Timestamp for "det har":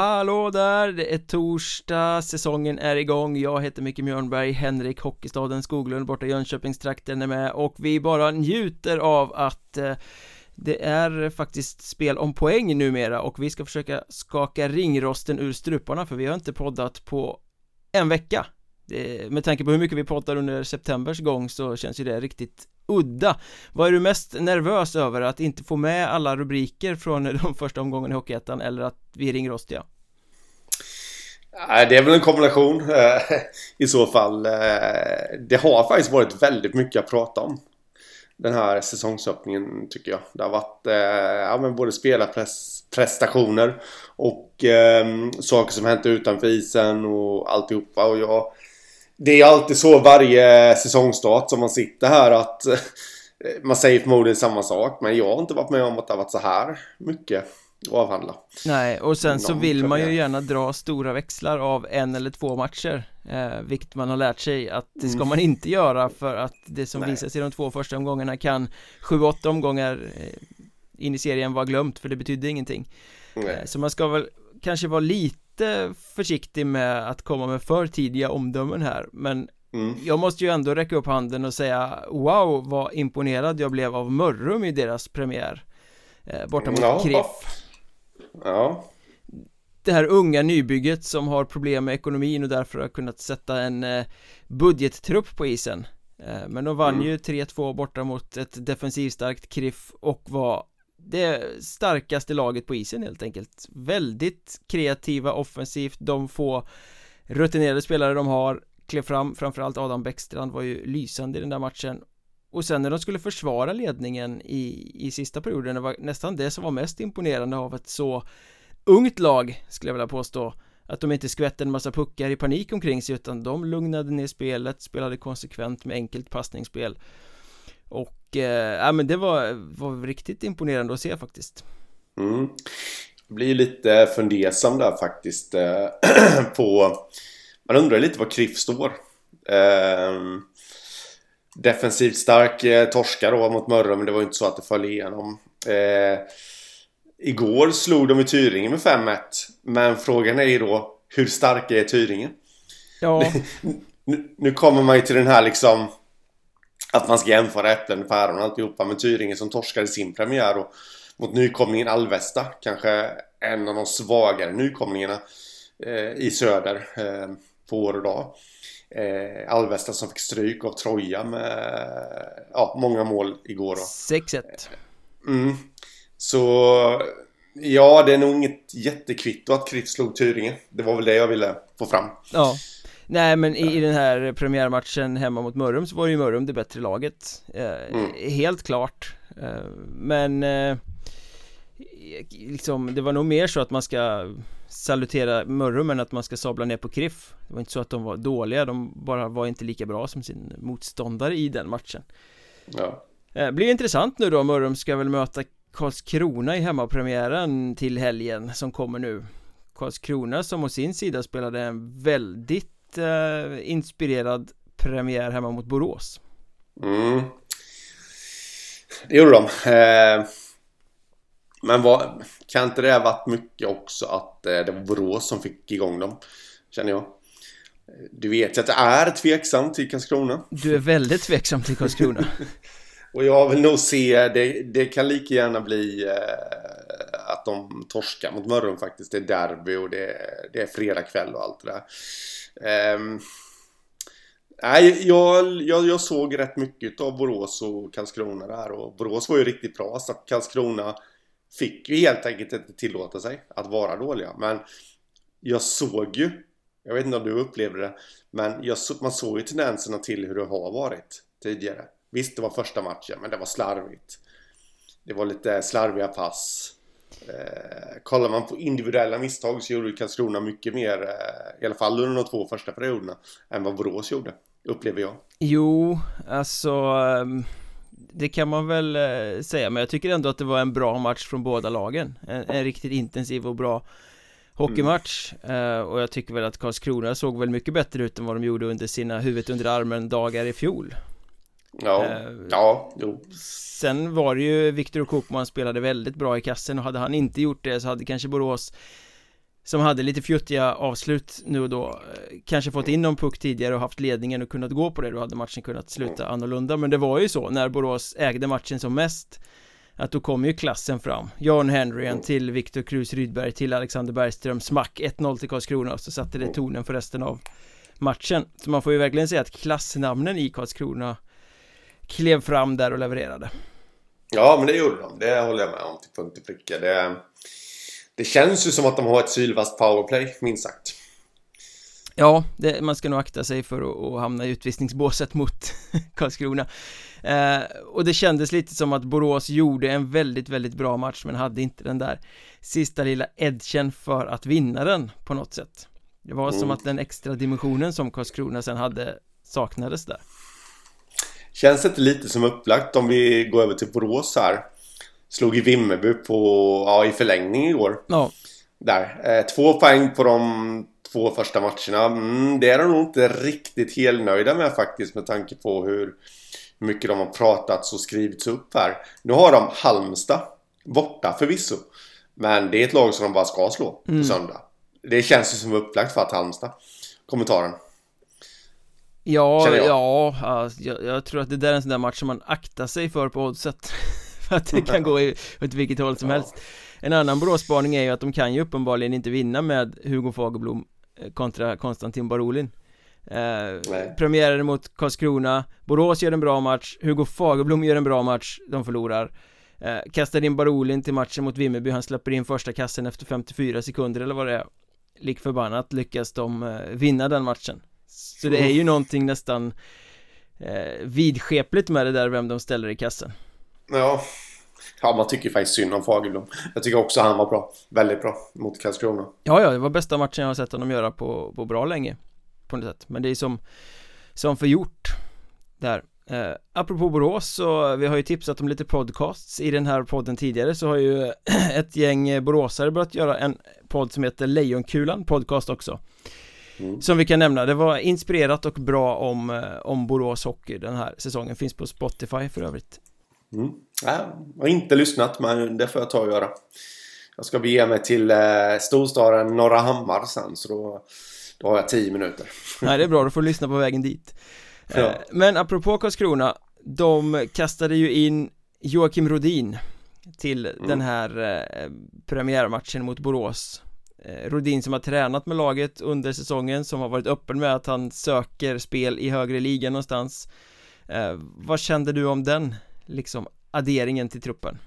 35.48-35.88, 40.32-40.50, 56.06-56.18, 260.34-260.72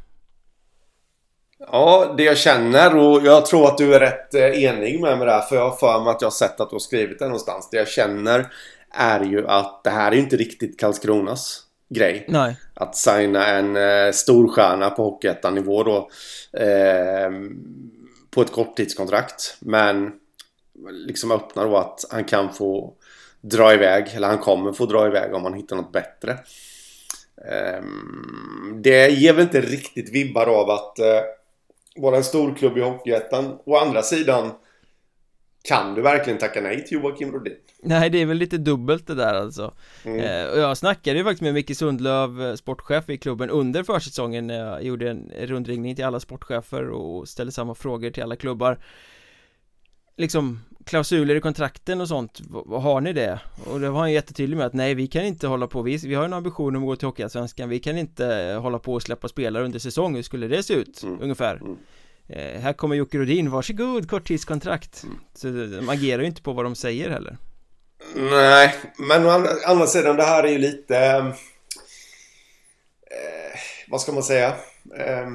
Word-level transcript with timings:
Ja, 1.72 2.14
det 2.18 2.24
jag 2.24 2.38
känner 2.38 2.98
och 2.98 3.26
jag 3.26 3.46
tror 3.46 3.68
att 3.68 3.78
du 3.78 3.96
är 3.96 4.00
rätt 4.00 4.34
eh, 4.34 4.64
enig 4.64 5.02
med 5.02 5.18
mig 5.18 5.28
där 5.28 5.42
för 5.42 5.56
jag 5.56 5.70
har 5.70 5.76
för 5.76 6.04
mig 6.04 6.12
att 6.12 6.22
jag 6.22 6.26
har 6.26 6.32
sett 6.32 6.60
att 6.60 6.70
du 6.70 6.76
har 6.76 6.80
skrivit 6.80 7.20
det 7.20 7.26
någonstans. 7.26 7.70
Det 7.72 7.78
jag 7.78 7.88
känner 7.88 8.48
är 8.92 9.24
ju 9.24 9.48
att 9.48 9.84
det 9.84 9.90
här 9.90 10.12
är 10.12 10.16
inte 10.16 10.36
riktigt 10.36 10.80
Karlskronas 10.80 11.62
grej. 11.90 12.26
Nej. 12.28 12.56
Att 12.74 12.96
signa 12.96 13.48
en 13.48 13.76
eh, 13.76 14.12
storstjärna 14.12 14.90
på 14.90 15.04
Hockeyettan-nivå 15.04 15.84
då. 15.84 16.10
Eh, 16.60 17.32
på 18.34 18.42
ett 18.42 18.52
korttidskontrakt. 18.52 19.58
Men 19.60 20.12
liksom 20.92 21.32
öppnar 21.32 21.68
då 21.68 21.78
att 21.78 22.06
han 22.12 22.24
kan 22.24 22.54
få 22.54 22.94
dra 23.42 23.74
iväg. 23.74 24.08
Eller 24.16 24.28
han 24.28 24.38
kommer 24.38 24.74
få 24.74 24.86
dra 24.86 25.08
iväg 25.08 25.34
om 25.34 25.44
han 25.44 25.54
hittar 25.54 25.76
något 25.76 25.92
bättre. 25.92 26.38
Ehm, 27.52 28.82
det 28.82 29.10
ger 29.10 29.34
väl 29.34 29.44
inte 29.44 29.62
riktigt 29.62 30.14
vibbar 30.14 30.46
av 30.46 30.70
att 30.70 31.00
eh, 31.00 31.22
vara 31.96 32.18
en 32.18 32.24
stor 32.24 32.56
klubb 32.56 32.78
i 32.78 32.82
Hockeyettan. 32.82 33.60
Å 33.66 33.78
andra 33.78 34.02
sidan 34.02 34.52
kan 35.68 35.96
du 35.96 36.02
verkligen 36.02 36.40
tacka 36.40 36.62
nej 36.62 36.86
till 36.86 36.98
Joakim 36.98 37.32
Rodin? 37.32 37.54
Nej, 37.84 38.10
det 38.10 38.22
är 38.22 38.26
väl 38.26 38.38
lite 38.38 38.58
dubbelt 38.58 39.08
det 39.08 39.16
där 39.16 39.34
alltså 39.34 39.74
mm. 40.04 40.20
eh, 40.20 40.52
Och 40.52 40.60
jag 40.60 40.78
snackade 40.78 41.18
ju 41.18 41.24
faktiskt 41.24 41.42
med 41.42 41.54
Micke 41.54 41.78
Sundlöv, 41.78 42.42
eh, 42.42 42.56
sportchef 42.56 43.10
i 43.10 43.18
klubben 43.18 43.50
under 43.50 43.84
försäsongen 43.84 44.48
när 44.48 44.66
jag 44.66 44.84
gjorde 44.84 45.10
en 45.10 45.32
rundringning 45.40 45.96
till 45.96 46.06
alla 46.06 46.20
sportchefer 46.20 46.90
och 46.90 47.28
ställde 47.28 47.52
samma 47.52 47.76
frågor 47.76 48.10
till 48.10 48.24
alla 48.24 48.36
klubbar 48.36 48.80
Liksom 50.18 50.60
klausuler 50.86 51.36
i 51.36 51.42
kontrakten 51.42 52.02
och 52.02 52.08
sånt, 52.08 52.42
har 52.68 53.02
ni 53.02 53.14
det? 53.14 53.40
Och 53.66 53.80
det 53.80 53.90
var 53.90 54.00
han 54.00 54.12
jättetydlig 54.12 54.58
med 54.58 54.66
att 54.66 54.74
nej 54.74 54.94
vi 54.96 55.08
kan 55.08 55.26
inte 55.26 55.48
hålla 55.48 55.68
på, 55.68 55.82
vi, 55.82 55.98
vi 55.98 56.16
har 56.16 56.26
en 56.26 56.34
ambition 56.34 56.76
om 56.76 56.84
att 56.84 56.88
gå 56.88 56.96
till 56.96 57.08
Hockeyallsvenskan, 57.08 57.70
vi 57.70 57.80
kan 57.80 57.98
inte 57.98 58.58
hålla 58.62 58.80
på 58.80 58.94
och 58.94 59.02
släppa 59.02 59.28
spelare 59.28 59.66
under 59.66 59.80
säsong, 59.80 60.16
hur 60.16 60.22
skulle 60.22 60.48
det 60.48 60.64
se 60.64 60.74
ut? 60.74 61.04
Mm. 61.04 61.22
Ungefär 61.22 61.56
mm. 61.56 61.78
Eh, 62.30 62.60
Här 62.62 62.74
kommer 62.74 62.96
Jocke 62.96 63.18
Rodin, 63.18 63.52
varsågod, 63.52 64.10
korttidskontrakt 64.10 65.04
mm. 65.04 65.20
Så 65.34 65.48
de 65.48 65.90
agerar 65.90 66.22
ju 66.22 66.28
inte 66.28 66.42
på 66.42 66.54
vad 66.54 66.66
de 66.66 66.76
säger 66.76 67.10
heller 67.10 67.38
Nej, 68.16 68.76
men 68.98 69.26
å 69.26 69.30
andra 69.66 69.88
sidan 69.88 70.16
det 70.16 70.24
här 70.24 70.44
är 70.44 70.52
ju 70.52 70.58
lite 70.58 70.98
eh, 73.12 73.60
Vad 73.88 74.02
ska 74.02 74.12
man 74.12 74.24
säga? 74.24 74.48
Eh, 74.98 75.28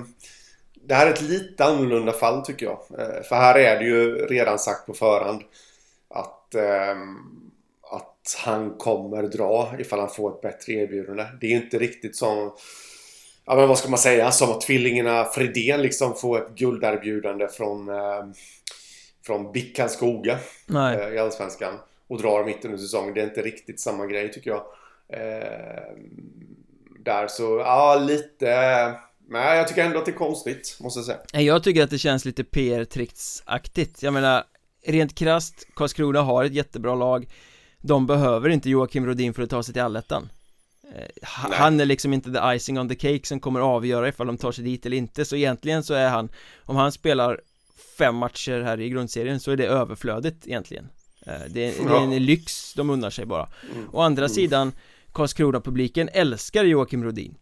det 0.74 0.94
här 0.94 1.06
är 1.06 1.10
ett 1.10 1.22
lite 1.22 1.64
annorlunda 1.64 2.12
fall 2.12 2.44
tycker 2.44 2.66
jag. 2.66 2.78
Eh, 3.00 3.22
för 3.22 3.36
här 3.36 3.58
är 3.58 3.78
det 3.78 3.84
ju 3.84 4.14
redan 4.26 4.58
sagt 4.58 4.86
på 4.86 4.94
förhand 4.94 5.42
att, 6.10 6.54
ehm, 6.54 7.16
att 7.90 8.36
han 8.44 8.70
kommer 8.78 9.22
dra 9.22 9.74
ifall 9.78 9.98
han 9.98 10.10
får 10.10 10.34
ett 10.34 10.40
bättre 10.40 10.72
erbjudande. 10.72 11.26
Det 11.40 11.46
är 11.46 11.50
ju 11.50 11.56
inte 11.56 11.78
riktigt 11.78 12.16
som 12.16 12.52
Ja 13.50 13.56
men 13.56 13.68
vad 13.68 13.78
ska 13.78 13.88
man 13.88 13.98
säga? 13.98 14.30
Som 14.30 14.50
att 14.50 14.60
tvillingarna 14.60 15.24
Fredén 15.24 15.82
liksom 15.82 16.14
får 16.14 16.38
ett 16.38 16.54
gulderbjudande 16.54 17.48
från 17.48 17.88
eh, 17.88 18.24
Från 19.26 19.52
BIK 19.52 19.76
Karlskoga 19.76 20.38
eh, 20.74 21.14
i 21.14 21.18
Allsvenskan 21.18 21.74
Och 22.08 22.22
drar 22.22 22.44
mitt 22.44 22.64
under 22.64 22.78
säsongen. 22.78 23.14
Det 23.14 23.20
är 23.20 23.24
inte 23.24 23.42
riktigt 23.42 23.80
samma 23.80 24.06
grej 24.06 24.32
tycker 24.32 24.50
jag. 24.50 24.62
Eh, 25.12 25.92
där 27.04 27.26
så, 27.28 27.42
ja 27.42 27.98
lite 27.98 28.46
Nej, 29.30 29.58
jag 29.58 29.68
tycker 29.68 29.84
ändå 29.84 29.98
att 29.98 30.06
det 30.06 30.10
är 30.10 30.16
konstigt, 30.16 30.76
måste 30.80 30.98
jag 30.98 31.06
säga 31.06 31.44
Jag 31.44 31.64
tycker 31.64 31.82
att 31.82 31.90
det 31.90 31.98
känns 31.98 32.24
lite 32.24 32.44
PR-tricksaktigt 32.44 34.02
Jag 34.02 34.12
menar, 34.12 34.44
rent 34.86 35.14
krast 35.14 35.66
Karlskrona 35.74 36.20
har 36.20 36.44
ett 36.44 36.52
jättebra 36.52 36.94
lag 36.94 37.28
De 37.78 38.06
behöver 38.06 38.48
inte 38.48 38.70
Joakim 38.70 39.06
Rodin 39.06 39.34
för 39.34 39.42
att 39.42 39.50
ta 39.50 39.62
sig 39.62 39.74
till 39.74 39.82
allettan 39.82 40.28
Han 41.22 41.80
är 41.80 41.84
liksom 41.84 42.12
inte 42.12 42.32
the 42.32 42.38
icing 42.44 42.78
on 42.78 42.88
the 42.88 42.94
cake 42.94 43.26
som 43.26 43.40
kommer 43.40 43.60
avgöra 43.60 44.08
ifall 44.08 44.26
de 44.26 44.36
tar 44.36 44.52
sig 44.52 44.64
dit 44.64 44.86
eller 44.86 44.96
inte 44.96 45.24
Så 45.24 45.36
egentligen 45.36 45.82
så 45.82 45.94
är 45.94 46.08
han 46.08 46.28
Om 46.64 46.76
han 46.76 46.92
spelar 46.92 47.40
fem 47.98 48.16
matcher 48.16 48.60
här 48.60 48.80
i 48.80 48.88
grundserien 48.88 49.40
så 49.40 49.50
är 49.50 49.56
det 49.56 49.66
överflödigt 49.66 50.46
egentligen. 50.46 50.88
Eh, 51.26 51.32
det, 51.50 51.64
är, 51.64 51.84
det 51.88 51.96
är 51.96 52.02
en 52.02 52.24
lyx 52.24 52.74
de 52.74 52.90
unnar 52.90 53.10
sig 53.10 53.26
bara. 53.26 53.48
Mm. 53.72 53.88
Å 53.92 54.00
andra 54.00 54.24
mm. 54.24 54.34
sidan 54.34 54.72
Karlskrona-publiken 55.12 56.08
älskar 56.12 56.64
Joakim 56.64 57.04
Rodin. 57.04 57.34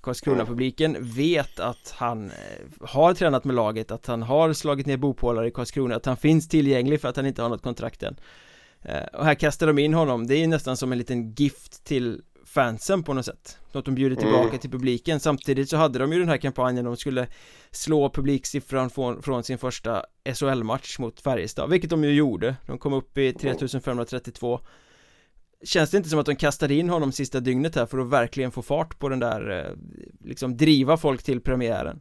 Karlskrona-publiken 0.00 0.96
vet 1.00 1.60
att 1.60 1.94
han 1.96 2.30
eh, 2.30 2.34
har 2.80 3.14
tränat 3.14 3.44
med 3.44 3.56
laget, 3.56 3.90
att 3.90 4.06
han 4.06 4.22
har 4.22 4.52
slagit 4.52 4.86
ner 4.86 4.96
bopålar 4.96 5.44
i 5.44 5.50
Karlskrona, 5.50 5.96
att 5.96 6.06
han 6.06 6.16
finns 6.16 6.48
tillgänglig 6.48 7.00
för 7.00 7.08
att 7.08 7.16
han 7.16 7.26
inte 7.26 7.42
har 7.42 7.48
något 7.48 7.62
kontrakt 7.62 8.02
än. 8.02 8.16
Eh, 8.82 9.04
Och 9.12 9.24
här 9.24 9.34
kastar 9.34 9.66
de 9.66 9.78
in 9.78 9.94
honom, 9.94 10.26
det 10.26 10.34
är 10.34 10.46
nästan 10.48 10.76
som 10.76 10.92
en 10.92 10.98
liten 10.98 11.32
gift 11.32 11.84
till 11.84 12.22
fansen 12.54 13.02
på 13.02 13.14
något 13.14 13.24
sätt. 13.24 13.58
Något 13.72 13.84
de 13.84 13.94
bjuder 13.94 14.16
tillbaka 14.16 14.48
mm. 14.48 14.58
till 14.58 14.70
publiken. 14.70 15.20
Samtidigt 15.20 15.68
så 15.70 15.76
hade 15.76 15.98
de 15.98 16.12
ju 16.12 16.18
den 16.18 16.28
här 16.28 16.36
kampanjen. 16.36 16.84
De 16.84 16.96
skulle 16.96 17.26
slå 17.70 18.10
publiksiffran 18.10 18.90
från, 18.90 19.22
från 19.22 19.44
sin 19.44 19.58
första 19.58 20.04
SHL-match 20.34 20.98
mot 20.98 21.20
Färjestad 21.20 21.70
Vilket 21.70 21.90
de 21.90 22.04
ju 22.04 22.10
gjorde. 22.10 22.56
De 22.66 22.78
kom 22.78 22.92
upp 22.92 23.18
i 23.18 23.32
3532 23.32 24.60
Känns 25.64 25.90
det 25.90 25.96
inte 25.96 26.08
som 26.08 26.18
att 26.18 26.26
de 26.26 26.36
kastade 26.36 26.74
in 26.74 26.90
honom 26.90 27.12
sista 27.12 27.40
dygnet 27.40 27.74
här 27.74 27.86
för 27.86 27.98
att 27.98 28.10
verkligen 28.10 28.50
få 28.50 28.62
fart 28.62 28.98
på 28.98 29.08
den 29.08 29.20
där 29.20 29.50
eh, 29.50 29.72
Liksom 30.24 30.56
driva 30.56 30.96
folk 30.96 31.22
till 31.22 31.40
premiären? 31.40 32.00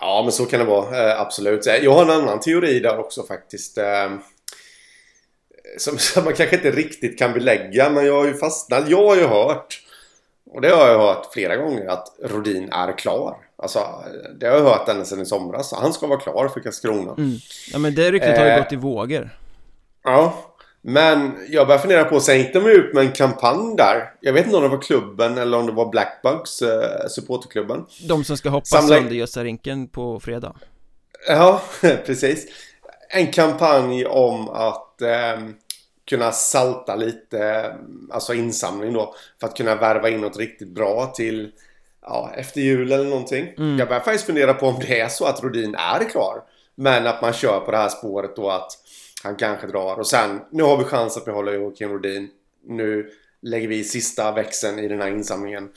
Ja 0.00 0.20
men 0.22 0.32
så 0.32 0.46
kan 0.46 0.60
det 0.60 0.66
vara, 0.66 1.10
eh, 1.10 1.20
absolut. 1.20 1.66
Jag 1.66 1.94
har 1.94 2.02
en 2.02 2.10
annan 2.10 2.40
teori 2.40 2.80
där 2.80 2.98
också 2.98 3.22
faktiskt. 3.22 3.78
Eh, 3.78 4.10
som, 5.78 5.98
som 5.98 6.24
man 6.24 6.34
kanske 6.34 6.56
inte 6.56 6.70
riktigt 6.70 7.18
kan 7.18 7.32
belägga 7.32 7.90
men 7.90 8.06
jag 8.06 8.14
har 8.14 8.26
ju 8.26 8.34
fastnat 8.34 8.88
Jag 8.88 9.06
har 9.06 9.16
ju 9.16 9.26
hört 9.26 9.80
och 10.50 10.60
det 10.60 10.68
har 10.68 10.88
jag 10.88 10.98
hört 10.98 11.28
flera 11.32 11.56
gånger 11.56 11.86
att 11.86 12.06
Rodin 12.22 12.72
är 12.72 12.98
klar 12.98 13.36
Alltså 13.56 14.04
det 14.40 14.46
har 14.46 14.56
jag 14.56 14.64
hört 14.64 14.88
ända 14.88 15.04
sedan 15.04 15.20
i 15.20 15.26
somras 15.26 15.72
Han 15.72 15.92
ska 15.92 16.06
vara 16.06 16.20
klar 16.20 16.48
för 16.48 16.60
Karlskrona 16.60 17.14
mm. 17.18 17.36
Ja 17.72 17.78
men 17.78 17.94
det 17.94 18.12
ryktet 18.12 18.38
har 18.38 18.46
ju 18.46 18.56
gått 18.56 18.72
i 18.72 18.76
vågor 18.76 19.30
Ja 20.04 20.52
men 20.84 21.36
jag 21.48 21.66
börjar 21.66 21.78
fundera 21.78 22.04
på, 22.04 22.18
gick 22.32 22.52
de 22.52 22.66
ut 22.66 22.94
med 22.94 23.04
en 23.04 23.12
kampanj 23.12 23.76
där. 23.76 24.12
Jag 24.20 24.32
vet 24.32 24.44
inte 24.44 24.56
om 24.56 24.62
det 24.62 24.68
var 24.68 24.82
klubben 24.82 25.38
eller 25.38 25.58
om 25.58 25.66
det 25.66 25.72
var 25.72 25.90
Blackbugs, 25.90 26.62
eh, 26.62 27.08
supporterklubben. 27.08 27.84
De 28.08 28.24
som 28.24 28.36
ska 28.36 28.48
hoppa 28.48 28.64
Samla... 28.64 28.96
sönder 28.96 29.14
Gösarinken 29.14 29.88
på 29.88 30.20
fredag. 30.20 30.54
Ja, 31.28 31.62
precis. 32.06 32.46
En 33.08 33.32
kampanj 33.32 34.06
om 34.06 34.48
att 34.48 34.91
eh, 35.02 35.38
kunna 36.04 36.32
salta 36.32 36.96
lite, 36.96 37.72
alltså 38.10 38.34
insamling 38.34 38.92
då. 38.92 39.14
För 39.40 39.46
att 39.46 39.56
kunna 39.56 39.74
värva 39.74 40.08
in 40.08 40.20
något 40.20 40.36
riktigt 40.36 40.68
bra 40.68 41.06
till 41.06 41.52
ja, 42.02 42.32
efter 42.36 42.60
jul 42.60 42.92
eller 42.92 43.04
någonting. 43.04 43.54
Mm. 43.58 43.78
Jag 43.78 43.88
börjar 43.88 44.02
faktiskt 44.02 44.26
fundera 44.26 44.54
på 44.54 44.66
om 44.66 44.78
det 44.80 45.00
är 45.00 45.08
så 45.08 45.24
att 45.24 45.42
Rodin 45.42 45.74
är 45.74 46.04
klar. 46.04 46.42
Men 46.74 47.06
att 47.06 47.22
man 47.22 47.32
kör 47.32 47.60
på 47.60 47.70
det 47.70 47.76
här 47.76 47.88
spåret 47.88 48.36
då 48.36 48.50
att 48.50 48.72
han 49.22 49.36
kanske 49.36 49.66
drar. 49.66 49.98
Och 49.98 50.06
sen, 50.06 50.40
nu 50.50 50.62
har 50.62 50.76
vi 50.76 50.84
chans 50.84 51.16
att 51.16 51.24
behålla 51.24 51.52
Joakim 51.52 51.90
Rodin. 51.90 52.28
Nu 52.66 53.10
lägger 53.42 53.68
vi 53.68 53.84
sista 53.84 54.32
växeln 54.32 54.78
i 54.78 54.88
den 54.88 55.00
här 55.00 55.08
insamlingen. 55.08 55.70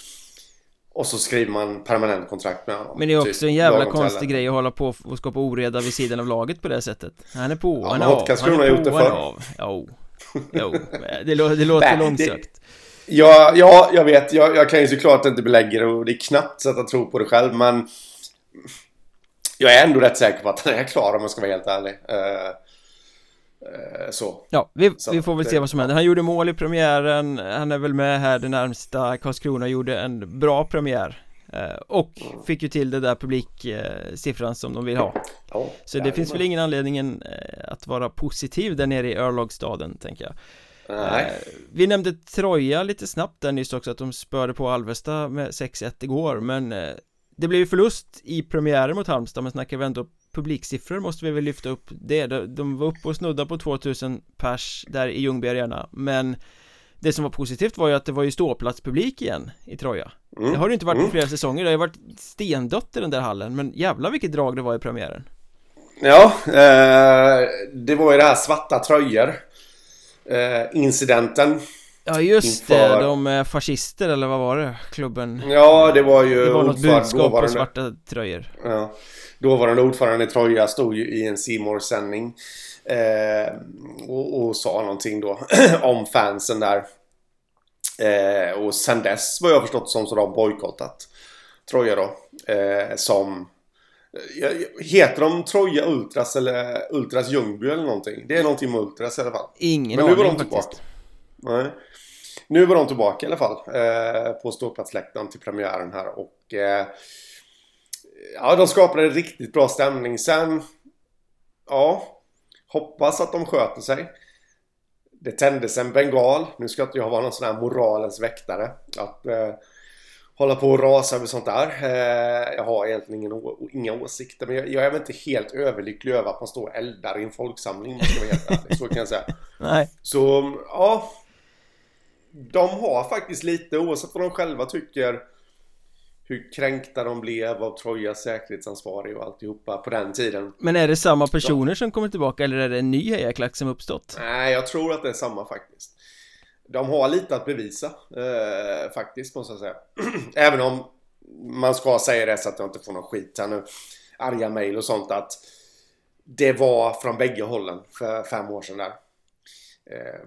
Och 0.96 1.06
så 1.06 1.18
skriver 1.18 1.52
man 1.52 1.84
permanent 1.84 2.30
kontrakt 2.30 2.68
med 2.68 2.76
honom. 2.76 3.00
Men 3.00 3.08
det 3.08 3.14
är 3.14 3.18
också 3.18 3.34
typ, 3.34 3.44
en 3.44 3.54
jävla 3.54 3.86
konstig 3.86 4.30
grej 4.30 4.48
att 4.48 4.54
hålla 4.54 4.72
på 4.72 4.94
och 5.04 5.18
skapa 5.18 5.40
oreda 5.40 5.80
vid 5.80 5.94
sidan 5.94 6.20
av 6.20 6.28
laget 6.28 6.62
på 6.62 6.68
det 6.68 6.82
sättet. 6.82 7.14
Han 7.34 7.52
är 7.52 7.56
på, 7.56 7.82
ja, 7.84 7.92
han 7.92 8.02
är 8.02 8.06
av, 8.06 8.28
han 8.42 8.62
är 8.62 8.84
på, 8.84 8.90
han 8.90 9.06
är 9.06 9.12
av. 9.12 9.44
Jo, 9.60 9.90
jo, 10.52 10.74
det, 11.26 11.36
lå 11.36 11.48
det 11.48 11.66
låter 11.66 11.98
långsökt. 11.98 12.62
Ja, 13.06 13.52
ja, 13.56 13.90
jag 13.94 14.04
vet. 14.04 14.34
Jag, 14.34 14.56
jag 14.56 14.70
kan 14.70 14.80
ju 14.82 14.88
såklart 14.88 15.26
inte 15.26 15.42
belägga 15.42 15.80
det 15.80 15.86
och 15.86 16.06
det 16.06 16.12
är 16.12 16.20
knappt 16.20 16.62
så 16.62 16.70
att 16.70 16.78
jag 16.78 16.88
tror 16.88 17.06
på 17.06 17.20
det 17.20 17.26
själv 17.26 17.54
men 17.54 17.88
Jag 19.58 19.74
är 19.74 19.84
ändå 19.84 20.00
rätt 20.00 20.18
säker 20.18 20.44
på 20.44 20.50
att 20.50 20.60
han 20.60 20.74
är 20.74 20.84
klar 20.84 21.16
om 21.16 21.22
jag 21.22 21.32
ska 21.32 21.42
vara 21.42 21.52
helt 21.52 21.68
ärlig. 21.68 21.92
Uh, 21.92 22.52
så. 24.12 24.46
Ja, 24.50 24.72
vi, 24.74 24.92
så 24.98 25.12
vi 25.12 25.22
får 25.22 25.36
väl 25.36 25.44
det, 25.44 25.50
se 25.50 25.60
vad 25.60 25.70
som 25.70 25.80
händer. 25.80 25.96
Han 25.96 26.04
gjorde 26.04 26.22
mål 26.22 26.50
i 26.50 26.54
premiären. 26.54 27.38
Han 27.38 27.72
är 27.72 27.78
väl 27.78 27.94
med 27.94 28.20
här 28.20 28.40
det 28.40 28.50
närmsta. 28.50 29.18
Karlskrona 29.18 29.68
gjorde 29.68 30.00
en 30.00 30.40
bra 30.40 30.66
premiär 30.66 31.24
eh, 31.54 31.76
Och 31.88 32.12
mm. 32.22 32.44
fick 32.44 32.64
ju 32.64 32.70
till 32.70 32.90
det 32.90 33.00
där 33.00 33.16
publiksiffran 33.16 34.56
som 34.56 34.74
de 34.74 34.86
vill 34.86 34.98
ha. 34.98 35.14
Ja, 35.50 35.70
Så 35.86 36.00
det 36.00 36.12
finns 36.12 36.34
väl 36.34 36.42
ingen 36.42 36.60
anledning 36.60 36.98
eh, 36.98 37.14
att 37.64 37.88
vara 37.88 38.10
positiv 38.10 38.76
där 38.76 38.88
nere 38.88 39.12
i 39.12 39.16
Örlogstaden 39.16 39.98
tänker 39.98 40.24
jag. 40.24 40.34
Nej. 40.90 41.32
Vi 41.74 41.88
nämnde 41.88 42.14
Troja 42.14 42.84
lite 42.84 43.08
snabbt 43.08 43.42
där 43.42 43.52
nyss 43.52 43.74
också 43.74 43.92
att 43.92 43.98
de 43.98 44.14
spörde 44.14 44.54
på 44.54 44.70
Alvesta 44.70 45.30
med 45.30 45.50
6-1 45.50 45.94
igår 46.04 46.40
men 46.40 46.70
det 47.38 47.48
blev 47.48 47.60
ju 47.60 47.66
förlust 47.66 48.22
i 48.24 48.44
premiären 48.44 48.96
mot 48.96 49.08
Halmstad. 49.08 49.44
Men 49.44 49.52
snackar 49.52 49.78
vi 49.78 49.86
ändå 49.86 50.08
publiksiffror 50.36 51.00
måste 51.00 51.26
vi 51.26 51.32
väl 51.32 51.44
lyfta 51.44 51.70
upp. 51.70 51.90
Det 51.90 52.28
De 52.28 52.78
var 52.78 52.88
uppe 52.88 53.08
och 53.08 53.16
snudda 53.16 53.46
på 53.46 53.58
2000 53.58 54.22
pers 54.38 54.86
där 54.88 55.08
i 55.08 55.22
Ljungby 55.22 55.48
Arena 55.48 55.90
Men 55.92 56.36
det 57.00 57.14
som 57.14 57.24
var 57.24 57.32
positivt 57.32 57.78
var 57.78 57.88
ju 57.88 57.94
att 57.94 58.06
det 58.06 58.12
var 58.12 58.24
ju 58.24 58.32
ståplatspublik 58.32 59.22
igen 59.22 59.52
i 59.66 59.78
Troja. 59.78 60.12
Mm. 60.38 60.52
Det 60.52 60.58
har 60.58 60.68
det 60.68 60.74
inte 60.74 60.86
varit 60.86 60.98
på 60.98 61.00
mm. 61.00 61.12
flera 61.12 61.28
säsonger, 61.28 61.64
det 61.64 61.70
har 61.70 61.72
ju 61.72 61.78
varit 61.78 62.20
stendött 62.20 62.98
i 62.98 63.00
den 63.00 63.10
där 63.10 63.22
hallen 63.22 63.56
Men 63.56 63.72
jävla 63.76 64.10
vilket 64.10 64.32
drag 64.32 64.56
det 64.56 64.62
var 64.62 64.76
i 64.76 64.80
premiären. 64.80 65.24
Ja, 66.02 66.34
eh, 66.48 67.48
det 67.74 67.96
var 67.96 68.12
ju 68.12 68.18
det 68.18 68.24
här 68.24 68.36
svarta 68.36 68.80
tröjor 68.80 69.34
eh, 70.26 70.62
Incidenten 70.74 71.60
Ja 72.08 72.22
just 72.22 72.62
inför... 72.62 72.96
det, 72.96 73.04
de 73.04 73.28
är 73.28 73.44
fascister 73.44 74.10
eller 74.10 74.28
vad 74.28 74.40
var 74.40 74.58
det? 74.58 74.76
Klubben 74.92 75.44
Ja 75.50 75.92
det 75.92 76.02
var 76.02 76.24
ju 76.24 76.46
Det 76.46 76.52
var 76.52 76.64
något 76.64 76.82
budskap 76.82 77.32
på 77.32 77.48
svarta 77.48 77.92
tröjor 78.10 78.52
Ja 78.64 78.92
dåvarande 79.40 79.82
ordförande 79.82 80.26
Troja 80.28 80.68
stod 80.68 80.96
ju 80.96 81.18
i 81.18 81.28
en 81.28 81.38
simor 81.38 81.80
sändning 81.80 82.36
eh, 82.86 83.54
och, 84.08 84.42
och, 84.42 84.56
sa 84.56 84.82
någonting 84.82 85.20
då 85.20 85.40
om 85.82 86.06
fansen 86.06 86.60
där. 86.60 86.86
Eh, 88.00 88.60
och 88.60 88.76
sen 88.76 89.04
dess 89.04 89.42
vad 89.42 89.52
jag 89.52 89.62
förstått 89.62 89.90
som 89.90 90.06
så 90.06 90.16
har 90.16 90.22
de 90.22 90.36
bojkottat 90.36 91.08
Troja 91.72 91.96
då. 91.96 92.18
Eh, 92.54 92.96
som 92.96 93.50
Heter 94.82 95.22
de 95.22 95.44
Troja 95.44 95.86
Ultras 95.86 96.36
eller 96.36 96.82
Ultras 96.96 97.30
Ljungby 97.30 97.70
eller 97.70 97.84
någonting? 97.84 98.26
Det 98.28 98.38
är 98.38 98.44
någonting 98.44 98.72
med 98.72 98.82
Ultras 98.82 99.18
i 99.18 99.22
alla 99.22 99.32
fall. 99.32 99.50
Ingen 99.58 100.00
Men 100.00 100.10
nu 100.10 100.16
var 100.16 100.24
de 100.24 100.38
tillbaka. 100.38 100.62
Faktiskt. 100.62 100.82
Nej. 101.36 101.66
Nu 102.48 102.66
var 102.66 102.76
de 102.76 102.88
tillbaka 102.88 103.26
i 103.26 103.28
alla 103.28 103.38
fall. 103.38 103.58
Eh, 103.76 104.32
på 104.32 104.52
ståplatsläktaren 104.52 105.30
till 105.30 105.40
premiären 105.40 105.94
här 105.94 106.20
och 106.20 106.54
eh, 106.54 106.88
ja, 108.36 108.56
de 108.56 108.68
skapade 108.68 109.04
en 109.04 109.12
riktigt 109.12 109.54
bra 109.54 109.68
stämning. 109.68 110.20
Sen, 110.20 110.62
ja, 111.70 112.04
hoppas 112.68 113.22
att 113.22 113.32
de 113.32 113.46
sköter 113.46 113.82
sig. 113.82 114.12
Det 115.12 115.32
tändes 115.32 115.78
en 115.78 115.92
bengal. 115.92 116.46
Nu 116.58 116.68
ska 116.68 116.84
inte 116.84 116.98
jag 116.98 117.10
vara 117.10 117.22
någon 117.22 117.32
sån 117.32 117.48
här 117.48 117.62
moralens 117.62 118.22
väktare. 118.22 118.72
Att 118.98 119.26
eh, 119.26 119.54
hålla 120.36 120.56
på 120.56 120.72
och 120.72 120.80
rasa 120.80 121.16
över 121.16 121.26
sånt 121.26 121.46
där. 121.46 121.68
Eh, 121.84 122.56
jag 122.56 122.64
har 122.64 122.86
egentligen 122.88 123.24
ingen, 123.24 123.42
inga 123.72 123.94
åsikter. 123.94 124.48
Men 124.48 124.56
jag, 124.56 124.68
jag, 124.70 124.86
är 124.86 124.92
väl 124.92 125.00
inte 125.00 125.14
helt 125.14 125.52
överlycklig 125.52 126.14
över 126.14 126.30
att 126.30 126.42
man 126.42 126.48
står 126.48 126.68
och 126.68 126.76
eldar 126.76 127.20
i 127.20 127.24
en 127.24 127.32
folksamling. 127.32 127.98
Man 127.98 128.06
ska 128.06 128.20
vara 128.20 128.30
helt 128.30 128.52
ärlig. 128.52 128.78
Så 128.78 128.88
kan 128.88 128.98
jag 128.98 129.08
säga. 129.08 129.26
Nej. 129.60 129.90
Så, 130.02 130.54
ja. 130.68 131.12
De 132.38 132.70
har 132.70 133.10
faktiskt 133.10 133.44
lite, 133.44 133.78
oavsett 133.78 134.10
vad 134.14 134.24
de 134.24 134.32
själva 134.32 134.66
tycker 134.66 135.24
hur 136.28 136.52
kränkta 136.52 137.04
de 137.04 137.22
blev 137.22 137.64
av 137.64 137.78
Trojas 137.78 138.24
säkerhetsansvarig 138.24 139.18
och 139.18 139.24
alltihopa 139.24 139.78
på 139.78 139.90
den 139.90 140.14
tiden. 140.14 140.54
Men 140.58 140.76
är 140.76 140.88
det 140.88 140.96
samma 140.96 141.28
personer 141.28 141.72
de... 141.72 141.76
som 141.76 141.92
kommer 141.92 142.10
tillbaka 142.10 142.44
eller 142.44 142.58
är 142.58 142.70
det 142.70 142.80
en 142.80 142.92
ny 142.92 143.10
hejaklack 143.10 143.56
som 143.56 143.68
uppstått? 143.68 144.18
Nej, 144.20 144.54
jag 144.54 144.68
tror 144.68 144.94
att 144.94 145.04
det 145.04 145.10
är 145.10 145.14
samma 145.14 145.46
faktiskt. 145.46 145.92
De 146.68 146.90
har 146.90 147.10
lite 147.10 147.36
att 147.36 147.46
bevisa 147.46 147.88
eh, 147.88 148.92
faktiskt 148.94 149.36
måste 149.36 149.54
jag 149.54 149.60
säga. 149.60 149.76
Även 150.36 150.62
om 150.62 150.84
man 151.44 151.76
ska 151.76 152.00
säga 152.00 152.26
det 152.26 152.38
så 152.38 152.50
att 152.50 152.60
jag 152.60 152.68
inte 152.68 152.80
får 152.80 152.94
någon 152.94 153.04
skit 153.04 153.36
här 153.40 153.48
nu. 153.48 153.64
Arga 154.18 154.50
mejl 154.50 154.78
och 154.78 154.86
sånt 154.86 155.12
att 155.12 155.32
Det 156.24 156.54
var 156.54 156.94
från 156.94 157.18
bägge 157.18 157.44
hållen 157.44 157.80
för 158.00 158.24
fem 158.24 158.50
år 158.50 158.62
sedan 158.62 158.78
där. 158.78 158.94
Eh, 159.92 160.26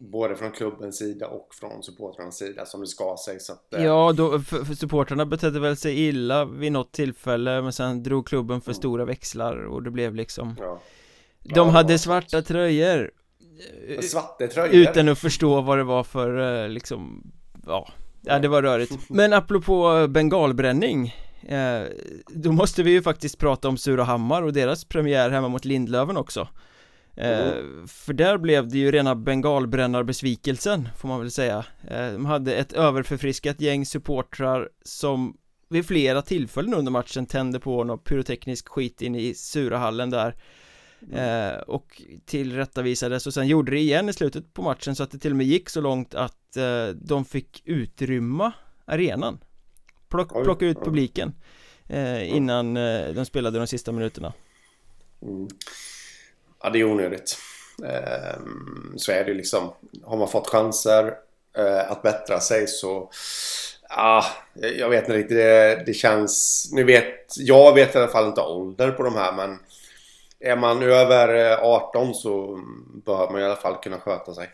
Både 0.00 0.36
från 0.36 0.52
klubbens 0.52 0.98
sida 0.98 1.26
och 1.26 1.54
från 1.54 1.82
supportrarnas 1.82 2.36
sida 2.36 2.66
som 2.66 2.80
det 2.80 2.86
ska 2.86 3.16
sig 3.24 3.40
så 3.40 3.52
att, 3.52 3.74
eh... 3.74 3.84
Ja, 3.84 4.12
då, 4.12 4.40
för, 4.40 4.64
för 4.64 4.74
supportrarna 4.74 5.26
betedde 5.26 5.60
väl 5.60 5.76
sig 5.76 6.06
illa 6.08 6.44
vid 6.44 6.72
något 6.72 6.92
tillfälle 6.92 7.62
Men 7.62 7.72
sen 7.72 8.02
drog 8.02 8.26
klubben 8.26 8.60
för 8.60 8.70
mm. 8.70 8.74
stora 8.74 9.04
växlar 9.04 9.56
och 9.66 9.82
det 9.82 9.90
blev 9.90 10.14
liksom 10.14 10.56
ja. 10.58 10.80
De 11.42 11.54
ja, 11.54 11.64
hade 11.64 11.98
svarta 11.98 12.42
tröjor 12.42 13.10
Svarta 14.02 14.46
tröjor? 14.46 14.74
Utan 14.74 15.08
att 15.08 15.18
förstå 15.18 15.60
vad 15.60 15.78
det 15.78 15.84
var 15.84 16.04
för 16.04 16.62
eh, 16.64 16.68
liksom 16.68 17.30
Ja, 17.66 17.88
ja 18.20 18.38
det 18.38 18.48
var 18.48 18.62
rörigt 18.62 18.92
Men 19.08 19.32
apropå 19.32 20.06
bengalbränning 20.08 21.14
eh, 21.42 21.82
Då 22.26 22.52
måste 22.52 22.82
vi 22.82 22.90
ju 22.90 23.02
faktiskt 23.02 23.38
prata 23.38 23.68
om 23.68 23.78
Surahammar 23.78 24.42
och 24.42 24.52
deras 24.52 24.84
premiär 24.84 25.30
hemma 25.30 25.48
mot 25.48 25.64
Lindlöven 25.64 26.16
också 26.16 26.48
Mm. 27.20 27.86
För 27.88 28.12
där 28.12 28.38
blev 28.38 28.68
det 28.68 28.78
ju 28.78 28.90
rena 28.90 29.14
bengalbrännarbesvikelsen 29.14 30.88
får 30.96 31.08
man 31.08 31.20
väl 31.20 31.30
säga 31.30 31.64
eh, 31.90 32.12
De 32.12 32.26
hade 32.26 32.54
ett 32.54 32.72
överförfriskat 32.72 33.60
gäng 33.60 33.86
supportrar 33.86 34.68
som 34.82 35.36
vid 35.68 35.86
flera 35.86 36.22
tillfällen 36.22 36.74
under 36.74 36.92
matchen 36.92 37.26
tände 37.26 37.60
på 37.60 37.84
något 37.84 38.04
pyroteknisk 38.04 38.68
skit 38.68 39.02
in 39.02 39.14
i 39.14 39.34
Surahallen 39.34 40.10
där 40.10 40.34
mm. 41.02 41.54
eh, 41.54 41.58
och 41.58 42.02
tillrättavisades 42.24 43.26
och 43.26 43.34
sen 43.34 43.48
gjorde 43.48 43.70
det 43.70 43.78
igen 43.78 44.08
i 44.08 44.12
slutet 44.12 44.54
på 44.54 44.62
matchen 44.62 44.96
så 44.96 45.02
att 45.02 45.10
det 45.10 45.18
till 45.18 45.30
och 45.30 45.36
med 45.36 45.46
gick 45.46 45.68
så 45.70 45.80
långt 45.80 46.14
att 46.14 46.34
de 46.94 47.24
fick 47.24 47.62
utrymma 47.64 48.52
arenan 48.84 49.38
Plock, 50.08 50.44
plocka 50.44 50.66
ut 50.66 50.84
publiken 50.84 51.34
innan 52.24 52.74
de 53.14 53.24
spelade 53.24 53.58
de 53.58 53.66
sista 53.66 53.92
minuterna 53.92 54.32
mm. 55.22 55.48
Ja 56.62 56.70
det 56.70 56.80
är 56.80 56.84
onödigt 56.84 57.38
eh, 57.84 58.40
Så 58.96 59.12
är 59.12 59.24
det 59.24 59.34
liksom 59.34 59.72
Har 60.04 60.16
man 60.16 60.28
fått 60.28 60.48
chanser 60.48 61.14
eh, 61.56 61.90
att 61.90 62.02
bättra 62.02 62.40
sig 62.40 62.66
så 62.66 63.10
Ja, 63.88 64.24
jag 64.54 64.88
vet 64.88 65.04
inte 65.04 65.18
riktigt. 65.18 65.36
Det, 65.36 65.82
det 65.86 65.94
känns... 65.94 66.68
Nu 66.72 66.84
vet... 66.84 67.34
Jag 67.36 67.74
vet 67.74 67.94
i 67.94 67.98
alla 67.98 68.08
fall 68.08 68.26
inte 68.26 68.40
ålder 68.40 68.90
på 68.90 69.02
de 69.02 69.14
här 69.14 69.32
men... 69.32 69.58
Är 70.40 70.56
man 70.56 70.82
över 70.82 71.52
eh, 71.52 71.58
18 71.62 72.14
så 72.14 72.60
bör 73.04 73.30
man 73.30 73.40
i 73.40 73.44
alla 73.44 73.56
fall 73.56 73.74
kunna 73.82 73.98
sköta 73.98 74.34
sig. 74.34 74.50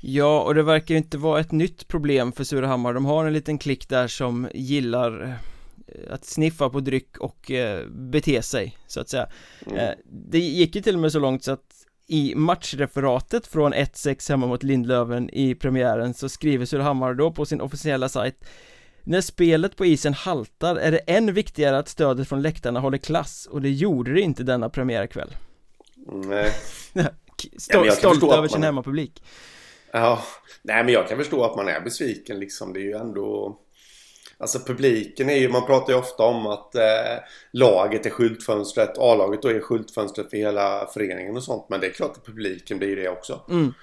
Ja, 0.00 0.40
och 0.40 0.54
det 0.54 0.62
verkar 0.62 0.94
ju 0.94 0.98
inte 0.98 1.18
vara 1.18 1.40
ett 1.40 1.52
nytt 1.52 1.88
problem 1.88 2.32
för 2.32 2.44
Surahammar. 2.44 2.92
De 2.92 3.04
har 3.04 3.24
en 3.24 3.32
liten 3.32 3.58
klick 3.58 3.88
där 3.88 4.08
som 4.08 4.48
gillar 4.54 5.38
att 6.10 6.24
sniffa 6.24 6.70
på 6.70 6.80
dryck 6.80 7.18
och 7.18 7.50
eh, 7.50 7.86
bete 7.86 8.42
sig, 8.42 8.78
så 8.86 9.00
att 9.00 9.08
säga. 9.08 9.28
Mm. 9.66 9.78
Eh, 9.78 9.90
det 10.04 10.38
gick 10.38 10.74
ju 10.74 10.82
till 10.82 10.94
och 10.94 11.00
med 11.00 11.12
så 11.12 11.18
långt 11.18 11.44
så 11.44 11.52
att 11.52 11.86
i 12.06 12.34
matchreferatet 12.34 13.46
från 13.46 13.74
1-6 13.74 14.30
hemma 14.30 14.46
mot 14.46 14.62
Lindlöven 14.62 15.30
i 15.32 15.54
premiären 15.54 16.14
så 16.14 16.28
skriver 16.28 16.66
Surahammar 16.66 17.14
då 17.14 17.32
på 17.32 17.46
sin 17.46 17.60
officiella 17.60 18.08
sajt 18.08 18.44
när 19.02 19.20
spelet 19.20 19.76
på 19.76 19.86
isen 19.86 20.14
haltar 20.14 20.76
är 20.76 20.92
det 20.92 20.98
än 20.98 21.34
viktigare 21.34 21.78
att 21.78 21.88
stödet 21.88 22.28
från 22.28 22.42
läktarna 22.42 22.80
håller 22.80 22.98
klass 22.98 23.48
och 23.50 23.62
det 23.62 23.70
gjorde 23.70 24.12
det 24.12 24.20
inte 24.20 24.42
denna 24.42 24.70
premiärkväll 24.70 25.36
Nej 26.06 26.52
Stol 27.58 27.86
ja, 27.86 27.92
Stolt 27.92 28.22
över 28.22 28.48
sin 28.48 28.62
hemmapublik 28.62 29.22
Ja, 29.92 30.22
nej 30.62 30.84
men 30.84 30.94
jag 30.94 31.08
kan 31.08 31.18
förstå 31.18 31.44
att 31.44 31.56
man 31.56 31.68
är 31.68 31.80
besviken 31.80 32.38
liksom. 32.40 32.72
Det 32.72 32.80
är 32.80 32.84
ju 32.84 32.92
ändå... 32.92 33.58
Alltså 34.40 34.58
publiken 34.58 35.30
är 35.30 35.36
ju, 35.36 35.48
man 35.48 35.66
pratar 35.66 35.92
ju 35.92 35.98
ofta 35.98 36.22
om 36.22 36.46
att 36.46 36.74
eh, 36.74 37.18
laget 37.52 38.06
är 38.06 38.10
skyltfönstret, 38.10 38.98
A-laget 38.98 39.42
då 39.42 39.48
är 39.48 39.60
skyltfönstret 39.60 40.30
för 40.30 40.36
hela 40.36 40.86
föreningen 40.94 41.36
och 41.36 41.42
sånt. 41.42 41.66
Men 41.68 41.80
det 41.80 41.86
är 41.86 41.90
klart 41.90 42.16
att 42.16 42.26
publiken 42.26 42.78
blir 42.78 42.96
det 42.96 43.08
också. 43.08 43.40
Mm. 43.50 43.74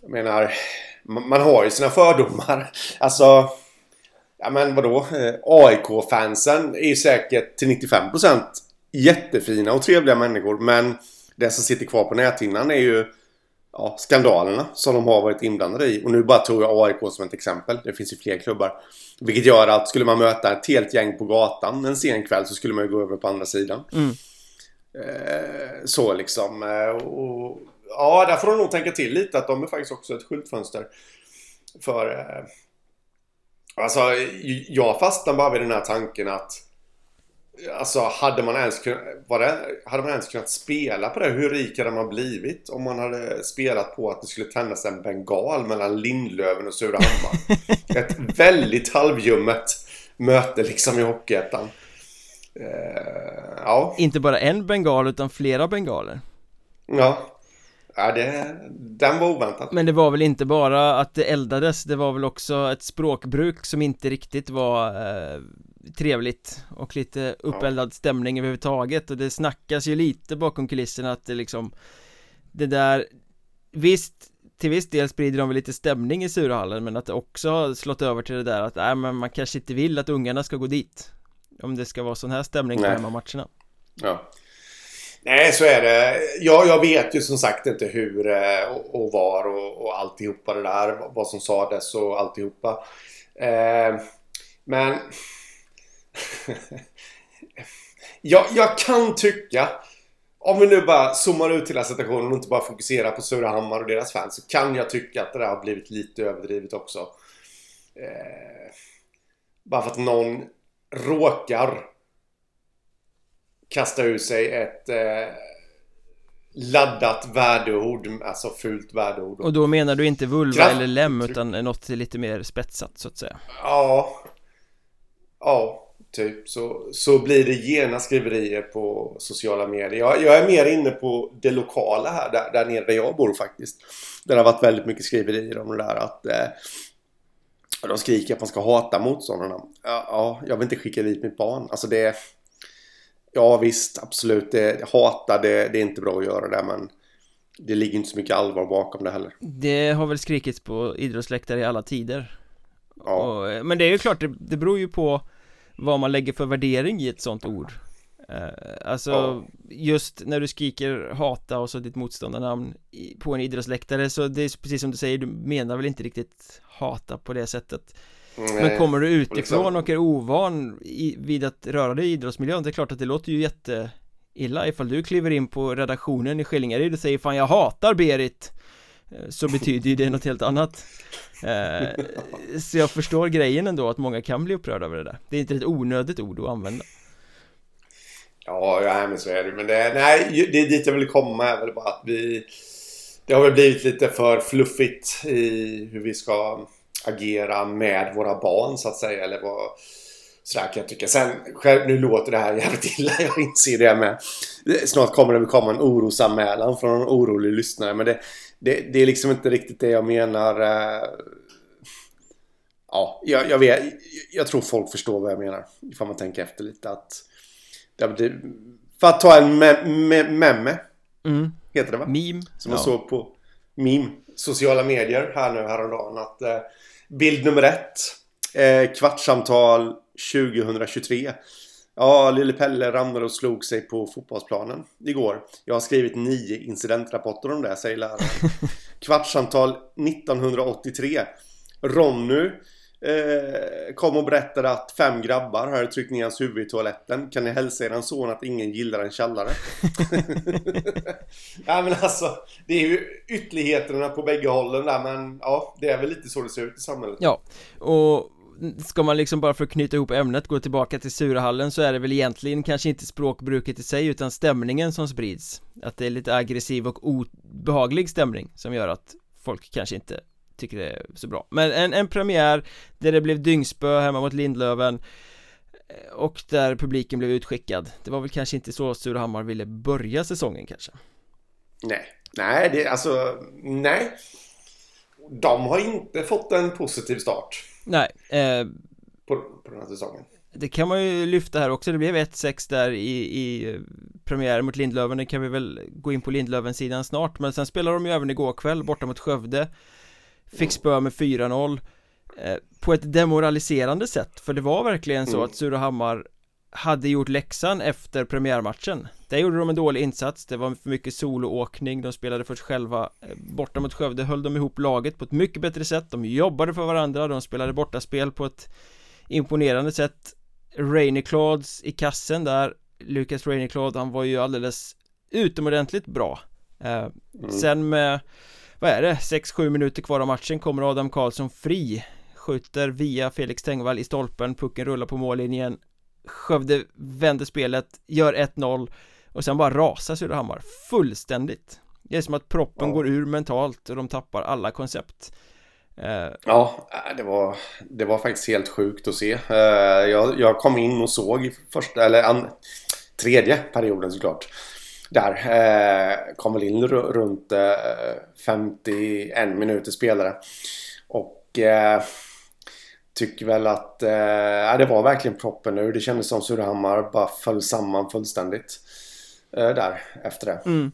Jag 0.00 0.10
menar, 0.10 0.52
man, 1.02 1.28
man 1.28 1.40
har 1.40 1.64
ju 1.64 1.70
sina 1.70 1.90
fördomar. 1.90 2.70
Alltså, 2.98 3.48
ja 4.38 4.50
men 4.50 4.74
vadå? 4.74 4.96
Eh, 4.98 5.34
AIK-fansen 5.42 6.74
är 6.74 6.88
ju 6.88 6.96
säkert 6.96 7.56
till 7.56 7.68
95% 7.68 8.40
jättefina 8.92 9.72
och 9.72 9.82
trevliga 9.82 10.14
människor. 10.14 10.58
Men 10.58 10.94
det 11.36 11.50
som 11.50 11.64
sitter 11.64 11.86
kvar 11.86 12.04
på 12.04 12.14
näthinnan 12.14 12.70
är 12.70 12.78
ju 12.78 13.06
ja, 13.74 13.94
skandalerna 13.98 14.66
som 14.74 14.94
de 14.94 15.04
har 15.06 15.22
varit 15.22 15.42
inblandade 15.42 15.86
i. 15.86 16.04
Och 16.04 16.10
nu 16.10 16.22
bara 16.22 16.38
tog 16.38 16.62
jag 16.62 16.88
AIK 16.88 17.12
som 17.12 17.26
ett 17.26 17.34
exempel. 17.34 17.80
Det 17.84 17.92
finns 17.92 18.12
ju 18.12 18.16
fler 18.16 18.38
klubbar. 18.38 18.80
Vilket 19.20 19.46
gör 19.46 19.68
att 19.68 19.88
skulle 19.88 20.04
man 20.04 20.18
möta 20.18 20.52
ett 20.52 20.66
helt 20.66 20.94
gäng 20.94 21.18
på 21.18 21.24
gatan 21.24 21.84
en 21.84 21.96
sen 21.96 22.26
kväll 22.26 22.46
så 22.46 22.54
skulle 22.54 22.74
man 22.74 22.84
ju 22.84 22.90
gå 22.90 23.02
över 23.02 23.16
på 23.16 23.28
andra 23.28 23.46
sidan. 23.46 23.84
Mm. 23.92 24.10
Eh, 24.98 25.84
så 25.84 26.12
liksom. 26.12 26.62
Eh, 26.62 27.06
och, 27.06 27.58
ja, 27.88 28.24
där 28.28 28.36
får 28.36 28.48
de 28.48 28.58
nog 28.58 28.70
tänka 28.70 28.92
till 28.92 29.14
lite 29.14 29.38
att 29.38 29.46
de 29.46 29.62
är 29.62 29.66
faktiskt 29.66 29.92
också 29.92 30.14
ett 30.14 30.24
skyltfönster. 30.24 30.86
För... 31.80 32.18
Eh, 32.18 32.44
alltså, 33.84 34.00
jag 34.68 34.98
fastnar 34.98 35.34
bara 35.34 35.50
vid 35.50 35.60
den 35.60 35.70
här 35.70 35.80
tanken 35.80 36.28
att 36.28 36.52
Alltså 37.78 38.00
hade 38.00 38.42
man 38.42 38.56
ens 38.56 38.78
kunnat, 38.78 39.00
var 39.26 39.38
det, 39.38 39.58
hade 39.84 40.02
man 40.02 40.12
ens 40.12 40.28
kunnat 40.28 40.50
spela 40.50 41.08
på 41.08 41.20
det? 41.20 41.30
Hur 41.30 41.50
rik 41.50 41.78
hade 41.78 41.90
man 41.90 42.08
blivit 42.08 42.68
om 42.68 42.82
man 42.82 42.98
hade 42.98 43.44
spelat 43.44 43.96
på 43.96 44.10
att 44.10 44.20
det 44.20 44.26
skulle 44.26 44.46
tändas 44.46 44.84
en 44.84 45.02
bengal 45.02 45.66
mellan 45.66 46.00
Lindlöven 46.00 46.66
och 46.66 46.74
Surahammar? 46.74 47.58
Ett 47.96 48.38
väldigt 48.38 48.94
halvljummet 48.94 49.64
möte 50.16 50.62
liksom 50.62 50.98
i 50.98 51.02
Hockeyettan. 51.02 51.68
Uh, 52.60 52.66
ja. 53.64 53.94
Inte 53.98 54.20
bara 54.20 54.38
en 54.38 54.66
bengal 54.66 55.08
utan 55.08 55.30
flera 55.30 55.68
bengaler. 55.68 56.20
Ja. 56.86 57.33
Ja, 57.96 58.12
det, 58.12 58.56
den 58.78 59.18
var 59.18 59.30
oväntad 59.30 59.68
Men 59.72 59.86
det 59.86 59.92
var 59.92 60.10
väl 60.10 60.22
inte 60.22 60.44
bara 60.44 61.00
att 61.00 61.14
det 61.14 61.24
eldades 61.24 61.84
Det 61.84 61.96
var 61.96 62.12
väl 62.12 62.24
också 62.24 62.72
ett 62.72 62.82
språkbruk 62.82 63.66
som 63.66 63.82
inte 63.82 64.10
riktigt 64.10 64.50
var 64.50 64.88
eh, 64.88 65.40
trevligt 65.96 66.64
och 66.70 66.96
lite 66.96 67.36
uppeldad 67.38 67.92
stämning 67.92 68.38
överhuvudtaget. 68.38 69.10
Och 69.10 69.16
det 69.16 69.30
snackas 69.30 69.86
ju 69.86 69.96
lite 69.96 70.36
bakom 70.36 70.68
kulisserna 70.68 71.12
att 71.12 71.26
det 71.26 71.34
liksom 71.34 71.72
Det 72.52 72.66
där 72.66 73.06
Visst 73.72 74.30
till 74.58 74.70
viss 74.70 74.90
del 74.90 75.08
sprider 75.08 75.38
de 75.38 75.48
väl 75.48 75.54
lite 75.54 75.72
stämning 75.72 76.24
i 76.24 76.28
Surahallen 76.28 76.84
men 76.84 76.96
att 76.96 77.06
det 77.06 77.12
också 77.12 77.50
har 77.50 77.74
slått 77.74 78.02
över 78.02 78.22
till 78.22 78.34
det 78.34 78.42
där 78.42 78.62
att 78.62 78.74
nej 78.74 78.94
men 78.94 79.16
man 79.16 79.30
kanske 79.30 79.58
inte 79.58 79.74
vill 79.74 79.98
att 79.98 80.08
ungarna 80.08 80.42
ska 80.42 80.56
gå 80.56 80.66
dit. 80.66 81.12
Om 81.62 81.76
det 81.76 81.84
ska 81.84 82.02
vara 82.02 82.14
sån 82.14 82.30
här 82.30 82.42
stämning 82.42 82.78
på 82.78 82.86
hemmamatcherna 82.86 83.48
Ja 83.94 84.30
Nej, 85.24 85.52
så 85.52 85.64
är 85.64 85.82
det. 85.82 86.20
Ja, 86.40 86.64
jag 86.66 86.80
vet 86.80 87.14
ju 87.14 87.20
som 87.20 87.38
sagt 87.38 87.66
inte 87.66 87.86
hur 87.86 88.26
eh, 88.26 88.64
och, 88.72 88.94
och 88.94 89.12
var 89.12 89.46
och, 89.46 89.82
och 89.82 89.98
alltihopa 89.98 90.54
det 90.54 90.62
där. 90.62 91.10
Vad 91.14 91.26
som 91.26 91.40
sades 91.40 91.94
och 91.94 92.20
alltihopa. 92.20 92.84
Eh, 93.34 94.00
men 94.64 94.98
jag, 98.20 98.44
jag 98.54 98.78
kan 98.78 99.14
tycka 99.14 99.68
om 100.38 100.60
vi 100.60 100.66
nu 100.66 100.80
bara 100.80 101.14
zoomar 101.14 101.50
ut 101.50 101.70
hela 101.70 101.84
situationen 101.84 102.26
och 102.26 102.36
inte 102.36 102.48
bara 102.48 102.64
fokuserar 102.64 103.10
på 103.10 103.22
Surahammar 103.22 103.80
och 103.80 103.86
deras 103.86 104.12
fans 104.12 104.36
så 104.36 104.42
kan 104.46 104.74
jag 104.74 104.90
tycka 104.90 105.22
att 105.22 105.32
det 105.32 105.38
där 105.38 105.46
har 105.46 105.60
blivit 105.60 105.90
lite 105.90 106.22
överdrivet 106.22 106.72
också. 106.72 106.98
Eh, 107.94 108.72
bara 109.62 109.82
för 109.82 109.90
att 109.90 109.98
någon 109.98 110.44
råkar 110.94 111.93
kasta 113.74 114.02
ur 114.02 114.18
sig 114.18 114.52
ett 114.52 114.88
eh, 114.88 115.34
laddat 116.54 117.28
värdeord, 117.34 118.08
alltså 118.22 118.50
fult 118.50 118.94
värdeord. 118.94 119.40
Och 119.40 119.52
då 119.52 119.66
menar 119.66 119.94
du 119.94 120.06
inte 120.06 120.26
vulva 120.26 120.56
Kraft... 120.56 120.76
eller 120.76 120.86
lem 120.86 121.20
utan 121.20 121.50
något 121.50 121.88
lite 121.88 122.18
mer 122.18 122.42
spetsat 122.42 122.98
så 122.98 123.08
att 123.08 123.16
säga? 123.16 123.40
Ja. 123.62 124.20
Ja. 125.40 125.80
Typ 126.12 126.48
så, 126.48 126.88
så 126.92 127.18
blir 127.18 127.44
det 127.44 127.52
gena 127.52 128.00
skriverier 128.00 128.62
på 128.62 129.16
sociala 129.18 129.66
medier. 129.66 130.00
Jag, 130.00 130.22
jag, 130.22 130.38
är 130.38 130.46
mer 130.46 130.66
inne 130.66 130.90
på 130.90 131.32
det 131.42 131.50
lokala 131.50 132.10
här, 132.10 132.32
där, 132.32 132.52
där 132.52 132.66
nere 132.66 132.84
där 132.84 132.94
jag 132.94 133.16
bor 133.16 133.34
faktiskt. 133.34 133.80
Där 134.24 134.34
det 134.34 134.40
har 134.42 134.52
varit 134.52 134.62
väldigt 134.62 134.86
mycket 134.86 135.04
skriverier 135.04 135.58
om 135.58 135.68
det 135.68 135.76
där 135.76 135.94
att 135.94 136.26
eh, 136.26 136.46
de 137.88 137.98
skriker 137.98 138.34
att 138.34 138.40
man 138.40 138.48
ska 138.48 138.60
hata 138.60 138.98
motståndarna. 138.98 139.54
Ja, 139.82 140.06
ja, 140.08 140.42
jag 140.46 140.56
vill 140.56 140.62
inte 140.64 140.76
skicka 140.76 141.02
dit 141.02 141.22
mitt 141.22 141.36
barn. 141.36 141.68
Alltså 141.70 141.86
det... 141.86 142.16
Ja 143.34 143.58
visst, 143.58 144.02
absolut. 144.02 144.52
Det, 144.52 144.88
hata, 144.92 145.38
det, 145.38 145.68
det 145.68 145.78
är 145.78 145.82
inte 145.82 146.00
bra 146.00 146.18
att 146.18 146.24
göra 146.24 146.48
det 146.48 146.64
men 146.66 146.90
det 147.58 147.74
ligger 147.74 147.94
inte 147.94 148.08
så 148.08 148.16
mycket 148.16 148.36
allvar 148.36 148.66
bakom 148.66 149.04
det 149.04 149.10
heller. 149.10 149.34
Det 149.40 149.90
har 149.90 150.06
väl 150.06 150.18
skrikits 150.18 150.60
på 150.60 150.96
idrottsläktare 150.96 151.60
i 151.60 151.64
alla 151.64 151.82
tider. 151.82 152.38
Ja. 153.04 153.12
Och, 153.12 153.66
men 153.66 153.78
det 153.78 153.84
är 153.84 153.90
ju 153.90 153.98
klart, 153.98 154.20
det, 154.20 154.34
det 154.40 154.56
beror 154.56 154.78
ju 154.78 154.88
på 154.88 155.20
vad 155.78 156.00
man 156.00 156.12
lägger 156.12 156.32
för 156.32 156.46
värdering 156.46 157.00
i 157.00 157.08
ett 157.08 157.20
sånt 157.20 157.44
ord 157.44 157.72
eh, 158.28 158.90
Alltså 158.90 159.10
ja. 159.10 159.44
just 159.70 160.22
när 160.26 160.40
du 160.40 160.48
skriker 160.48 161.10
hata 161.14 161.58
och 161.58 161.70
så 161.70 161.78
ditt 161.78 161.96
motståndarnamn 161.96 162.74
på 163.18 163.34
en 163.34 163.40
idrottsläktare 163.40 164.10
så 164.10 164.28
det 164.28 164.42
är 164.42 164.62
precis 164.62 164.80
som 164.80 164.90
du 164.90 164.96
säger, 164.96 165.18
du 165.18 165.26
menar 165.26 165.76
väl 165.76 165.86
inte 165.86 166.02
riktigt 166.02 166.62
hata 166.64 167.18
på 167.18 167.32
det 167.32 167.46
sättet 167.46 167.94
Nej, 168.36 168.62
Men 168.62 168.78
kommer 168.78 169.00
du 169.00 169.08
utifrån 169.08 169.36
liksom... 169.36 169.76
och 169.76 169.90
är 169.90 169.96
ovan 169.96 170.78
i, 170.82 171.16
vid 171.18 171.44
att 171.44 171.66
röra 171.66 171.94
dig 171.94 172.06
i 172.06 172.12
idrottsmiljön, 172.12 172.62
det 172.62 172.70
är 172.70 172.72
klart 172.72 172.92
att 172.92 172.98
det 172.98 173.04
låter 173.04 173.32
ju 173.32 173.40
jätte 173.40 173.90
illa 174.34 174.68
ifall 174.68 174.88
du 174.88 175.02
kliver 175.02 175.30
in 175.30 175.48
på 175.48 175.74
redaktionen 175.74 176.40
i 176.40 176.44
Skillingaryd 176.44 176.92
och 176.92 176.98
säger 176.98 177.18
fan 177.18 177.36
jag 177.36 177.46
hatar 177.46 177.94
Berit. 177.94 178.52
Eh, 179.10 179.28
så 179.28 179.48
betyder 179.48 179.90
ju 179.90 179.96
det 179.96 180.10
något 180.10 180.24
helt 180.24 180.42
annat. 180.42 180.86
Eh, 181.42 182.04
Så 182.60 182.78
jag 182.78 182.90
förstår 182.90 183.28
grejen 183.28 183.66
ändå 183.66 183.88
att 183.88 183.98
många 183.98 184.22
kan 184.22 184.44
bli 184.44 184.54
upprörda 184.54 184.86
över 184.86 184.96
det 184.96 185.04
där. 185.04 185.18
Det 185.28 185.36
är 185.36 185.40
inte 185.40 185.54
ett 185.54 185.64
onödigt 185.64 186.20
ord 186.20 186.40
att 186.40 186.48
använda. 186.48 186.84
Ja, 188.46 188.82
ja 188.82 189.06
men 189.08 189.18
så 189.18 189.30
är 189.30 189.44
det 189.44 189.52
Men 189.52 189.66
det, 189.66 189.92
nej, 189.94 190.48
det 190.52 190.60
är 190.60 190.68
dit 190.68 190.86
jag 190.86 190.94
vill 190.94 191.08
komma. 191.08 191.48
Är 191.48 191.60
väl 191.60 191.74
bara 191.74 191.88
att 191.88 192.02
vi 192.04 192.46
Det 193.26 193.34
har 193.34 193.42
väl 193.42 193.52
blivit 193.52 193.84
lite 193.84 194.08
för 194.08 194.40
fluffigt 194.40 195.24
i 195.24 195.88
hur 195.92 196.00
vi 196.00 196.14
ska 196.14 196.66
agera 197.08 197.64
med 197.64 198.14
våra 198.14 198.40
barn 198.40 198.78
så 198.78 198.88
att 198.88 198.96
säga 198.96 199.24
Eller 199.24 199.40
vad 199.42 199.70
Sådär 200.46 200.66
kan 200.66 200.80
jag 200.80 200.88
tycka. 200.88 201.08
Sen, 201.08 201.30
själv, 201.54 201.86
nu 201.86 201.98
låter 201.98 202.32
det 202.32 202.38
här 202.38 202.54
jävligt 202.54 202.98
illa, 202.98 203.12
jag 203.18 203.38
inser 203.38 203.78
det 203.78 203.96
med. 203.96 204.18
Snart 204.88 205.12
kommer 205.12 205.34
det 205.34 205.46
komma 205.46 205.70
en 205.70 205.80
orosanmälan 205.80 206.76
från 206.76 207.00
en 207.00 207.08
orolig 207.08 207.52
lyssnare. 207.52 207.94
Men 207.94 208.06
det, 208.06 208.20
det, 208.58 208.80
det 208.92 209.02
är 209.02 209.06
liksom 209.06 209.30
inte 209.30 209.50
riktigt 209.50 209.80
det 209.80 209.88
jag 209.88 210.04
menar. 210.04 210.60
Eh, 210.60 211.02
ja, 212.90 213.22
jag, 213.24 213.50
jag, 213.50 213.58
vet, 213.58 213.82
jag 214.32 214.46
tror 214.46 214.60
folk 214.60 214.90
förstår 214.90 215.20
vad 215.20 215.32
jag 215.32 215.38
menar. 215.38 215.66
Ifall 215.80 216.06
man 216.06 216.16
tänker 216.16 216.42
efter 216.42 216.64
lite 216.64 216.90
att... 216.90 217.12
För 219.00 219.06
att 219.06 219.20
ta 219.20 219.36
en 219.36 219.58
me, 219.58 219.84
me, 219.86 220.22
memme. 220.22 220.78
Mm. 221.24 221.50
Heter 221.72 221.92
det 221.92 221.98
va? 221.98 222.06
Meme. 222.06 222.42
Som 222.58 222.70
man 222.70 222.78
såg 222.78 223.08
på 223.08 223.28
meme. 223.74 224.08
Sociala 224.36 224.82
medier 224.82 225.32
här 225.34 225.52
nu 225.52 225.60
häromdagen. 225.60 226.18
Att, 226.18 226.42
eh, 226.42 226.60
bild 227.08 227.44
nummer 227.44 227.62
ett. 227.62 228.00
Eh, 228.54 228.92
kvartssamtal 228.92 229.94
2023. 230.32 231.32
Ja, 231.96 232.30
lille 232.30 232.52
Pelle 232.52 232.92
ramlade 232.92 233.24
och 233.24 233.32
slog 233.32 233.64
sig 233.64 233.80
på 233.80 234.06
fotbollsplanen 234.06 234.84
igår. 235.04 235.44
Jag 235.64 235.74
har 235.74 235.80
skrivit 235.80 236.16
nio 236.16 236.58
incidentrapporter 236.58 237.52
om 237.52 237.62
det, 237.62 237.76
säger 237.76 237.96
läraren. 237.96 238.50
Kvartssamtal 239.00 239.70
1983. 239.70 241.20
Ronny 241.82 242.50
eh, 243.04 243.94
kom 243.94 244.16
och 244.16 244.24
berättade 244.24 244.70
att 244.70 244.92
fem 244.96 245.22
grabbar 245.22 245.66
hade 245.66 245.86
tryckt 245.86 246.10
ner 246.10 246.22
hans 246.22 246.40
huvud 246.40 246.66
i 246.66 246.70
toaletten. 246.70 247.30
Kan 247.30 247.44
ni 247.44 247.50
hälsa 247.50 247.84
er 247.84 248.00
son 248.00 248.30
att 248.30 248.42
ingen 248.42 248.72
gillar 248.72 249.04
en 249.04 249.10
källare? 249.10 249.50
ja 251.66 251.82
men 251.82 251.94
alltså, 252.00 252.36
det 252.66 252.74
är 252.74 252.88
ju 252.88 253.00
ytterligheterna 253.28 254.08
på 254.08 254.22
bägge 254.22 254.48
hållen 254.48 254.86
där 254.86 255.02
men 255.02 255.38
ja, 255.42 255.74
det 255.80 255.88
är 255.88 255.98
väl 255.98 256.08
lite 256.08 256.28
så 256.28 256.42
det 256.42 256.48
ser 256.48 256.66
ut 256.66 256.78
i 256.78 256.80
samhället. 256.80 257.18
Ja, 257.20 257.40
och 257.78 258.30
ska 258.86 259.02
man 259.02 259.16
liksom 259.16 259.40
bara 259.40 259.54
för 259.54 259.64
att 259.64 259.70
knyta 259.70 259.96
ihop 259.96 260.10
ämnet 260.10 260.48
gå 260.48 260.60
tillbaka 260.60 260.98
till 260.98 261.12
Surahallen 261.12 261.70
så 261.70 261.82
är 261.82 261.92
det 261.92 261.98
väl 261.98 262.12
egentligen 262.12 262.62
kanske 262.62 262.88
inte 262.88 263.06
språkbruket 263.06 263.78
i 263.78 263.82
sig 263.82 264.06
utan 264.06 264.30
stämningen 264.30 264.92
som 264.92 265.08
sprids 265.08 265.62
Att 265.82 265.96
det 265.96 266.06
är 266.06 266.10
lite 266.10 266.34
aggressiv 266.34 266.86
och 266.86 267.08
obehaglig 267.08 268.10
stämning 268.10 268.50
som 268.54 268.74
gör 268.74 268.88
att 268.88 269.14
folk 269.44 269.70
kanske 269.70 269.94
inte 269.94 270.20
tycker 270.56 270.76
det 270.76 270.90
är 270.90 271.06
så 271.14 271.28
bra. 271.28 271.46
Men 271.50 271.72
en, 271.72 271.92
en 271.92 272.08
premiär 272.08 272.64
där 272.98 273.12
det 273.12 273.20
blev 273.20 273.42
dyngspö 273.42 274.00
hemma 274.00 274.20
mot 274.20 274.32
Lindlöven 274.32 275.02
eh, 275.88 276.14
och 276.14 276.42
där 276.48 276.76
publiken 276.76 277.18
blev 277.18 277.30
utskickad. 277.30 277.90
Det 278.04 278.10
var 278.10 278.20
väl 278.20 278.30
kanske 278.30 278.56
inte 278.56 278.72
så 278.72 278.94
Surahammar 278.94 279.42
ville 279.42 279.66
börja 279.66 280.24
säsongen 280.24 280.66
kanske? 280.66 280.92
Nej, 281.82 282.06
nej 282.36 282.70
det 282.72 282.86
alltså, 282.86 283.38
nej. 283.62 284.10
De 285.30 285.60
har 285.60 285.78
inte 285.78 286.22
fått 286.22 286.52
en 286.52 286.70
positiv 286.70 287.18
start. 287.18 287.64
Nej 287.84 288.10
eh, 288.28 288.66
på, 289.28 289.36
på 289.36 289.70
den 289.70 289.80
här 289.80 289.88
säsongen. 289.88 290.24
Det 290.56 290.68
kan 290.68 290.88
man 290.88 291.04
ju 291.04 291.26
lyfta 291.26 291.58
här 291.58 291.70
också, 291.70 291.92
det 291.92 291.98
blev 291.98 292.14
1-6 292.14 292.70
där 292.70 292.90
i, 292.90 293.38
i 293.40 293.76
premiären 294.24 294.64
mot 294.64 294.76
Lindlöven. 294.76 295.18
Det 295.18 295.26
kan 295.26 295.42
vi 295.42 295.48
väl 295.48 295.80
gå 295.92 296.12
in 296.12 296.20
på 296.20 296.30
Lindlöven-sidan 296.30 297.04
snart. 297.04 297.38
Men 297.38 297.52
sen 297.52 297.66
spelar 297.66 297.92
de 297.92 298.06
ju 298.06 298.12
även 298.12 298.30
igår 298.30 298.52
kväll 298.52 298.84
borta 298.84 299.06
mot 299.06 299.18
Skövde 299.18 299.68
Fick 300.52 300.72
spö 300.72 301.00
med 301.00 301.12
4-0 301.12 301.80
eh, 302.38 302.56
På 302.80 302.94
ett 302.94 303.12
demoraliserande 303.12 304.06
sätt 304.06 304.40
För 304.40 304.52
det 304.52 304.60
var 304.60 304.84
verkligen 304.84 305.26
så 305.26 305.36
mm. 305.36 305.44
att 305.44 305.54
Surahammar 305.54 306.26
hade 306.70 307.08
gjort 307.08 307.28
läxan 307.28 307.80
efter 307.80 308.24
premiärmatchen 308.24 309.08
Där 309.28 309.38
gjorde 309.38 309.58
de 309.58 309.68
en 309.68 309.74
dålig 309.74 310.00
insats, 310.00 310.46
det 310.46 310.56
var 310.56 310.74
för 310.74 310.90
mycket 310.90 311.14
soloåkning, 311.14 312.02
de 312.02 312.12
spelade 312.12 312.44
först 312.44 312.62
själva 312.62 313.10
eh, 313.20 313.28
Borta 313.36 313.80
mot 313.80 313.94
Skövde 313.94 314.24
höll 314.24 314.42
de 314.42 314.56
ihop 314.56 314.78
laget 314.78 315.18
på 315.18 315.24
ett 315.24 315.32
mycket 315.32 315.62
bättre 315.62 315.84
sätt, 315.84 316.10
de 316.10 316.24
jobbade 316.24 316.74
för 316.74 316.86
varandra, 316.86 317.28
de 317.28 317.40
spelade 317.40 317.72
bortaspel 317.72 318.32
på 318.32 318.46
ett 318.46 318.68
imponerande 319.28 319.92
sätt 319.92 320.34
Rainy 320.76 321.22
Claudes 321.22 321.84
i 321.84 321.92
kassen 321.92 322.44
där 322.44 322.74
Lucas 322.98 323.46
Rainy 323.46 323.68
Claude, 323.68 323.98
han 323.98 324.10
var 324.10 324.24
ju 324.24 324.38
alldeles 324.38 324.96
utomordentligt 325.30 326.06
bra 326.06 326.40
eh, 326.80 327.08
mm. 327.34 327.50
Sen 327.50 327.88
med, 327.88 328.20
vad 328.84 328.92
är 328.92 329.02
det, 329.02 329.14
6-7 329.14 329.70
minuter 329.70 330.02
kvar 330.02 330.20
av 330.20 330.26
matchen. 330.26 330.58
Kommer 330.58 330.90
Adam 330.90 331.10
Karlsson 331.10 331.50
fri? 331.50 332.04
Skjuter 332.34 332.88
via 332.88 333.30
Felix 333.30 333.62
Tengvall 333.62 333.98
i 333.98 334.04
stolpen, 334.04 334.54
pucken 334.54 334.84
rullar 334.84 335.06
på 335.06 335.16
mållinjen. 335.16 335.78
Skövde 336.26 336.82
vänder 336.94 337.44
spelet, 337.44 337.86
gör 338.06 338.34
1-0 338.34 338.90
och 339.32 339.44
sen 339.44 339.56
bara 339.56 339.74
rasar 339.74 340.14
Surahammar 340.14 340.62
fullständigt. 340.90 341.80
Det 342.02 342.16
är 342.16 342.20
som 342.20 342.34
att 342.34 342.48
proppen 342.48 342.88
ja. 342.88 342.94
går 342.94 343.08
ur 343.08 343.26
mentalt 343.26 343.90
och 343.90 343.96
de 343.96 344.08
tappar 344.08 344.42
alla 344.42 344.70
koncept. 344.70 345.34
Eh, 345.96 346.28
Ja, 346.44 346.88
det 347.16 347.22
var, 347.22 347.56
det 347.90 348.04
var 348.04 348.18
faktiskt 348.18 348.48
helt 348.48 348.68
sjukt 348.68 349.08
att 349.08 349.14
se. 349.14 349.32
Eh, 349.32 349.56
jag, 350.10 350.40
jag 350.40 350.58
kom 350.58 350.78
in 350.78 351.02
och 351.02 351.10
såg 351.10 351.46
i 351.46 351.52
första, 351.72 352.04
eller 352.04 352.22
an, 352.22 352.48
tredje 353.16 353.56
perioden 353.56 354.12
såklart 354.12 354.48
där 355.14 355.30
eh, 355.30 356.34
kom 356.36 356.52
väl 356.52 356.62
in 356.62 356.88
runt 356.88 357.52
51 358.46 359.56
minuter 359.56 359.90
spelare 359.90 360.34
och 361.08 361.58
tycker 363.14 363.46
väl 363.46 363.66
att 363.66 364.02
eh, 364.02 364.78
det 364.78 364.86
var 364.88 365.02
verkligen 365.02 365.38
proppen 365.38 365.74
nu. 365.74 365.92
Det 365.92 366.00
kändes 366.00 366.28
som 366.28 366.42
Surahammar 366.42 367.10
bara 367.12 367.28
föll 367.28 367.62
samman 367.62 368.10
fullständigt 368.10 368.80
eh, 369.56 369.68
där 369.68 370.02
efter 370.24 370.46
det. 370.46 370.62
Mm. 370.66 370.92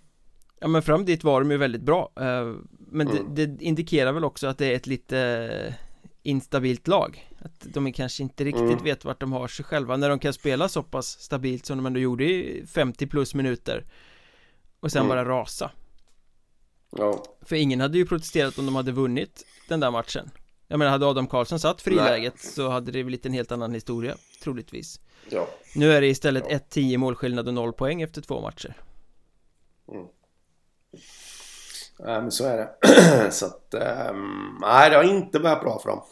Ja 0.60 0.68
men 0.68 0.82
fram 0.82 1.04
dit 1.04 1.24
var 1.24 1.40
de 1.40 1.50
ju 1.50 1.56
väldigt 1.56 1.82
bra 1.82 2.12
eh, 2.16 2.54
Men 2.78 3.08
mm. 3.08 3.34
det, 3.34 3.46
det, 3.46 3.64
indikerar 3.64 4.12
väl 4.12 4.24
också 4.24 4.46
att 4.46 4.58
det 4.58 4.66
är 4.66 4.76
ett 4.76 4.86
lite 4.86 5.74
instabilt 6.22 6.88
lag 6.88 7.28
Att 7.38 7.66
de 7.74 7.92
kanske 7.92 8.22
inte 8.22 8.44
riktigt 8.44 8.62
mm. 8.62 8.84
vet 8.84 9.04
vart 9.04 9.20
de 9.20 9.32
har 9.32 9.48
sig 9.48 9.64
själva 9.64 9.96
När 9.96 10.08
de 10.08 10.18
kan 10.18 10.32
spela 10.32 10.68
så 10.68 10.82
pass 10.82 11.06
stabilt 11.20 11.66
som 11.66 11.78
de 11.78 11.86
ändå 11.86 12.00
gjorde 12.00 12.24
i 12.24 12.66
50 12.66 13.06
plus 13.06 13.34
minuter 13.34 13.86
Och 14.80 14.92
sen 14.92 15.02
mm. 15.02 15.08
bara 15.08 15.24
rasa 15.24 15.70
Ja 16.96 17.24
För 17.42 17.56
ingen 17.56 17.80
hade 17.80 17.98
ju 17.98 18.06
protesterat 18.06 18.58
om 18.58 18.66
de 18.66 18.76
hade 18.76 18.92
vunnit 18.92 19.46
den 19.68 19.80
där 19.80 19.90
matchen 19.90 20.30
jag 20.66 20.78
menar 20.78 20.92
hade 20.92 21.06
Adam 21.06 21.26
Karlsson 21.26 21.60
satt 21.60 21.82
friläget 21.82 22.34
Nej. 22.36 22.52
så 22.52 22.68
hade 22.68 22.92
det 22.92 23.04
blivit 23.04 23.26
en 23.26 23.32
helt 23.32 23.52
annan 23.52 23.74
historia 23.74 24.16
Troligtvis 24.42 25.00
Ja 25.28 25.48
Nu 25.74 25.92
är 25.92 26.00
det 26.00 26.06
istället 26.06 26.44
ja. 26.50 26.58
1-10 26.58 26.96
målskillnad 26.96 27.48
och 27.48 27.54
0 27.54 27.72
poäng 27.72 28.02
efter 28.02 28.22
två 28.22 28.40
matcher 28.40 28.76
mm. 29.92 30.06
Men 32.04 32.30
så 32.30 32.44
är 32.44 32.56
det. 32.56 32.70
Så 33.32 33.46
att 33.46 33.74
um, 34.10 34.58
Nej 34.60 34.90
det 34.90 34.96
har 34.96 35.04
inte 35.04 35.40
börjat 35.40 35.60
bra 35.60 35.78
för 35.78 35.88
dem. 35.88 36.02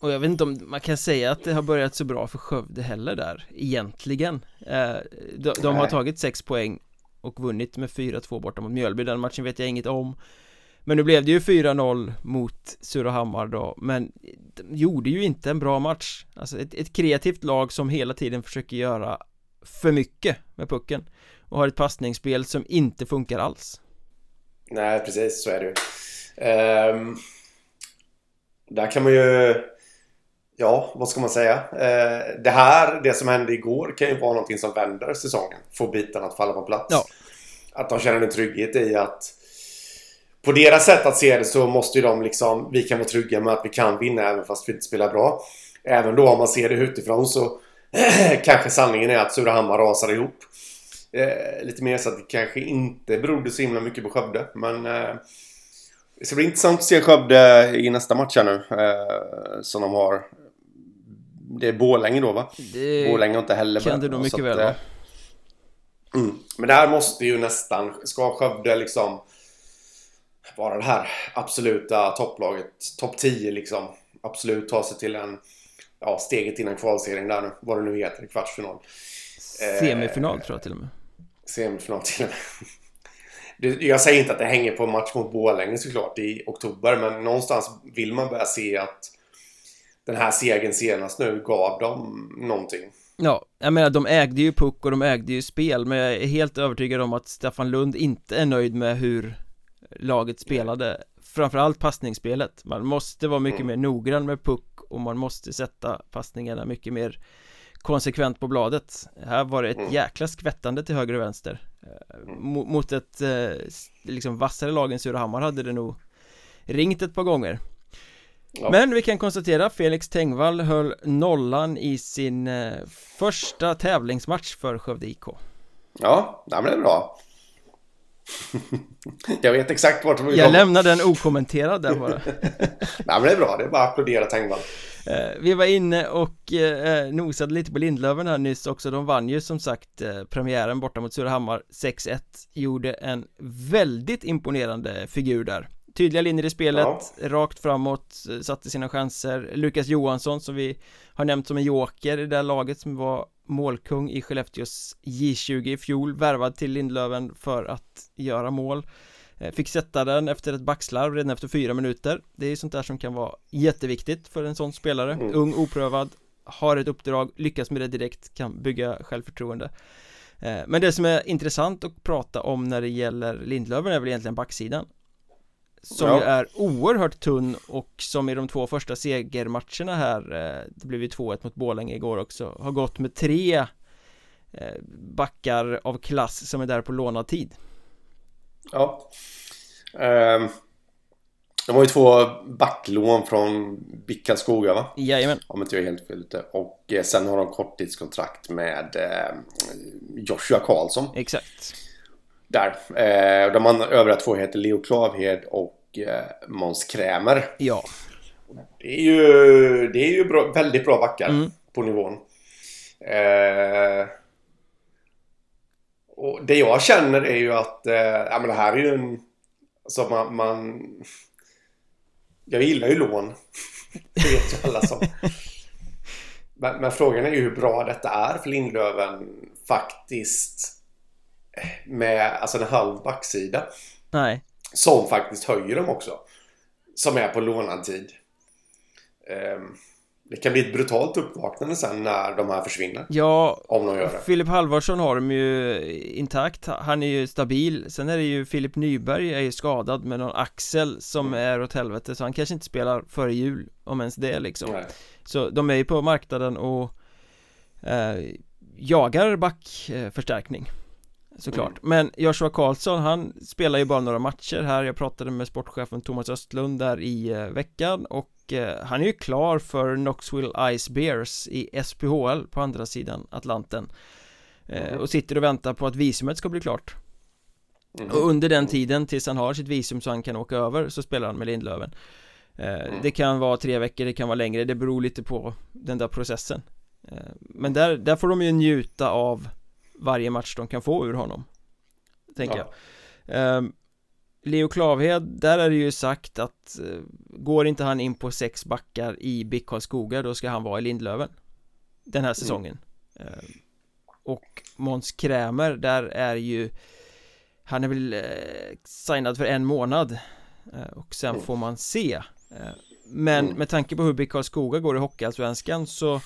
Och 0.00 0.10
jag 0.10 0.18
vet 0.18 0.30
inte 0.30 0.44
om 0.44 0.58
man 0.62 0.80
kan 0.80 0.96
säga 0.96 1.30
att 1.30 1.44
det 1.44 1.52
har 1.52 1.62
börjat 1.62 1.94
så 1.94 2.04
bra 2.04 2.26
för 2.26 2.38
Skövde 2.38 2.82
heller 2.82 3.16
där 3.16 3.46
Egentligen. 3.50 4.44
Eh, 4.66 4.96
de, 5.38 5.52
de 5.62 5.76
har 5.76 5.86
tagit 5.86 6.18
6 6.18 6.42
poäng 6.42 6.78
och 7.20 7.40
vunnit 7.40 7.76
med 7.76 7.90
4-2 7.90 8.40
borta 8.40 8.60
mot 8.60 8.72
Mjölby. 8.72 9.04
Den 9.04 9.20
matchen 9.20 9.44
vet 9.44 9.58
jag 9.58 9.68
inget 9.68 9.86
om. 9.86 10.16
Men 10.80 10.96
nu 10.96 11.02
blev 11.02 11.24
det 11.24 11.30
ju 11.30 11.38
4-0 11.38 12.12
mot 12.22 12.76
Surahammar 12.80 13.46
då. 13.46 13.74
Men 13.78 14.12
de 14.54 14.76
gjorde 14.76 15.10
ju 15.10 15.24
inte 15.24 15.50
en 15.50 15.58
bra 15.58 15.78
match. 15.78 16.26
Alltså 16.34 16.58
ett, 16.58 16.74
ett, 16.74 16.92
kreativt 16.92 17.44
lag 17.44 17.72
som 17.72 17.88
hela 17.88 18.14
tiden 18.14 18.42
försöker 18.42 18.76
göra 18.76 19.18
för 19.62 19.92
mycket 19.92 20.36
med 20.54 20.68
pucken. 20.68 21.08
Och 21.40 21.58
har 21.58 21.68
ett 21.68 21.76
passningsspel 21.76 22.44
som 22.44 22.64
inte 22.68 23.06
funkar 23.06 23.38
alls 23.38 23.80
Nej 24.70 25.00
precis 25.00 25.44
så 25.44 25.50
är 25.50 25.60
det 25.60 25.66
ju 25.66 25.74
um, 26.90 27.18
Där 28.68 28.90
kan 28.90 29.02
man 29.02 29.12
ju 29.12 29.54
Ja, 30.56 30.92
vad 30.94 31.08
ska 31.08 31.20
man 31.20 31.30
säga? 31.30 31.54
Uh, 31.54 32.42
det 32.42 32.50
här, 32.50 33.00
det 33.02 33.14
som 33.14 33.28
hände 33.28 33.52
igår 33.52 33.94
kan 33.98 34.08
ju 34.08 34.18
vara 34.18 34.32
någonting 34.32 34.58
som 34.58 34.72
vänder 34.74 35.14
säsongen 35.14 35.58
Får 35.72 35.92
bitarna 35.92 36.26
att 36.26 36.36
falla 36.36 36.52
på 36.52 36.62
plats 36.62 36.86
ja. 36.90 37.04
Att 37.72 37.88
de 37.88 37.98
känner 37.98 38.20
en 38.20 38.30
trygghet 38.30 38.76
i 38.76 38.94
att 38.94 39.34
på 40.42 40.52
deras 40.52 40.84
sätt 40.84 41.06
att 41.06 41.16
se 41.16 41.38
det 41.38 41.44
så 41.44 41.66
måste 41.66 41.98
ju 41.98 42.02
de 42.02 42.22
liksom, 42.22 42.68
vi 42.72 42.82
kan 42.82 42.98
vara 42.98 43.08
trygga 43.08 43.40
med 43.40 43.52
att 43.52 43.64
vi 43.64 43.68
kan 43.68 43.98
vinna 43.98 44.22
även 44.22 44.44
fast 44.44 44.68
vi 44.68 44.72
inte 44.72 44.84
spelar 44.84 45.08
bra. 45.12 45.42
Även 45.84 46.16
då 46.16 46.28
om 46.28 46.38
man 46.38 46.48
ser 46.48 46.68
det 46.68 46.74
utifrån 46.74 47.26
så 47.26 47.60
kanske 48.44 48.70
sanningen 48.70 49.10
är 49.10 49.18
att 49.18 49.32
Surahammar 49.32 49.78
rasar 49.78 50.12
ihop. 50.12 50.34
Eh, 51.12 51.64
lite 51.64 51.84
mer 51.84 51.98
så 51.98 52.08
att 52.08 52.16
det 52.16 52.24
kanske 52.28 52.60
inte 52.60 53.18
berodde 53.18 53.50
så 53.50 53.62
himla 53.62 53.80
mycket 53.80 54.04
på 54.04 54.10
Skövde. 54.10 54.48
Men 54.54 54.86
eh, 54.86 55.14
det 56.18 56.26
ska 56.26 56.36
bli 56.36 56.44
intressant 56.44 56.78
att 56.78 56.84
se 56.84 57.00
Skövde 57.00 57.70
i 57.74 57.90
nästa 57.90 58.14
match 58.14 58.36
här 58.36 58.44
nu. 58.44 58.62
Eh, 58.70 59.62
som 59.62 59.82
de 59.82 59.92
har. 59.92 60.26
Det 61.60 61.68
är 61.68 61.72
Borlänge 61.72 62.20
då 62.20 62.32
va? 62.32 62.50
Det 62.72 63.10
Borlänge 63.10 63.34
har 63.34 63.40
inte 63.42 63.54
heller 63.54 63.80
kan 63.80 64.00
det 64.00 64.08
nog 64.08 64.22
mycket 64.22 64.44
väl 64.44 64.56
vara. 64.56 64.74
Mm. 66.14 66.38
Men 66.58 66.68
det 66.68 66.74
här 66.74 66.88
måste 66.88 67.24
ju 67.24 67.38
nästan, 67.38 67.94
ska 68.04 68.34
Skövde 68.34 68.76
liksom 68.76 69.20
vara 70.56 70.76
det 70.76 70.84
här 70.84 71.08
absoluta 71.34 72.10
topplaget. 72.10 72.66
Topp 72.98 73.16
10 73.16 73.50
liksom. 73.50 73.88
Absolut 74.20 74.68
ta 74.68 74.82
sig 74.82 74.98
till 74.98 75.16
en... 75.16 75.38
Ja, 76.00 76.18
steget 76.18 76.58
innan 76.58 76.76
kvalserien 76.76 77.28
där 77.28 77.42
nu. 77.42 77.50
Vad 77.60 77.78
det 77.78 77.90
nu 77.90 77.98
heter, 77.98 78.26
kvartsfinal. 78.26 78.76
Semifinal 79.80 80.38
eh, 80.38 80.44
tror 80.44 80.54
jag 80.54 80.62
till 80.62 80.72
och 80.72 80.78
med. 80.78 80.88
Semifinal 81.50 82.00
till 82.02 82.24
och 82.24 82.30
med. 82.30 82.36
Jag 83.82 84.00
säger 84.00 84.20
inte 84.20 84.32
att 84.32 84.38
det 84.38 84.44
hänger 84.44 84.72
på 84.72 84.84
en 84.84 84.90
match 84.90 85.14
mot 85.14 85.32
Borlänge 85.32 85.78
såklart 85.78 86.18
i 86.18 86.42
oktober. 86.46 86.96
Men 86.96 87.24
någonstans 87.24 87.70
vill 87.94 88.14
man 88.14 88.28
börja 88.28 88.44
se 88.44 88.76
att 88.76 88.98
den 90.06 90.16
här 90.16 90.30
segern 90.30 90.72
senast 90.72 91.18
nu 91.18 91.42
gav 91.46 91.80
dem 91.80 92.32
någonting. 92.40 92.80
Ja, 93.16 93.44
jag 93.58 93.72
menar 93.72 93.90
de 93.90 94.06
ägde 94.06 94.42
ju 94.42 94.52
puck 94.52 94.84
och 94.84 94.90
de 94.90 95.02
ägde 95.02 95.32
ju 95.32 95.42
spel 95.42 95.86
Men 95.86 95.98
jag 95.98 96.14
är 96.14 96.26
helt 96.26 96.58
övertygad 96.58 97.00
om 97.00 97.12
att 97.12 97.28
Staffan 97.28 97.70
Lund 97.70 97.96
inte 97.96 98.36
är 98.36 98.46
nöjd 98.46 98.74
med 98.74 98.98
hur 98.98 99.34
laget 99.90 100.40
spelade 100.40 101.02
Framförallt 101.22 101.78
passningsspelet 101.78 102.64
Man 102.64 102.86
måste 102.86 103.28
vara 103.28 103.40
mycket 103.40 103.60
mm. 103.60 103.66
mer 103.66 103.76
noggrann 103.76 104.26
med 104.26 104.44
puck 104.44 104.80
och 104.90 105.00
man 105.00 105.18
måste 105.18 105.52
sätta 105.52 106.00
passningarna 106.10 106.64
mycket 106.64 106.92
mer 106.92 107.18
konsekvent 107.82 108.40
på 108.40 108.48
bladet. 108.48 109.06
Här 109.26 109.44
var 109.44 109.62
det 109.62 109.70
ett 109.70 109.78
mm. 109.78 109.92
jäkla 109.92 110.28
skvättande 110.28 110.84
till 110.84 110.94
höger 110.94 111.14
och 111.14 111.20
vänster. 111.20 111.62
Mm. 112.26 112.42
Mot 112.42 112.92
ett 112.92 113.22
liksom 114.02 114.38
vassare 114.38 114.70
lag 114.70 114.92
än 114.92 114.98
Surahammar 114.98 115.40
hade 115.40 115.62
det 115.62 115.72
nog 115.72 115.94
ringt 116.64 117.02
ett 117.02 117.14
par 117.14 117.22
gånger. 117.22 117.58
Ja. 118.52 118.70
Men 118.70 118.94
vi 118.94 119.02
kan 119.02 119.18
konstatera 119.18 119.70
Felix 119.70 120.08
Tengvall 120.08 120.60
höll 120.60 120.94
nollan 121.02 121.76
i 121.76 121.98
sin 121.98 122.50
första 123.18 123.74
tävlingsmatch 123.74 124.56
för 124.56 124.78
Skövde 124.78 125.06
IK 125.06 125.24
Ja, 125.98 126.44
men 126.46 126.64
det 126.64 126.70
är 126.70 126.78
bra. 126.78 127.18
Jag 129.42 129.52
vet 129.52 129.70
exakt 129.70 130.04
vart 130.04 130.16
de 130.16 130.26
vill 130.26 130.38
Jag 130.38 130.52
lämnar 130.52 130.82
den 130.82 131.00
okommenterad 131.00 131.82
där 131.82 131.94
bara. 131.94 132.08
Nej 132.08 132.40
men 133.06 133.22
det 133.22 133.32
är 133.32 133.36
bra, 133.36 133.56
det 133.56 133.64
är 133.64 133.68
bara 133.68 133.82
att 133.82 133.90
applådera 133.90 134.26
Tengvall. 134.26 134.58
eh, 134.58 134.64
Vi 135.40 135.54
var 135.54 135.64
inne 135.64 136.06
och 136.06 136.52
eh, 136.52 137.12
nosade 137.12 137.54
lite 137.54 137.72
på 137.72 137.78
Lindlöven 137.78 138.26
här 138.26 138.38
nyss 138.38 138.66
också. 138.66 138.90
De 138.90 139.06
vann 139.06 139.28
ju 139.28 139.40
som 139.40 139.60
sagt 139.60 140.00
eh, 140.00 140.24
premiären 140.24 140.80
borta 140.80 141.00
mot 141.00 141.12
Surahammar 141.12 141.62
6-1 141.82 142.18
Gjorde 142.52 142.92
en 142.92 143.24
väldigt 143.70 144.24
imponerande 144.24 145.06
figur 145.06 145.44
där. 145.44 145.68
Tydliga 145.94 146.22
linjer 146.22 146.44
i 146.44 146.50
spelet, 146.50 146.86
ja. 147.20 147.28
rakt 147.28 147.62
framåt, 147.62 148.24
satte 148.42 148.70
sina 148.70 148.88
chanser. 148.88 149.50
Lukas 149.54 149.86
Johansson 149.86 150.40
som 150.40 150.54
vi 150.54 150.78
har 151.14 151.24
nämnt 151.24 151.46
som 151.46 151.56
en 151.56 151.62
joker 151.62 152.18
i 152.18 152.20
det 152.20 152.26
där 152.26 152.42
laget 152.42 152.78
som 152.78 152.96
var 152.96 153.26
målkung 153.48 154.10
i 154.10 154.22
Skellefteås 154.22 154.96
J20 155.02 155.68
i 155.68 155.76
fjol 155.76 156.16
Värvad 156.16 156.56
till 156.56 156.70
Lindlöven 156.70 157.34
för 157.34 157.64
att 157.64 158.10
göra 158.16 158.50
mål. 158.50 158.78
eh, 158.78 158.84
Fick 159.52 159.68
sätta 159.68 160.04
den 160.04 160.28
efter 160.28 160.52
ett 160.52 160.60
backslarv 160.60 161.14
redan 161.14 161.30
efter 161.30 161.48
fyra 161.48 161.74
minuter. 161.74 162.22
Det 162.36 162.46
är 162.46 162.56
sånt 162.56 162.72
där 162.72 162.82
som 162.82 162.98
kan 162.98 163.14
vara 163.14 163.34
jätteviktigt 163.50 164.28
för 164.28 164.44
en 164.44 164.54
sån 164.54 164.72
spelare. 164.72 165.12
Mm. 165.12 165.34
Ung, 165.34 165.54
oprövad, 165.54 166.10
har 166.44 166.76
ett 166.76 166.88
uppdrag, 166.88 167.30
lyckas 167.36 167.70
med 167.70 167.80
det 167.82 167.88
direkt, 167.88 168.34
kan 168.34 168.62
bygga 168.62 168.98
självförtroende. 169.02 169.70
Eh, 170.38 170.60
Men 170.66 170.80
det 170.80 170.92
som 170.92 171.04
är 171.04 171.28
intressant 171.28 171.84
att 171.84 172.02
prata 172.02 172.40
om 172.40 172.64
när 172.64 172.80
det 172.80 172.88
gäller 172.88 173.38
Lindlöven 173.44 173.92
är 173.92 174.00
väl 174.00 174.08
egentligen 174.08 174.34
backsidan. 174.34 174.86
Som 175.82 176.08
ja. 176.08 176.22
är 176.22 176.46
oerhört 176.54 177.20
tunn 177.20 177.56
och 177.68 177.90
som 177.98 178.28
i 178.28 178.34
de 178.34 178.48
två 178.48 178.66
första 178.66 178.96
segermatcherna 178.96 179.96
här 179.96 180.32
eh, 180.32 180.64
Det 180.76 180.86
blev 180.86 181.02
ju 181.02 181.08
2-1 181.08 181.38
mot 181.42 181.54
Borlänge 181.54 181.94
igår 181.94 182.16
också 182.16 182.56
Har 182.60 182.72
gått 182.72 182.98
med 182.98 183.14
tre 183.14 183.66
eh, 184.52 184.74
Backar 184.98 185.80
av 185.84 185.98
klass 185.98 186.48
som 186.48 186.60
är 186.60 186.66
där 186.66 186.82
på 186.82 186.92
lånad 186.92 187.26
tid 187.26 187.54
Ja 188.72 189.10
um, 189.92 190.48
De 191.66 191.76
har 191.76 191.82
ju 191.82 191.86
två 191.86 192.24
backlån 192.58 193.26
från 193.26 193.78
BIK 194.06 194.26
Karlskoga 194.26 194.74
va? 194.74 194.92
Jajamän 194.96 195.38
Om 195.46 195.62
inte 195.62 195.76
jag 195.76 195.82
är 195.82 195.90
helt 195.90 196.06
fel 196.06 196.20
ute 196.20 196.44
Och 196.52 196.92
eh, 196.92 197.02
sen 197.02 197.28
har 197.28 197.36
de 197.36 197.46
korttidskontrakt 197.46 198.50
med 198.50 198.96
eh, 198.96 199.36
Joshua 200.16 200.58
Karlsson 200.58 201.08
Exakt 201.14 201.74
där. 202.50 202.76
Eh, 202.96 203.52
de 203.52 203.66
andra 203.66 203.86
övriga 203.86 204.16
två 204.16 204.34
heter 204.34 204.58
Leo 204.58 204.82
Klavhed 204.82 205.44
och 205.50 205.98
eh, 205.98 206.48
Måns 206.48 206.84
Krämer. 206.84 207.44
Ja. 207.58 207.84
Det 208.78 208.98
är 208.98 209.02
ju, 209.02 209.88
det 209.92 209.98
är 209.98 210.12
ju 210.12 210.24
bra, 210.24 210.52
väldigt 210.52 210.84
bra 210.84 210.98
backar 210.98 211.28
mm. 211.28 211.50
på 211.72 211.82
nivån. 211.82 212.12
Eh, 213.00 214.06
och 216.20 216.44
det 216.44 216.54
jag 216.54 216.82
känner 216.82 217.22
är 217.22 217.36
ju 217.36 217.52
att 217.52 217.86
eh, 217.86 217.94
ja, 217.94 218.38
men 218.38 218.48
det 218.48 218.54
här 218.54 218.72
är 218.72 218.76
ju 218.76 218.94
en... 218.94 219.20
Alltså 219.84 220.08
man, 220.08 220.34
man... 220.34 220.82
Jag 222.44 222.62
gillar 222.62 222.88
ju 222.88 222.94
lån. 222.94 223.26
Det 223.92 224.30
vet 224.30 224.52
ju 224.52 224.68
alla 224.68 224.80
som... 224.86 225.00
Men, 226.54 226.80
men, 226.80 226.92
frågan 226.92 227.26
är 227.26 227.30
ju 227.30 227.40
hur 227.40 227.56
bra 227.56 227.84
detta 227.84 228.10
är 228.10 228.38
för 228.38 228.50
Lindlöven 228.50 229.28
faktiskt 229.68 230.82
med 231.86 232.32
alltså 232.32 232.58
en 232.58 232.68
halv 232.68 233.02
backsida. 233.02 233.66
Nej. 234.10 234.44
Som 234.72 235.08
faktiskt 235.08 235.44
höjer 235.44 235.76
dem 235.76 235.88
också. 235.88 236.20
Som 236.94 237.16
är 237.16 237.28
på 237.28 237.40
lånad 237.40 237.84
tid. 237.84 238.12
Um, 239.56 239.76
det 240.30 240.36
kan 240.36 240.52
bli 240.52 240.60
ett 240.60 240.72
brutalt 240.72 241.16
uppvaknande 241.16 241.76
sen 241.76 242.02
när 242.02 242.36
de 242.36 242.48
här 242.48 242.62
försvinner. 242.62 243.06
Ja, 243.08 243.60
om 243.68 243.86
de 243.86 243.96
gör 243.96 244.02
det. 244.12 244.20
Filip 244.24 244.48
Halvarsson 244.48 244.98
har 244.98 245.14
de 245.14 245.30
ju 245.30 245.82
intakt. 246.02 246.66
Han 246.66 247.02
är 247.02 247.06
ju 247.06 247.26
stabil. 247.26 247.84
Sen 247.88 248.08
är 248.08 248.16
det 248.16 248.22
ju 248.22 248.44
Filip 248.44 248.76
Nyberg 248.76 249.34
är 249.34 249.40
ju 249.40 249.52
skadad 249.52 250.04
med 250.04 250.18
någon 250.18 250.36
axel 250.36 251.00
som 251.00 251.26
mm. 251.26 251.40
är 251.40 251.62
åt 251.62 251.72
helvete. 251.72 252.14
Så 252.14 252.24
han 252.24 252.32
kanske 252.32 252.54
inte 252.54 252.66
spelar 252.66 253.04
före 253.08 253.34
jul. 253.34 253.68
Om 253.84 254.00
ens 254.00 254.16
det 254.16 254.40
liksom. 254.40 254.70
Nej. 254.72 254.84
Så 255.24 255.50
de 255.50 255.70
är 255.70 255.74
ju 255.74 255.84
på 255.84 256.02
marknaden 256.02 256.56
och 256.56 256.90
eh, 257.82 258.16
jagar 258.76 259.36
backförstärkning. 259.36 260.70
Såklart 261.38 261.82
mm. 261.82 261.88
Men 261.88 262.10
Joshua 262.16 262.50
Karlsson, 262.50 263.00
han 263.00 263.32
spelar 263.46 263.78
ju 263.78 263.84
bara 263.84 264.00
några 264.00 264.18
matcher 264.18 264.62
här 264.62 264.84
Jag 264.84 264.96
pratade 264.96 265.30
med 265.30 265.46
sportchefen 265.46 266.00
Thomas 266.00 266.28
Östlund 266.28 266.78
där 266.78 267.00
i 267.00 267.28
eh, 267.28 267.46
veckan 267.46 268.06
och 268.06 268.52
eh, 268.52 268.84
han 268.84 269.00
är 269.00 269.04
ju 269.04 269.12
klar 269.12 269.58
för 269.58 269.96
Knoxville 269.96 270.78
Ice 270.78 270.90
Bears 270.90 271.48
i 271.48 271.82
SPHL 271.84 272.46
på 272.50 272.60
andra 272.60 272.86
sidan 272.86 273.26
Atlanten 273.30 273.92
eh, 274.66 274.88
mm. 274.88 275.00
och 275.00 275.10
sitter 275.10 275.36
och 275.36 275.42
väntar 275.42 275.74
på 275.74 275.86
att 275.86 275.96
visumet 275.96 276.38
ska 276.38 276.48
bli 276.48 276.60
klart 276.60 276.94
mm. 277.98 278.10
och 278.10 278.28
under 278.28 278.48
den 278.48 278.66
tiden 278.66 279.06
tills 279.06 279.26
han 279.26 279.36
har 279.36 279.54
sitt 279.54 279.68
visum 279.68 280.00
så 280.00 280.10
han 280.10 280.22
kan 280.22 280.36
åka 280.36 280.56
över 280.56 280.88
så 280.88 281.02
spelar 281.02 281.26
han 281.26 281.36
med 281.36 281.46
Lindlöven 281.46 281.94
mm. 282.56 282.94
Det 283.02 283.10
kan 283.10 283.38
vara 283.38 283.56
tre 283.56 283.78
veckor, 283.78 284.04
det 284.04 284.12
kan 284.12 284.28
vara 284.28 284.36
längre, 284.36 284.64
det 284.64 284.74
beror 284.74 285.00
lite 285.00 285.22
på 285.22 285.54
den 285.72 285.98
där 285.98 286.08
processen 286.08 286.62
Men 287.40 287.72
där, 287.72 287.96
där 287.96 288.16
får 288.16 288.28
de 288.28 288.42
ju 288.42 288.52
njuta 288.52 289.10
av 289.10 289.48
varje 290.00 290.30
match 290.30 290.56
de 290.56 290.68
kan 290.68 290.82
få 290.82 291.06
ur 291.06 291.14
honom 291.14 291.44
Tänker 292.36 292.58
ja. 292.58 292.72
jag 293.26 293.58
um, 293.58 293.72
Leo 294.42 294.68
Klavhed, 294.68 295.22
där 295.22 295.58
är 295.58 295.70
det 295.70 295.76
ju 295.76 295.92
sagt 295.92 296.38
att 296.38 296.78
uh, 296.80 297.00
Går 297.26 297.66
inte 297.66 297.84
han 297.84 298.00
in 298.00 298.14
på 298.14 298.30
sex 298.30 298.64
backar 298.64 299.22
i 299.22 299.44
BIK 299.44 299.66
Karlskoga 299.66 300.22
då 300.22 300.34
ska 300.34 300.50
han 300.50 300.62
vara 300.62 300.78
i 300.78 300.82
Lindlöven 300.82 301.28
Den 302.04 302.22
här 302.22 302.28
mm. 302.28 302.34
säsongen 302.34 302.78
mm. 303.16 303.32
uh, 303.32 303.40
Och 304.22 304.62
Måns 304.76 305.12
Krämer, 305.12 305.76
där 305.76 306.02
är 306.02 306.36
ju 306.36 306.70
Han 307.64 307.84
är 307.84 307.88
väl 307.88 308.14
uh, 308.14 308.20
signad 308.84 309.36
för 309.36 309.44
en 309.44 309.64
månad 309.64 310.18
Och 310.92 311.14
sen 311.14 311.30
mm. 311.30 311.42
får 311.42 311.56
man 311.56 311.76
se 311.76 312.22
Men 313.06 313.44
mm. 313.44 313.58
med 313.58 313.68
tanke 313.68 313.96
på 313.96 314.02
hur 314.02 314.12
BIK 314.12 314.30
Karlskoga 314.30 314.78
går 314.78 314.96
i 314.96 315.00
Hockeyallsvenskan 315.00 315.86
så 315.86 316.20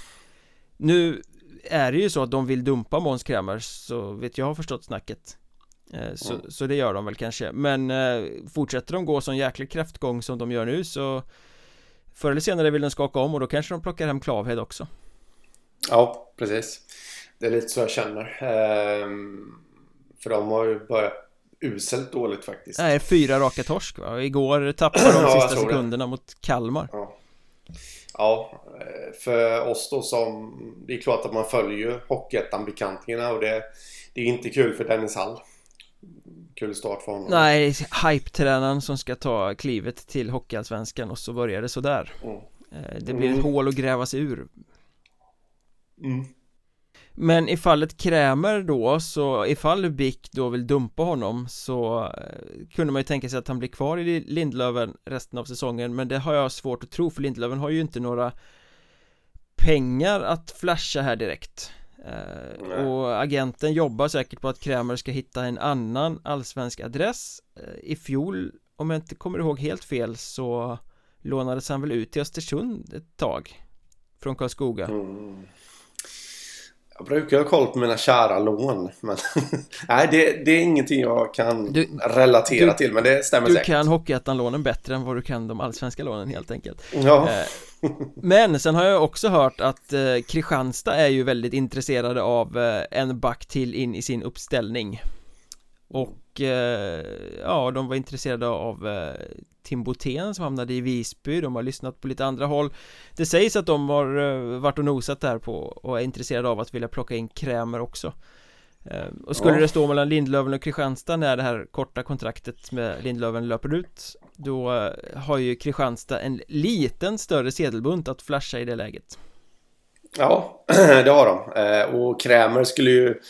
Nu 0.76 1.22
är 1.70 1.92
det 1.92 1.98
ju 1.98 2.10
så 2.10 2.22
att 2.22 2.30
de 2.30 2.46
vill 2.46 2.64
dumpa 2.64 3.00
Måns 3.00 3.22
Kramer 3.22 3.58
så 3.58 4.12
vet 4.12 4.38
jag 4.38 4.46
har 4.46 4.54
förstått 4.54 4.84
snacket 4.84 5.36
eh, 5.92 6.14
så, 6.14 6.34
mm. 6.34 6.50
så 6.50 6.66
det 6.66 6.74
gör 6.74 6.94
de 6.94 7.04
väl 7.04 7.14
kanske 7.14 7.52
Men 7.52 7.90
eh, 7.90 8.24
fortsätter 8.54 8.94
de 8.94 9.04
gå 9.04 9.20
som 9.20 9.36
jäkla 9.36 9.66
kräftgång 9.66 10.22
som 10.22 10.38
de 10.38 10.50
gör 10.50 10.66
nu 10.66 10.84
så 10.84 11.22
Förr 12.14 12.30
eller 12.30 12.40
senare 12.40 12.70
vill 12.70 12.82
de 12.82 12.90
skaka 12.90 13.18
om 13.18 13.34
och 13.34 13.40
då 13.40 13.46
kanske 13.46 13.74
de 13.74 13.82
plockar 13.82 14.06
hem 14.06 14.20
Klavhed 14.20 14.58
också 14.58 14.86
Ja, 15.90 16.32
precis 16.36 16.80
Det 17.38 17.46
är 17.46 17.50
lite 17.50 17.68
så 17.68 17.80
jag 17.80 17.90
känner 17.90 18.38
ehm, 18.42 19.54
För 20.22 20.30
de 20.30 20.48
har 20.48 20.64
ju 20.64 20.86
börjat 20.86 21.12
uselt 21.60 22.12
dåligt 22.12 22.44
faktiskt 22.44 22.78
Nej, 22.78 23.00
fyra 23.00 23.40
raka 23.40 23.62
torsk 23.62 23.98
va? 23.98 24.22
Igår 24.22 24.72
tappade 24.72 25.12
de 25.12 25.18
ja, 25.22 25.40
sista 25.40 25.62
sekunderna 25.62 26.04
det. 26.04 26.10
mot 26.10 26.36
Kalmar 26.40 26.88
ja. 26.92 27.16
Ja, 28.18 28.62
eh, 28.80 29.12
för 29.20 29.68
oss 29.68 29.90
då 29.90 30.02
som... 30.02 30.54
Det 30.86 30.94
är 30.94 31.00
klart 31.00 31.24
att 31.24 31.32
man 31.32 31.44
följer 31.44 31.78
ju 31.78 32.00
Hockeyettan-bekantningarna 32.08 33.32
och 33.32 33.40
det, 33.40 33.62
det 34.14 34.20
är 34.20 34.24
inte 34.24 34.50
kul 34.50 34.74
för 34.74 34.84
Dennis 34.84 35.16
Hall. 35.16 35.40
Kul 36.54 36.74
start 36.74 37.02
för 37.02 37.12
honom. 37.12 37.30
Nej, 37.30 37.74
hype-tränaren 38.04 38.80
som 38.80 38.98
ska 38.98 39.14
ta 39.14 39.54
klivet 39.54 39.96
till 39.96 40.30
Hockeyallsvenskan 40.30 41.10
och 41.10 41.18
så 41.18 41.32
börjar 41.32 41.62
det 41.62 41.68
sådär. 41.68 42.12
Mm. 42.22 42.36
Eh, 42.72 42.98
det 43.00 43.14
blir 43.14 43.28
ett 43.28 43.38
mm. 43.38 43.52
hål 43.52 43.68
att 43.68 43.74
gräva 43.74 44.06
sig 44.06 44.20
ur. 44.20 44.46
Mm. 46.02 46.24
Men 47.16 47.48
i 47.48 47.56
fallet 47.56 47.96
Krämer 47.96 48.62
då, 48.62 49.00
så 49.00 49.46
ifall 49.46 49.90
BIK 49.90 50.28
då 50.32 50.48
vill 50.48 50.66
dumpa 50.66 51.02
honom 51.02 51.46
så 51.48 52.04
eh, 52.04 52.66
kunde 52.74 52.92
man 52.92 53.00
ju 53.00 53.04
tänka 53.04 53.28
sig 53.28 53.38
att 53.38 53.48
han 53.48 53.58
blir 53.58 53.68
kvar 53.68 53.98
i 53.98 54.20
Lindlöven 54.20 54.96
resten 55.04 55.38
av 55.38 55.44
säsongen. 55.44 55.94
Men 55.94 56.08
det 56.08 56.18
har 56.18 56.34
jag 56.34 56.52
svårt 56.52 56.84
att 56.84 56.90
tro 56.90 57.10
för 57.10 57.22
Lindlöven 57.22 57.58
har 57.58 57.70
ju 57.70 57.80
inte 57.80 58.00
några 58.00 58.32
pengar 59.56 60.20
att 60.20 60.50
flasha 60.50 61.02
här 61.02 61.16
direkt. 61.16 61.72
Eh, 62.06 62.86
och 62.86 63.22
agenten 63.22 63.72
jobbar 63.72 64.08
säkert 64.08 64.40
på 64.40 64.48
att 64.48 64.60
Krämer 64.60 64.96
ska 64.96 65.12
hitta 65.12 65.44
en 65.44 65.58
annan 65.58 66.20
allsvensk 66.24 66.80
adress. 66.80 67.40
Eh, 67.56 67.90
I 67.90 67.96
fjol, 67.96 68.52
om 68.76 68.90
jag 68.90 68.96
inte 68.96 69.14
kommer 69.14 69.38
ihåg 69.38 69.60
helt 69.60 69.84
fel 69.84 70.16
så 70.16 70.78
lånades 71.20 71.68
han 71.68 71.80
väl 71.80 71.92
ut 71.92 72.12
till 72.12 72.22
Östersund 72.22 72.94
ett 72.94 73.16
tag 73.16 73.62
Från 74.20 74.36
Karlskoga. 74.36 74.86
Mm. 74.86 75.46
Jag 76.98 77.06
brukar 77.06 77.38
ha 77.38 77.44
koll 77.44 77.66
på 77.66 77.78
mina 77.78 77.96
kära 77.96 78.38
lån. 78.38 78.90
Men 79.00 79.16
nej, 79.88 80.08
det, 80.10 80.44
det, 80.44 80.50
är 80.50 80.62
ingenting 80.62 81.00
jag 81.00 81.34
kan 81.34 81.72
du, 81.72 81.88
relatera 82.06 82.70
du, 82.70 82.76
till. 82.76 82.92
Men 82.92 83.04
det 83.04 83.24
stämmer 83.24 83.48
du 83.48 83.54
säkert. 83.54 83.66
Du 83.66 83.72
kan 83.72 83.88
Hockeyettan-lånen 83.88 84.62
bättre 84.62 84.94
än 84.94 85.04
vad 85.04 85.16
du 85.16 85.22
kan 85.22 85.48
de 85.48 85.60
allsvenska 85.60 86.04
lånen 86.04 86.28
helt 86.28 86.50
enkelt. 86.50 86.82
Ja. 86.92 87.28
Eh, 87.30 87.90
Men 88.14 88.60
sen 88.60 88.74
har 88.74 88.84
jag 88.84 89.04
också 89.04 89.28
hört 89.28 89.60
att 89.60 89.92
eh, 89.92 90.00
Kristianstad 90.28 90.94
är 90.94 91.08
ju 91.08 91.22
väldigt 91.22 91.52
intresserade 91.52 92.22
av 92.22 92.58
eh, 92.58 92.84
en 92.90 93.20
back 93.20 93.46
till 93.46 93.74
in 93.74 93.94
i 93.94 94.02
sin 94.02 94.22
uppställning 94.22 95.00
Och 95.88 96.40
eh, 96.40 97.04
ja, 97.42 97.70
de 97.70 97.88
var 97.88 97.96
intresserade 97.96 98.48
av 98.48 98.88
eh, 98.88 99.14
Tim 99.64 99.84
Botén 99.84 100.34
som 100.34 100.42
hamnade 100.42 100.74
i 100.74 100.80
Visby, 100.80 101.40
de 101.40 101.56
har 101.56 101.62
lyssnat 101.62 102.00
på 102.00 102.08
lite 102.08 102.24
andra 102.24 102.46
håll. 102.46 102.72
Det 103.16 103.26
sägs 103.26 103.56
att 103.56 103.66
de 103.66 103.88
har 103.88 104.16
eh, 104.16 104.58
varit 104.60 104.78
och 104.78 104.84
nosat 104.84 105.20
där 105.20 105.38
på 105.38 105.54
och 105.54 106.00
är 106.00 106.04
intresserade 106.04 106.48
av 106.48 106.60
att 106.60 106.74
vilja 106.74 106.88
plocka 106.88 107.14
in 107.14 107.28
Krämer 107.28 107.80
också. 107.80 108.12
Eh, 108.84 109.06
Och 109.26 109.36
skulle 109.36 109.54
ja. 109.54 109.60
det 109.60 109.68
stå 109.68 109.86
mellan 109.86 110.08
Lindlöven 110.08 110.54
och 110.54 110.62
Kristianstad 110.62 111.16
när 111.16 111.36
det 111.36 111.42
här 111.42 111.66
korta 111.70 112.02
kontraktet 112.02 112.72
med 112.72 113.04
Lindlöven 113.04 113.48
löper 113.48 113.74
ut 113.74 114.16
Då 114.36 114.72
eh, 114.72 114.92
har 115.16 115.38
ju 115.38 115.56
Kristianstad 115.56 116.20
en 116.20 116.40
liten 116.48 117.18
större 117.18 117.52
sedelbunt 117.52 118.08
att 118.08 118.22
flasha 118.22 118.58
i 118.58 118.64
det 118.64 118.76
läget. 118.76 119.18
Ja, 120.16 120.64
det 120.76 121.10
har 121.10 121.26
de. 121.26 121.98
Och 121.98 122.20
Krämer 122.20 122.64
skulle 122.64 122.90
ju 122.90 123.20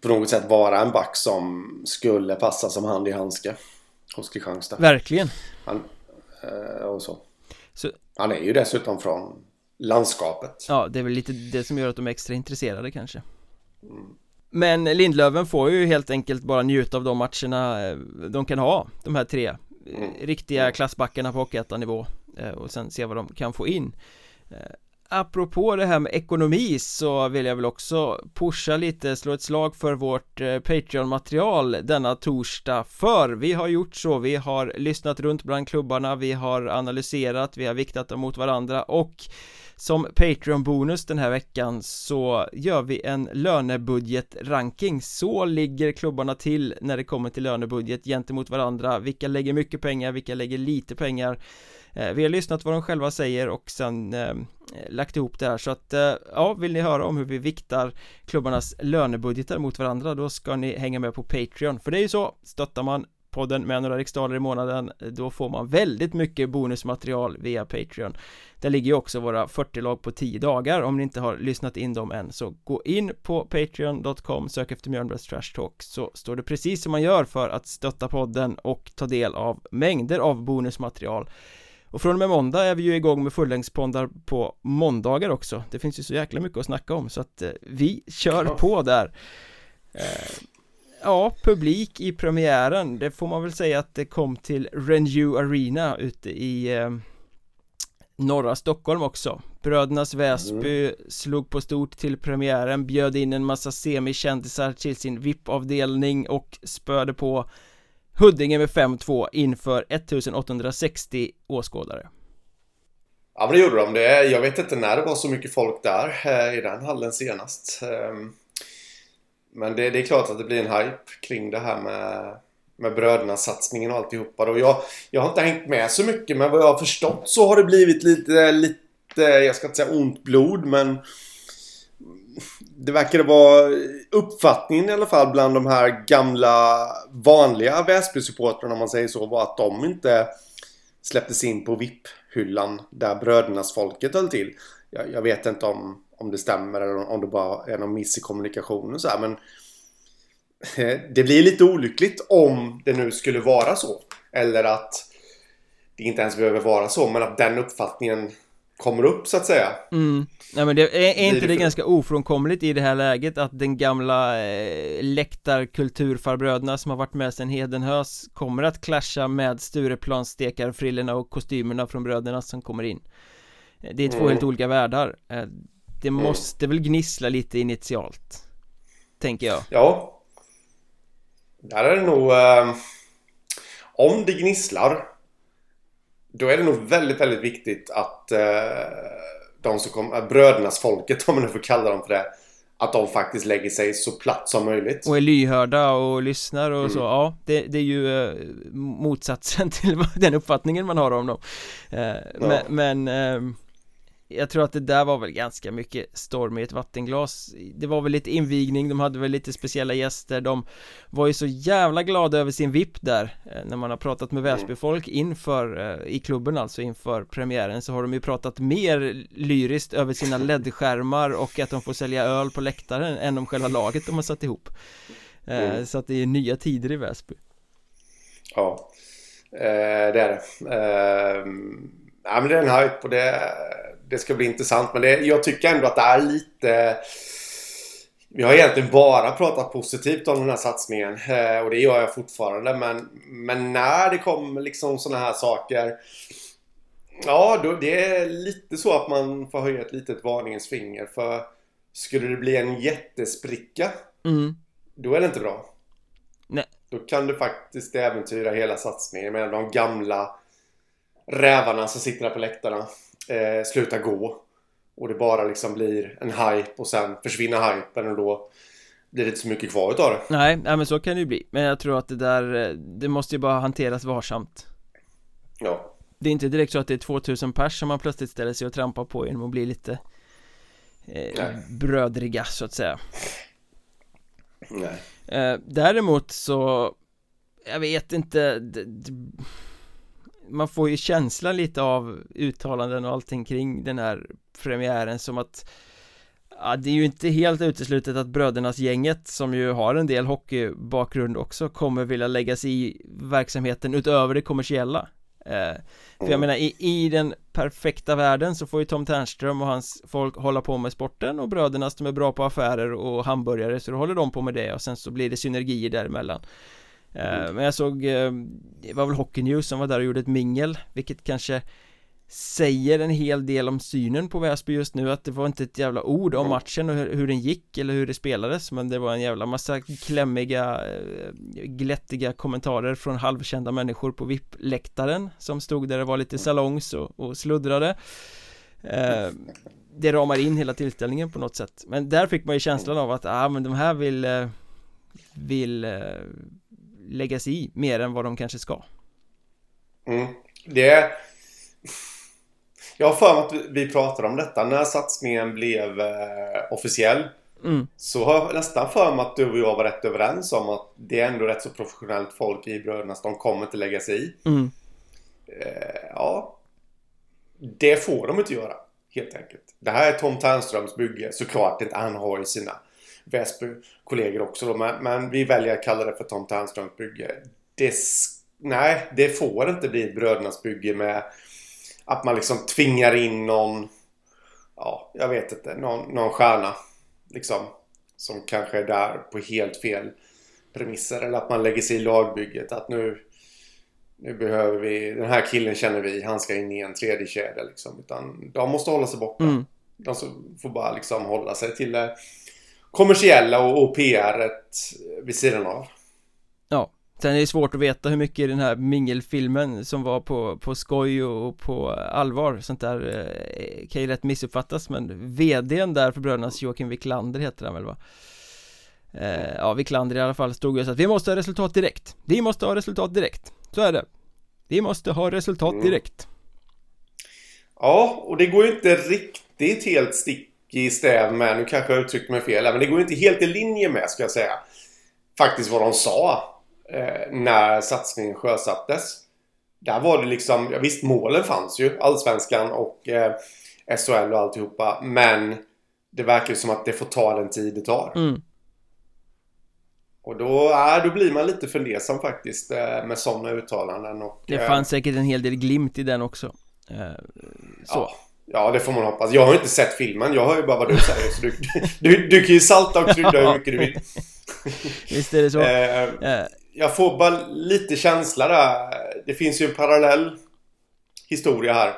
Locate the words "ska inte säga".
129.56-129.96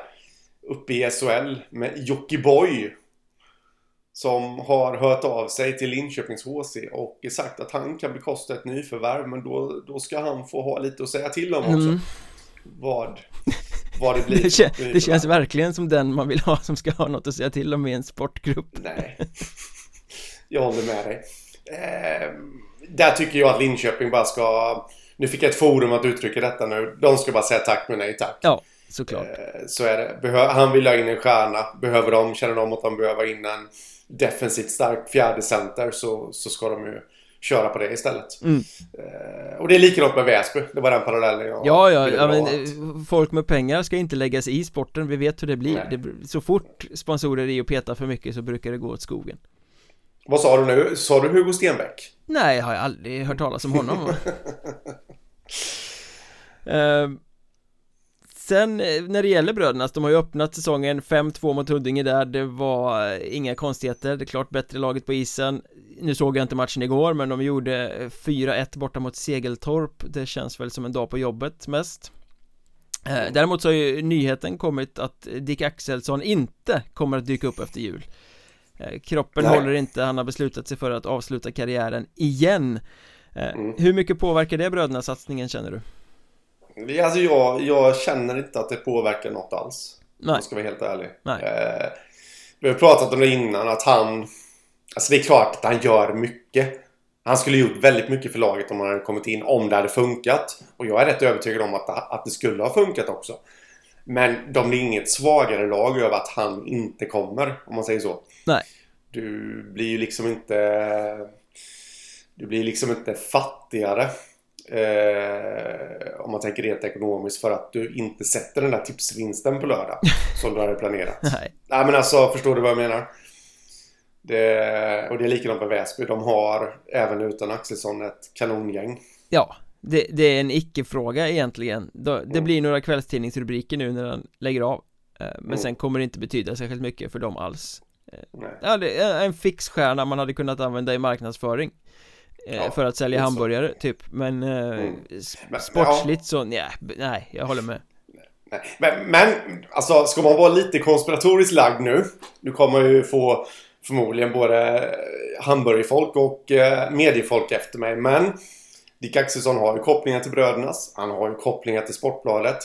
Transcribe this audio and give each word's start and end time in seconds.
Uppe 0.62 0.92
i 0.92 1.10
SHL 1.10 1.54
med 1.70 1.92
Jockiboi. 1.96 2.92
Som 4.12 4.58
har 4.58 4.96
hört 4.96 5.24
av 5.24 5.48
sig 5.48 5.78
till 5.78 5.90
Linköpings 5.90 6.44
HC 6.44 6.76
och 6.92 7.20
sagt 7.30 7.60
att 7.60 7.70
han 7.70 7.98
kan 7.98 8.12
bekosta 8.12 8.54
ett 8.54 8.64
nyförvärv. 8.64 9.28
Men 9.28 9.44
då, 9.44 9.82
då 9.86 9.98
ska 9.98 10.20
han 10.20 10.48
få 10.48 10.62
ha 10.62 10.78
lite 10.78 11.02
att 11.02 11.08
säga 11.08 11.28
till 11.28 11.54
om 11.54 11.64
också. 11.64 11.88
Mm. 11.88 11.98
Vad, 12.62 13.20
vad 14.00 14.16
det 14.16 14.26
blir. 14.26 14.42
det, 14.42 14.50
kän, 14.50 14.70
det 14.92 15.00
känns 15.00 15.24
verkligen 15.24 15.74
som 15.74 15.88
den 15.88 16.14
man 16.14 16.28
vill 16.28 16.40
ha 16.40 16.56
som 16.56 16.76
ska 16.76 16.90
ha 16.90 17.08
något 17.08 17.26
att 17.26 17.34
säga 17.34 17.50
till 17.50 17.74
om 17.74 17.86
i 17.86 17.92
en 17.92 18.02
sportgrupp. 18.02 18.68
Nej. 18.72 19.18
Jag 20.48 20.62
håller 20.62 20.82
med 20.82 21.04
dig. 21.04 21.22
Eh, 21.72 22.30
där 22.88 23.10
tycker 23.10 23.38
jag 23.38 23.54
att 23.54 23.60
Linköping 23.60 24.10
bara 24.10 24.24
ska... 24.24 24.86
Nu 25.16 25.28
fick 25.28 25.42
jag 25.42 25.50
ett 25.50 25.56
forum 25.56 25.92
att 25.92 26.04
uttrycka 26.04 26.40
detta 26.40 26.66
nu. 26.66 26.96
De 27.00 27.18
ska 27.18 27.32
bara 27.32 27.42
säga 27.42 27.60
tack 27.60 27.86
men 27.88 27.98
nej 27.98 28.16
tack. 28.16 28.38
Ja, 28.40 28.62
såklart. 28.88 29.26
Eh, 29.26 29.66
så 29.66 29.84
är 29.84 29.98
det. 29.98 30.18
Behö 30.22 30.46
han 30.46 30.72
vill 30.72 30.86
ha 30.86 30.94
in 30.94 31.08
en 31.08 31.16
stjärna. 31.16 31.66
Behöver 31.80 32.10
de, 32.10 32.34
känner 32.34 32.54
de 32.54 32.72
att 32.72 32.82
de 32.82 32.96
behöver 32.96 33.30
in 33.30 33.44
en 33.44 33.68
defensivt 34.08 34.70
stark 34.70 35.08
fjärde 35.08 35.42
center 35.42 35.90
så, 35.90 36.32
så 36.32 36.50
ska 36.50 36.68
de 36.68 36.86
ju 36.86 37.00
köra 37.40 37.68
på 37.68 37.78
det 37.78 37.92
istället. 37.92 38.42
Mm. 38.42 38.62
Eh, 38.98 39.56
och 39.58 39.68
det 39.68 39.74
är 39.74 39.78
likadant 39.78 40.16
med 40.16 40.24
Väsby. 40.24 40.60
Det 40.72 40.80
var 40.80 40.90
den 40.90 41.02
parallellen 41.02 41.46
jag 41.46 41.66
Ja, 41.66 41.90
ja, 41.90 42.08
ja 42.08 42.28
men 42.28 42.46
eh, 42.46 43.04
folk 43.08 43.32
med 43.32 43.46
pengar 43.46 43.82
ska 43.82 43.96
inte 43.96 44.16
lägga 44.16 44.42
sig 44.42 44.58
i 44.58 44.64
sporten. 44.64 45.08
Vi 45.08 45.16
vet 45.16 45.42
hur 45.42 45.46
det 45.46 45.56
blir. 45.56 45.86
Det, 45.90 46.28
så 46.28 46.40
fort 46.40 46.84
sponsorer 46.94 47.48
är 47.48 47.60
och 47.60 47.66
petar 47.66 47.94
för 47.94 48.06
mycket 48.06 48.34
så 48.34 48.42
brukar 48.42 48.72
det 48.72 48.78
gå 48.78 48.88
åt 48.88 49.02
skogen. 49.02 49.38
Vad 50.28 50.40
sa 50.40 50.56
du 50.56 50.66
nu? 50.66 50.96
Sa 50.96 51.20
du 51.20 51.28
Hugo 51.28 51.52
Stenbeck? 51.52 52.12
Nej, 52.26 52.56
jag 52.56 52.64
har 52.64 52.74
aldrig 52.74 53.26
hört 53.26 53.38
talas 53.38 53.64
om 53.64 53.72
honom 53.72 53.98
uh, 56.66 57.18
Sen 58.48 58.80
eh, 58.80 59.02
när 59.08 59.22
det 59.22 59.28
gäller 59.28 59.52
brödernas, 59.52 59.92
de 59.92 60.04
har 60.04 60.10
ju 60.10 60.16
öppnat 60.16 60.54
säsongen 60.54 61.02
5-2 61.02 61.54
mot 61.54 61.68
Huddinge 61.68 62.02
där. 62.02 62.24
Det 62.24 62.44
var 62.44 63.12
eh, 63.12 63.36
inga 63.36 63.54
konstigheter, 63.54 64.16
det 64.16 64.24
är 64.24 64.26
klart 64.26 64.50
bättre 64.50 64.78
laget 64.78 65.06
på 65.06 65.12
isen. 65.12 65.62
Nu 66.00 66.14
såg 66.14 66.36
jag 66.36 66.44
inte 66.44 66.54
matchen 66.54 66.82
igår 66.82 67.14
men 67.14 67.28
de 67.28 67.42
gjorde 67.42 68.08
4-1 68.08 68.78
borta 68.78 69.00
mot 69.00 69.16
Segeltorp. 69.16 70.04
Det 70.08 70.26
känns 70.26 70.60
väl 70.60 70.70
som 70.70 70.84
en 70.84 70.92
dag 70.92 71.10
på 71.10 71.18
jobbet 71.18 71.68
mest. 71.68 72.12
Däremot 73.32 73.62
så 73.62 73.68
har 73.68 73.72
ju 73.72 74.02
nyheten 74.02 74.58
kommit 74.58 74.98
att 74.98 75.28
Dick 75.40 75.60
Axelsson 75.60 76.22
inte 76.22 76.82
kommer 76.94 77.18
att 77.18 77.26
dyka 77.26 77.46
upp 77.46 77.58
efter 77.58 77.80
jul. 77.80 78.06
Eh, 78.78 79.00
kroppen 79.00 79.44
Nej. 79.44 79.58
håller 79.58 79.72
inte, 79.72 80.02
han 80.02 80.16
har 80.16 80.24
beslutat 80.24 80.68
sig 80.68 80.76
för 80.76 80.90
att 80.90 81.06
avsluta 81.06 81.52
karriären 81.52 82.06
igen. 82.14 82.80
Eh, 83.32 83.48
mm. 83.48 83.74
Hur 83.78 83.92
mycket 83.92 84.18
påverkar 84.18 84.58
det 84.58 84.70
bröderna 84.70 85.02
satsningen 85.02 85.48
känner 85.48 85.70
du? 85.70 85.80
Alltså 87.04 87.20
jag, 87.20 87.62
jag 87.62 87.96
känner 87.96 88.38
inte 88.38 88.60
att 88.60 88.68
det 88.68 88.76
påverkar 88.76 89.30
något 89.30 89.52
alls 89.52 89.96
Nej. 90.18 90.34
Jag 90.34 90.44
ska 90.44 90.56
vara 90.56 90.64
helt 90.64 90.82
ärlig. 90.82 91.08
Nej. 91.22 91.42
Eh, 91.42 91.88
vi 92.60 92.68
har 92.68 92.74
pratat 92.74 93.12
om 93.12 93.20
det 93.20 93.26
innan 93.26 93.68
att 93.68 93.82
han... 93.82 94.26
Alltså 94.96 95.10
det 95.10 95.16
är 95.16 95.22
klart 95.22 95.56
att 95.56 95.64
han 95.64 95.80
gör 95.80 96.14
mycket. 96.14 96.80
Han 97.24 97.36
skulle 97.36 97.56
gjort 97.56 97.76
väldigt 97.76 98.08
mycket 98.08 98.32
för 98.32 98.38
laget 98.38 98.70
om 98.70 98.80
han 98.80 98.88
hade 98.88 99.00
kommit 99.00 99.26
in, 99.26 99.42
om 99.42 99.68
det 99.68 99.76
hade 99.76 99.88
funkat. 99.88 100.62
Och 100.76 100.86
jag 100.86 101.02
är 101.02 101.06
rätt 101.06 101.22
övertygad 101.22 101.62
om 101.62 101.74
att, 101.74 102.12
att 102.12 102.24
det 102.24 102.30
skulle 102.30 102.62
ha 102.62 102.74
funkat 102.74 103.08
också. 103.08 103.38
Men 104.04 104.52
de 104.52 104.68
blir 104.68 104.80
inget 104.80 105.10
svagare 105.10 105.66
lag 105.66 105.98
över 106.00 106.16
att 106.16 106.28
han 106.28 106.66
inte 106.66 107.06
kommer, 107.06 107.60
om 107.66 107.74
man 107.74 107.84
säger 107.84 108.00
så. 108.00 108.22
Nej. 108.46 108.62
Du 109.10 109.62
blir 109.72 109.86
ju 109.88 109.98
liksom 109.98 110.26
inte... 110.26 111.28
Du 112.34 112.46
blir 112.46 112.64
liksom 112.64 112.90
inte 112.90 113.14
fattigare. 113.14 114.06
Eh, 114.68 116.20
om 116.20 116.30
man 116.30 116.40
tänker 116.40 116.62
rent 116.62 116.84
ekonomiskt 116.84 117.40
för 117.40 117.50
att 117.50 117.72
du 117.72 117.94
inte 117.94 118.24
sätter 118.24 118.62
den 118.62 118.70
där 118.70 118.80
tipsvinsten 118.80 119.60
på 119.60 119.66
lördag. 119.66 119.98
som 120.42 120.54
du 120.54 120.60
hade 120.60 120.74
planerat. 120.74 121.18
Nej. 121.22 121.54
Nej 121.66 121.86
men 121.86 121.94
alltså, 121.94 122.28
förstår 122.28 122.54
du 122.54 122.60
vad 122.60 122.70
jag 122.70 122.78
menar? 122.78 123.10
Det, 124.22 125.08
och 125.10 125.18
det 125.18 125.24
är 125.24 125.28
likadant 125.28 125.60
med 125.60 125.68
Väsby. 125.68 126.04
De 126.04 126.22
har, 126.22 126.80
även 126.92 127.20
utan 127.20 127.50
Axelsson, 127.50 128.02
ett 128.02 128.30
kanongäng. 128.34 129.00
Ja, 129.28 129.56
det, 129.80 130.06
det 130.12 130.22
är 130.22 130.40
en 130.40 130.50
icke-fråga 130.50 131.28
egentligen. 131.28 131.90
Det 131.92 132.22
mm. 132.22 132.44
blir 132.44 132.62
några 132.62 132.80
kvällstidningsrubriker 132.80 133.76
nu 133.76 133.92
när 133.92 134.04
han 134.04 134.26
lägger 134.38 134.60
av. 134.60 134.84
Eh, 135.20 135.26
men 135.38 135.46
mm. 135.46 135.58
sen 135.58 135.74
kommer 135.74 135.98
det 135.98 136.04
inte 136.04 136.18
betyda 136.18 136.56
särskilt 136.56 136.82
mycket 136.82 137.12
för 137.12 137.18
dem 137.18 137.36
alls. 137.36 137.82
Eh, 138.12 138.18
Nej. 138.32 138.58
Ja, 138.62 138.76
det 138.76 138.96
är 138.96 139.26
en 139.26 139.34
fixstjärna 139.34 140.04
man 140.04 140.18
hade 140.18 140.34
kunnat 140.34 140.60
använda 140.60 140.94
i 140.94 140.98
marknadsföring. 140.98 141.70
Eh, 142.46 142.56
ja, 142.56 142.70
för 142.70 142.84
att 142.84 142.96
sälja 142.96 143.20
hamburgare 143.20 143.74
typ 143.80 143.96
Men 144.10 144.42
mm. 144.42 144.94
sportsligt 145.60 146.24
så 146.24 146.44
nej, 146.44 146.70
nej, 146.80 147.28
jag 147.32 147.46
håller 147.46 147.62
med 147.62 147.80
men, 148.78 149.10
men, 149.10 149.28
alltså 149.70 150.04
ska 150.04 150.22
man 150.22 150.36
vara 150.36 150.52
lite 150.52 150.78
konspiratoriskt 150.78 151.52
lagd 151.52 151.80
nu 151.80 152.04
Du 152.40 152.52
kommer 152.52 152.80
ju 152.80 153.02
få 153.02 153.46
förmodligen 153.86 154.32
både 154.32 154.90
hamburgerfolk 155.40 156.16
och 156.16 156.52
eh, 156.52 156.90
mediefolk 156.90 157.52
efter 157.52 157.78
mig. 157.78 157.96
Men 157.96 158.32
Dick 158.98 159.16
Axelsson 159.16 159.56
har 159.56 159.76
ju 159.76 159.82
kopplingar 159.82 160.20
till 160.20 160.30
Brödernas. 160.30 160.92
Han 160.96 161.10
har 161.10 161.28
ju 161.28 161.34
kopplingar 161.34 161.82
till 161.82 161.94
Sportbladet. 161.94 162.58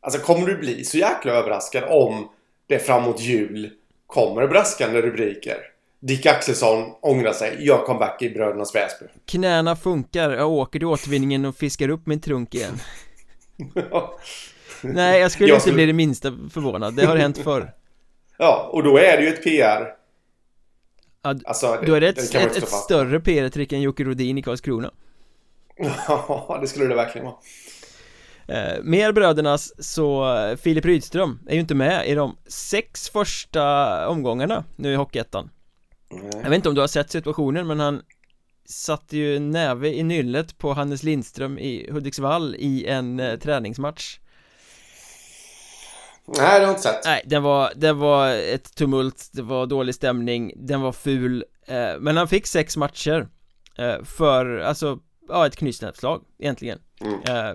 Alltså 0.00 0.20
kommer 0.20 0.46
du 0.46 0.56
bli 0.56 0.84
så 0.84 0.98
jäkla 0.98 1.32
överraskad 1.32 1.84
om 1.88 2.28
det 2.66 2.78
framåt 2.78 3.20
jul 3.20 3.70
kommer 4.06 4.46
braskande 4.46 5.02
rubriker? 5.02 5.56
Dick 6.06 6.26
Axelsson 6.26 6.94
ångrar 7.00 7.32
sig, 7.32 7.66
gör 7.66 7.84
comeback 7.84 8.22
i 8.22 8.30
Brödernas 8.30 8.74
Väsby. 8.74 9.06
Knäna 9.26 9.76
funkar, 9.76 10.30
jag 10.30 10.50
åker 10.50 10.78
till 10.78 10.86
återvinningen 10.86 11.44
och 11.44 11.56
fiskar 11.56 11.88
upp 11.88 12.06
min 12.06 12.20
trunk 12.20 12.54
igen. 12.54 12.74
Nej, 14.82 15.20
jag 15.20 15.30
skulle 15.30 15.48
jag 15.48 15.56
inte 15.56 15.62
skulle... 15.62 15.74
bli 15.74 15.86
det 15.86 15.92
minsta 15.92 16.32
förvånad, 16.52 16.94
det 16.94 17.06
har 17.06 17.16
hänt 17.16 17.38
förr. 17.38 17.72
Ja, 18.38 18.70
och 18.72 18.82
då 18.82 18.98
är 18.98 19.16
det 19.16 19.22
ju 19.22 19.28
ett 19.28 19.44
PR 19.44 19.94
Ja, 21.22 21.34
alltså, 21.44 21.78
då 21.86 21.94
är 21.94 22.00
det 22.00 22.08
ett, 22.08 22.34
ett, 22.34 22.56
ett 22.56 22.68
större 22.68 23.20
PR-trick 23.20 23.72
än 23.72 23.82
Jocke 23.82 24.04
Rodin 24.04 24.38
i 24.38 24.42
Karlskrona. 24.42 24.90
Ja, 26.08 26.58
det 26.60 26.66
skulle 26.66 26.86
det 26.86 26.94
verkligen 26.94 27.26
vara. 27.26 27.36
Eh, 28.48 28.82
Mer 28.82 29.12
brödernas 29.12 29.72
så 29.78 30.26
Filip 30.60 30.84
Rydström 30.84 31.38
är 31.46 31.54
ju 31.54 31.60
inte 31.60 31.74
med 31.74 32.08
i 32.08 32.14
de 32.14 32.36
sex 32.46 33.08
första 33.08 34.08
omgångarna 34.08 34.64
nu 34.76 34.92
i 34.92 34.94
Hockeyettan 34.94 35.50
Jag 36.42 36.50
vet 36.50 36.56
inte 36.56 36.68
om 36.68 36.74
du 36.74 36.80
har 36.80 36.88
sett 36.88 37.10
situationen 37.10 37.66
men 37.66 37.80
han 37.80 38.02
satte 38.68 39.16
ju 39.16 39.38
näve 39.38 39.88
i 39.88 40.02
nyllet 40.02 40.58
på 40.58 40.72
Hannes 40.72 41.02
Lindström 41.02 41.58
i 41.58 41.90
Hudiksvall 41.90 42.56
i 42.58 42.86
en 42.86 43.20
eh, 43.20 43.38
träningsmatch. 43.38 44.18
Nej, 46.26 46.36
det 46.36 46.42
har 46.42 46.60
jag 46.60 46.70
inte 46.70 46.82
sett. 46.82 47.04
Nej, 47.04 47.22
den 47.26 47.42
var, 47.42 47.72
det 47.76 47.92
var 47.92 48.28
ett 48.28 48.74
tumult, 48.74 49.30
det 49.32 49.42
var 49.42 49.66
dålig 49.66 49.94
stämning, 49.94 50.52
den 50.56 50.80
var 50.80 50.92
ful 50.92 51.44
eh, 51.66 51.92
Men 52.00 52.16
han 52.16 52.28
fick 52.28 52.46
sex 52.46 52.76
matcher 52.76 53.28
eh, 53.78 54.04
För, 54.04 54.58
alltså, 54.58 54.98
ja 55.28 55.46
ett 55.46 55.56
knytnävsslag 55.56 56.24
egentligen. 56.38 56.78
Mm. 57.00 57.20
eh, 57.24 57.54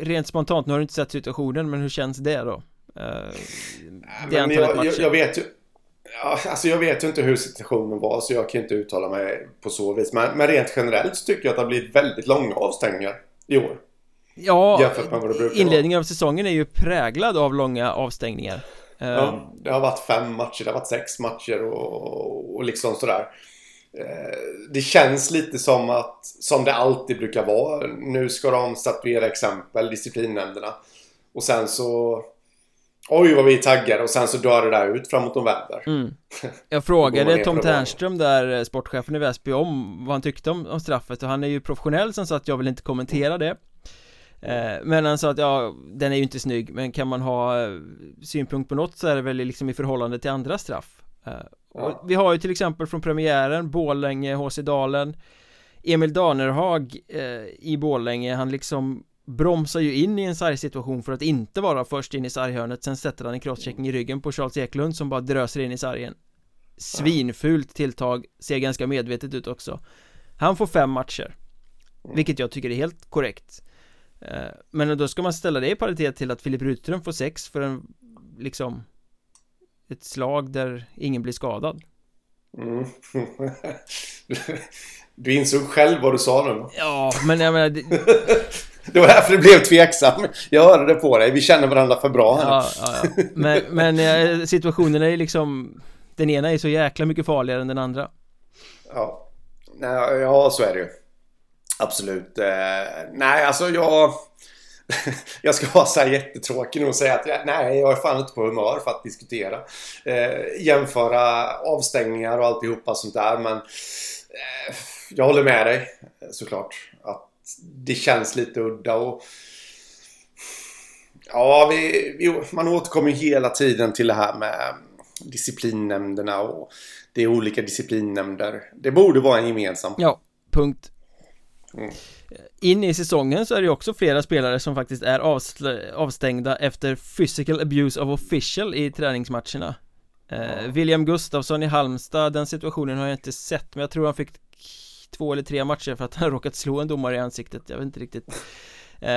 Rent 0.00 0.26
spontant, 0.26 0.66
nu 0.66 0.72
har 0.72 0.78
du 0.78 0.82
inte 0.82 0.94
sett 0.94 1.10
situationen, 1.10 1.70
men 1.70 1.80
hur 1.80 1.88
känns 1.88 2.18
det 2.18 2.38
då? 2.38 2.62
Eh, 2.96 3.02
det 4.30 4.46
men 4.46 4.50
jag, 4.50 4.86
jag, 4.86 4.98
jag, 4.98 5.10
vet 5.10 5.38
ju 5.38 5.42
Alltså 6.22 6.68
jag 6.68 6.78
vet 6.78 7.04
ju 7.04 7.08
inte 7.08 7.22
hur 7.22 7.36
situationen 7.36 7.98
var 7.98 8.20
så 8.20 8.32
jag 8.32 8.48
kan 8.48 8.60
inte 8.60 8.74
uttala 8.74 9.08
mig 9.08 9.48
på 9.60 9.70
så 9.70 9.92
vis 9.92 10.12
Men, 10.12 10.38
men 10.38 10.46
rent 10.46 10.72
generellt 10.76 11.16
så 11.16 11.24
tycker 11.24 11.44
jag 11.44 11.50
att 11.50 11.56
det 11.56 11.62
har 11.62 11.68
blivit 11.68 11.94
väldigt 11.94 12.26
långa 12.26 12.54
avstängningar 12.54 13.14
i 13.46 13.58
år 13.58 13.80
Ja, 14.34 14.92
inledningen 15.54 15.98
av 15.98 16.02
säsongen 16.02 16.46
är 16.46 16.50
ju 16.50 16.64
präglad 16.64 17.36
av 17.36 17.54
långa 17.54 17.92
avstängningar 17.92 18.60
Ja, 18.98 19.28
ehm. 19.28 19.34
det 19.62 19.70
har 19.70 19.80
varit 19.80 19.98
fem 19.98 20.34
matcher, 20.34 20.64
det 20.64 20.70
har 20.70 20.78
varit 20.78 20.86
sex 20.88 21.18
matcher 21.18 21.62
och, 21.62 22.56
och 22.56 22.64
liksom 22.64 22.94
sådär 22.94 23.28
eh, 23.98 24.38
det 24.70 24.80
känns 24.80 25.30
lite 25.30 25.58
som 25.58 25.90
att, 25.90 26.20
som 26.22 26.64
det 26.64 26.74
alltid 26.74 27.18
brukar 27.18 27.46
vara. 27.46 27.86
Nu 27.86 28.28
ska 28.28 28.50
de 28.50 28.76
statuera 28.76 29.26
exempel, 29.26 29.90
disciplinnämnderna. 29.90 30.74
Och 31.34 31.42
sen 31.42 31.68
så... 31.68 32.22
Oj 33.10 33.34
vad 33.34 33.44
vi 33.44 33.58
är 33.58 33.62
taggade 33.62 34.02
och 34.02 34.10
sen 34.10 34.28
så 34.28 34.38
dör 34.38 34.62
det 34.62 34.70
där 34.70 34.96
ut 34.96 35.10
framåt 35.10 35.34
november. 35.34 35.82
Mm. 35.86 36.14
Jag 36.68 36.84
frågade 36.84 37.44
Tom 37.44 37.60
Ternström 37.60 38.18
där, 38.18 38.58
eh, 38.58 38.62
sportchefen 38.62 39.16
i 39.16 39.18
Väsby, 39.18 39.52
om 39.52 40.04
vad 40.06 40.14
han 40.14 40.22
tyckte 40.22 40.50
om, 40.50 40.66
om 40.66 40.80
straffet 40.80 41.22
och 41.22 41.28
han 41.28 41.44
är 41.44 41.48
ju 41.48 41.60
professionell 41.60 42.12
som 42.12 42.26
sa 42.26 42.36
att 42.36 42.48
jag 42.48 42.56
vill 42.56 42.68
inte 42.68 42.82
kommentera 42.82 43.38
det. 43.38 43.56
Eh, 44.40 44.76
men 44.82 45.04
han 45.04 45.18
sa 45.18 45.30
att 45.30 45.38
ja, 45.38 45.74
den 45.86 46.12
är 46.12 46.16
ju 46.16 46.22
inte 46.22 46.40
snygg 46.40 46.74
Men 46.74 46.92
kan 46.92 47.08
man 47.08 47.20
ha 47.20 47.62
eh, 47.62 47.70
synpunkt 48.22 48.68
på 48.68 48.74
något 48.74 48.96
så 48.96 49.08
är 49.08 49.16
det 49.16 49.22
väl 49.22 49.36
liksom 49.36 49.68
i 49.68 49.74
förhållande 49.74 50.18
till 50.18 50.30
andra 50.30 50.58
straff 50.58 51.02
eh, 51.26 51.32
ja. 51.74 52.02
Vi 52.08 52.14
har 52.14 52.32
ju 52.32 52.38
till 52.38 52.50
exempel 52.50 52.86
från 52.86 53.00
premiären 53.00 53.70
Bålänge, 53.70 54.34
HC 54.34 54.56
Dalen 54.56 55.16
Emil 55.84 56.12
Danerhag 56.12 56.96
i 57.58 57.76
Bålänge 57.76 58.34
Han 58.34 58.50
liksom 58.50 59.04
bromsar 59.28 59.80
ju 59.80 59.94
in 59.94 60.18
i 60.18 60.22
en 60.22 60.36
sargsituation 60.36 61.02
för 61.02 61.12
att 61.12 61.22
inte 61.22 61.60
vara 61.60 61.84
först 61.84 62.14
in 62.14 62.24
i 62.24 62.30
sarghörnet 62.30 62.84
Sen 62.84 62.96
sätter 62.96 63.24
han 63.24 63.34
en 63.34 63.40
crosschecking 63.40 63.88
i 63.88 63.92
ryggen 63.92 64.22
på 64.22 64.32
Charles 64.32 64.56
Eklund 64.56 64.96
som 64.96 65.08
bara 65.08 65.20
dröser 65.20 65.60
in 65.60 65.72
i 65.72 65.78
sargen. 65.78 66.14
Svinfult 66.76 67.74
tilltag, 67.74 68.24
ser 68.38 68.58
ganska 68.58 68.86
medvetet 68.86 69.34
ut 69.34 69.46
också. 69.46 69.80
Han 70.36 70.56
får 70.56 70.66
fem 70.66 70.90
matcher 70.90 71.36
Vilket 72.14 72.38
jag 72.38 72.50
tycker 72.50 72.70
är 72.70 72.74
helt 72.74 73.10
korrekt. 73.10 73.62
Eh, 74.20 74.50
men 74.70 74.98
då 74.98 75.08
ska 75.08 75.22
man 75.22 75.32
ställa 75.32 75.60
det 75.60 75.70
i 75.70 75.74
paritet 75.74 76.16
till 76.16 76.30
att 76.30 76.42
Filip 76.42 76.62
Rutström 76.62 77.02
får 77.02 77.12
sex 77.12 77.48
för 77.48 77.60
en 77.60 77.86
liksom 78.38 78.82
Ett 79.88 80.04
slag 80.04 80.52
där 80.52 80.84
ingen 80.96 81.22
blir 81.22 81.32
skadad. 81.32 81.82
Mm. 82.58 82.84
Du 85.20 85.34
insåg 85.34 85.62
själv 85.62 86.02
vad 86.02 86.14
du 86.14 86.18
sa 86.18 86.54
nu. 86.54 86.66
Ja, 86.76 87.12
men 87.26 87.40
jag 87.40 87.52
menar 87.52 87.68
det... 87.68 87.82
det 88.92 89.00
var 89.00 89.06
därför 89.06 89.32
det 89.32 89.38
blev 89.38 89.58
tveksam 89.58 90.26
Jag 90.50 90.64
hörde 90.64 90.94
det 90.94 91.00
på 91.00 91.18
dig, 91.18 91.30
vi 91.30 91.40
känner 91.40 91.66
varandra 91.66 92.00
för 92.00 92.08
bra 92.08 92.36
här 92.36 92.44
ja, 92.44 92.66
ja, 92.80 92.94
ja. 93.16 93.22
Men, 93.34 93.62
men 93.68 93.98
eh, 93.98 94.44
situationen 94.46 95.02
är 95.02 95.16
liksom 95.16 95.80
Den 96.16 96.30
ena 96.30 96.52
är 96.52 96.58
så 96.58 96.68
jäkla 96.68 97.06
mycket 97.06 97.26
farligare 97.26 97.60
än 97.60 97.68
den 97.68 97.78
andra 97.78 98.10
Ja 98.94 99.24
Ja, 100.20 100.50
så 100.50 100.62
är 100.62 100.74
det 100.74 100.78
ju 100.78 100.88
Absolut. 101.78 102.38
Eh, 102.38 102.44
nej, 103.12 103.44
alltså 103.44 103.68
jag... 103.68 104.12
jag 105.42 105.54
ska 105.54 105.66
vara 105.74 105.86
så 105.86 106.00
här 106.00 106.06
jättetråkig 106.06 106.88
och 106.88 106.94
säga 106.94 107.14
att 107.14 107.26
jag, 107.26 107.46
nej, 107.46 107.78
jag 107.78 107.92
är 107.92 107.96
fan 107.96 108.20
inte 108.20 108.32
på 108.32 108.46
humör 108.46 108.80
för 108.84 108.90
att 108.90 109.04
diskutera. 109.04 109.60
Eh, 110.04 110.60
jämföra 110.60 111.52
avstängningar 111.58 112.38
och 112.38 112.46
alltihopa 112.46 112.94
sånt 112.94 113.14
där. 113.14 113.38
Men 113.38 113.60
jag 115.10 115.24
håller 115.24 115.42
med 115.42 115.66
dig 115.66 115.88
såklart. 116.32 116.90
Det 117.62 117.94
känns 117.94 118.36
lite 118.36 118.60
udda 118.60 118.94
och... 118.94 119.22
Ja, 121.26 121.68
vi, 121.70 122.16
vi, 122.18 122.42
man 122.52 122.68
återkommer 122.68 123.10
hela 123.10 123.50
tiden 123.50 123.92
till 123.92 124.06
det 124.06 124.14
här 124.14 124.38
med 124.38 124.74
disciplinnämnderna 125.20 126.40
och 126.40 126.70
det 127.12 127.22
är 127.22 127.26
olika 127.26 127.62
disciplinnämnder. 127.62 128.62
Det 128.74 128.90
borde 128.90 129.20
vara 129.20 129.38
en 129.38 129.48
gemensam. 129.48 129.94
Ja, 129.98 130.20
punkt. 130.50 130.92
Mm. 131.74 131.90
In 132.60 132.84
i 132.84 132.94
säsongen 132.94 133.46
så 133.46 133.54
är 133.54 133.62
det 133.62 133.68
också 133.68 133.94
flera 133.94 134.22
spelare 134.22 134.60
som 134.60 134.74
faktiskt 134.74 135.02
är 135.02 135.18
avstängda 135.94 136.56
efter 136.56 136.96
physical 137.16 137.60
abuse 137.60 138.00
of 138.00 138.08
official 138.08 138.74
i 138.74 138.92
träningsmatcherna 138.92 139.74
eh, 140.28 140.72
William 140.72 141.04
Gustafsson 141.04 141.62
i 141.62 141.66
Halmstad, 141.66 142.32
den 142.32 142.46
situationen 142.46 142.98
har 142.98 143.06
jag 143.06 143.14
inte 143.14 143.32
sett 143.32 143.74
men 143.74 143.80
jag 143.80 143.90
tror 143.90 144.04
han 144.04 144.14
fick 144.14 144.30
två 145.10 145.32
eller 145.32 145.42
tre 145.42 145.64
matcher 145.64 145.94
för 145.94 146.04
att 146.04 146.14
han 146.14 146.30
råkat 146.30 146.54
slå 146.54 146.80
en 146.80 146.88
domare 146.88 147.16
i 147.16 147.18
ansiktet, 147.18 147.62
jag 147.66 147.76
vet 147.76 147.84
inte 147.86 148.00
riktigt. 148.00 148.44
Eh, 149.00 149.10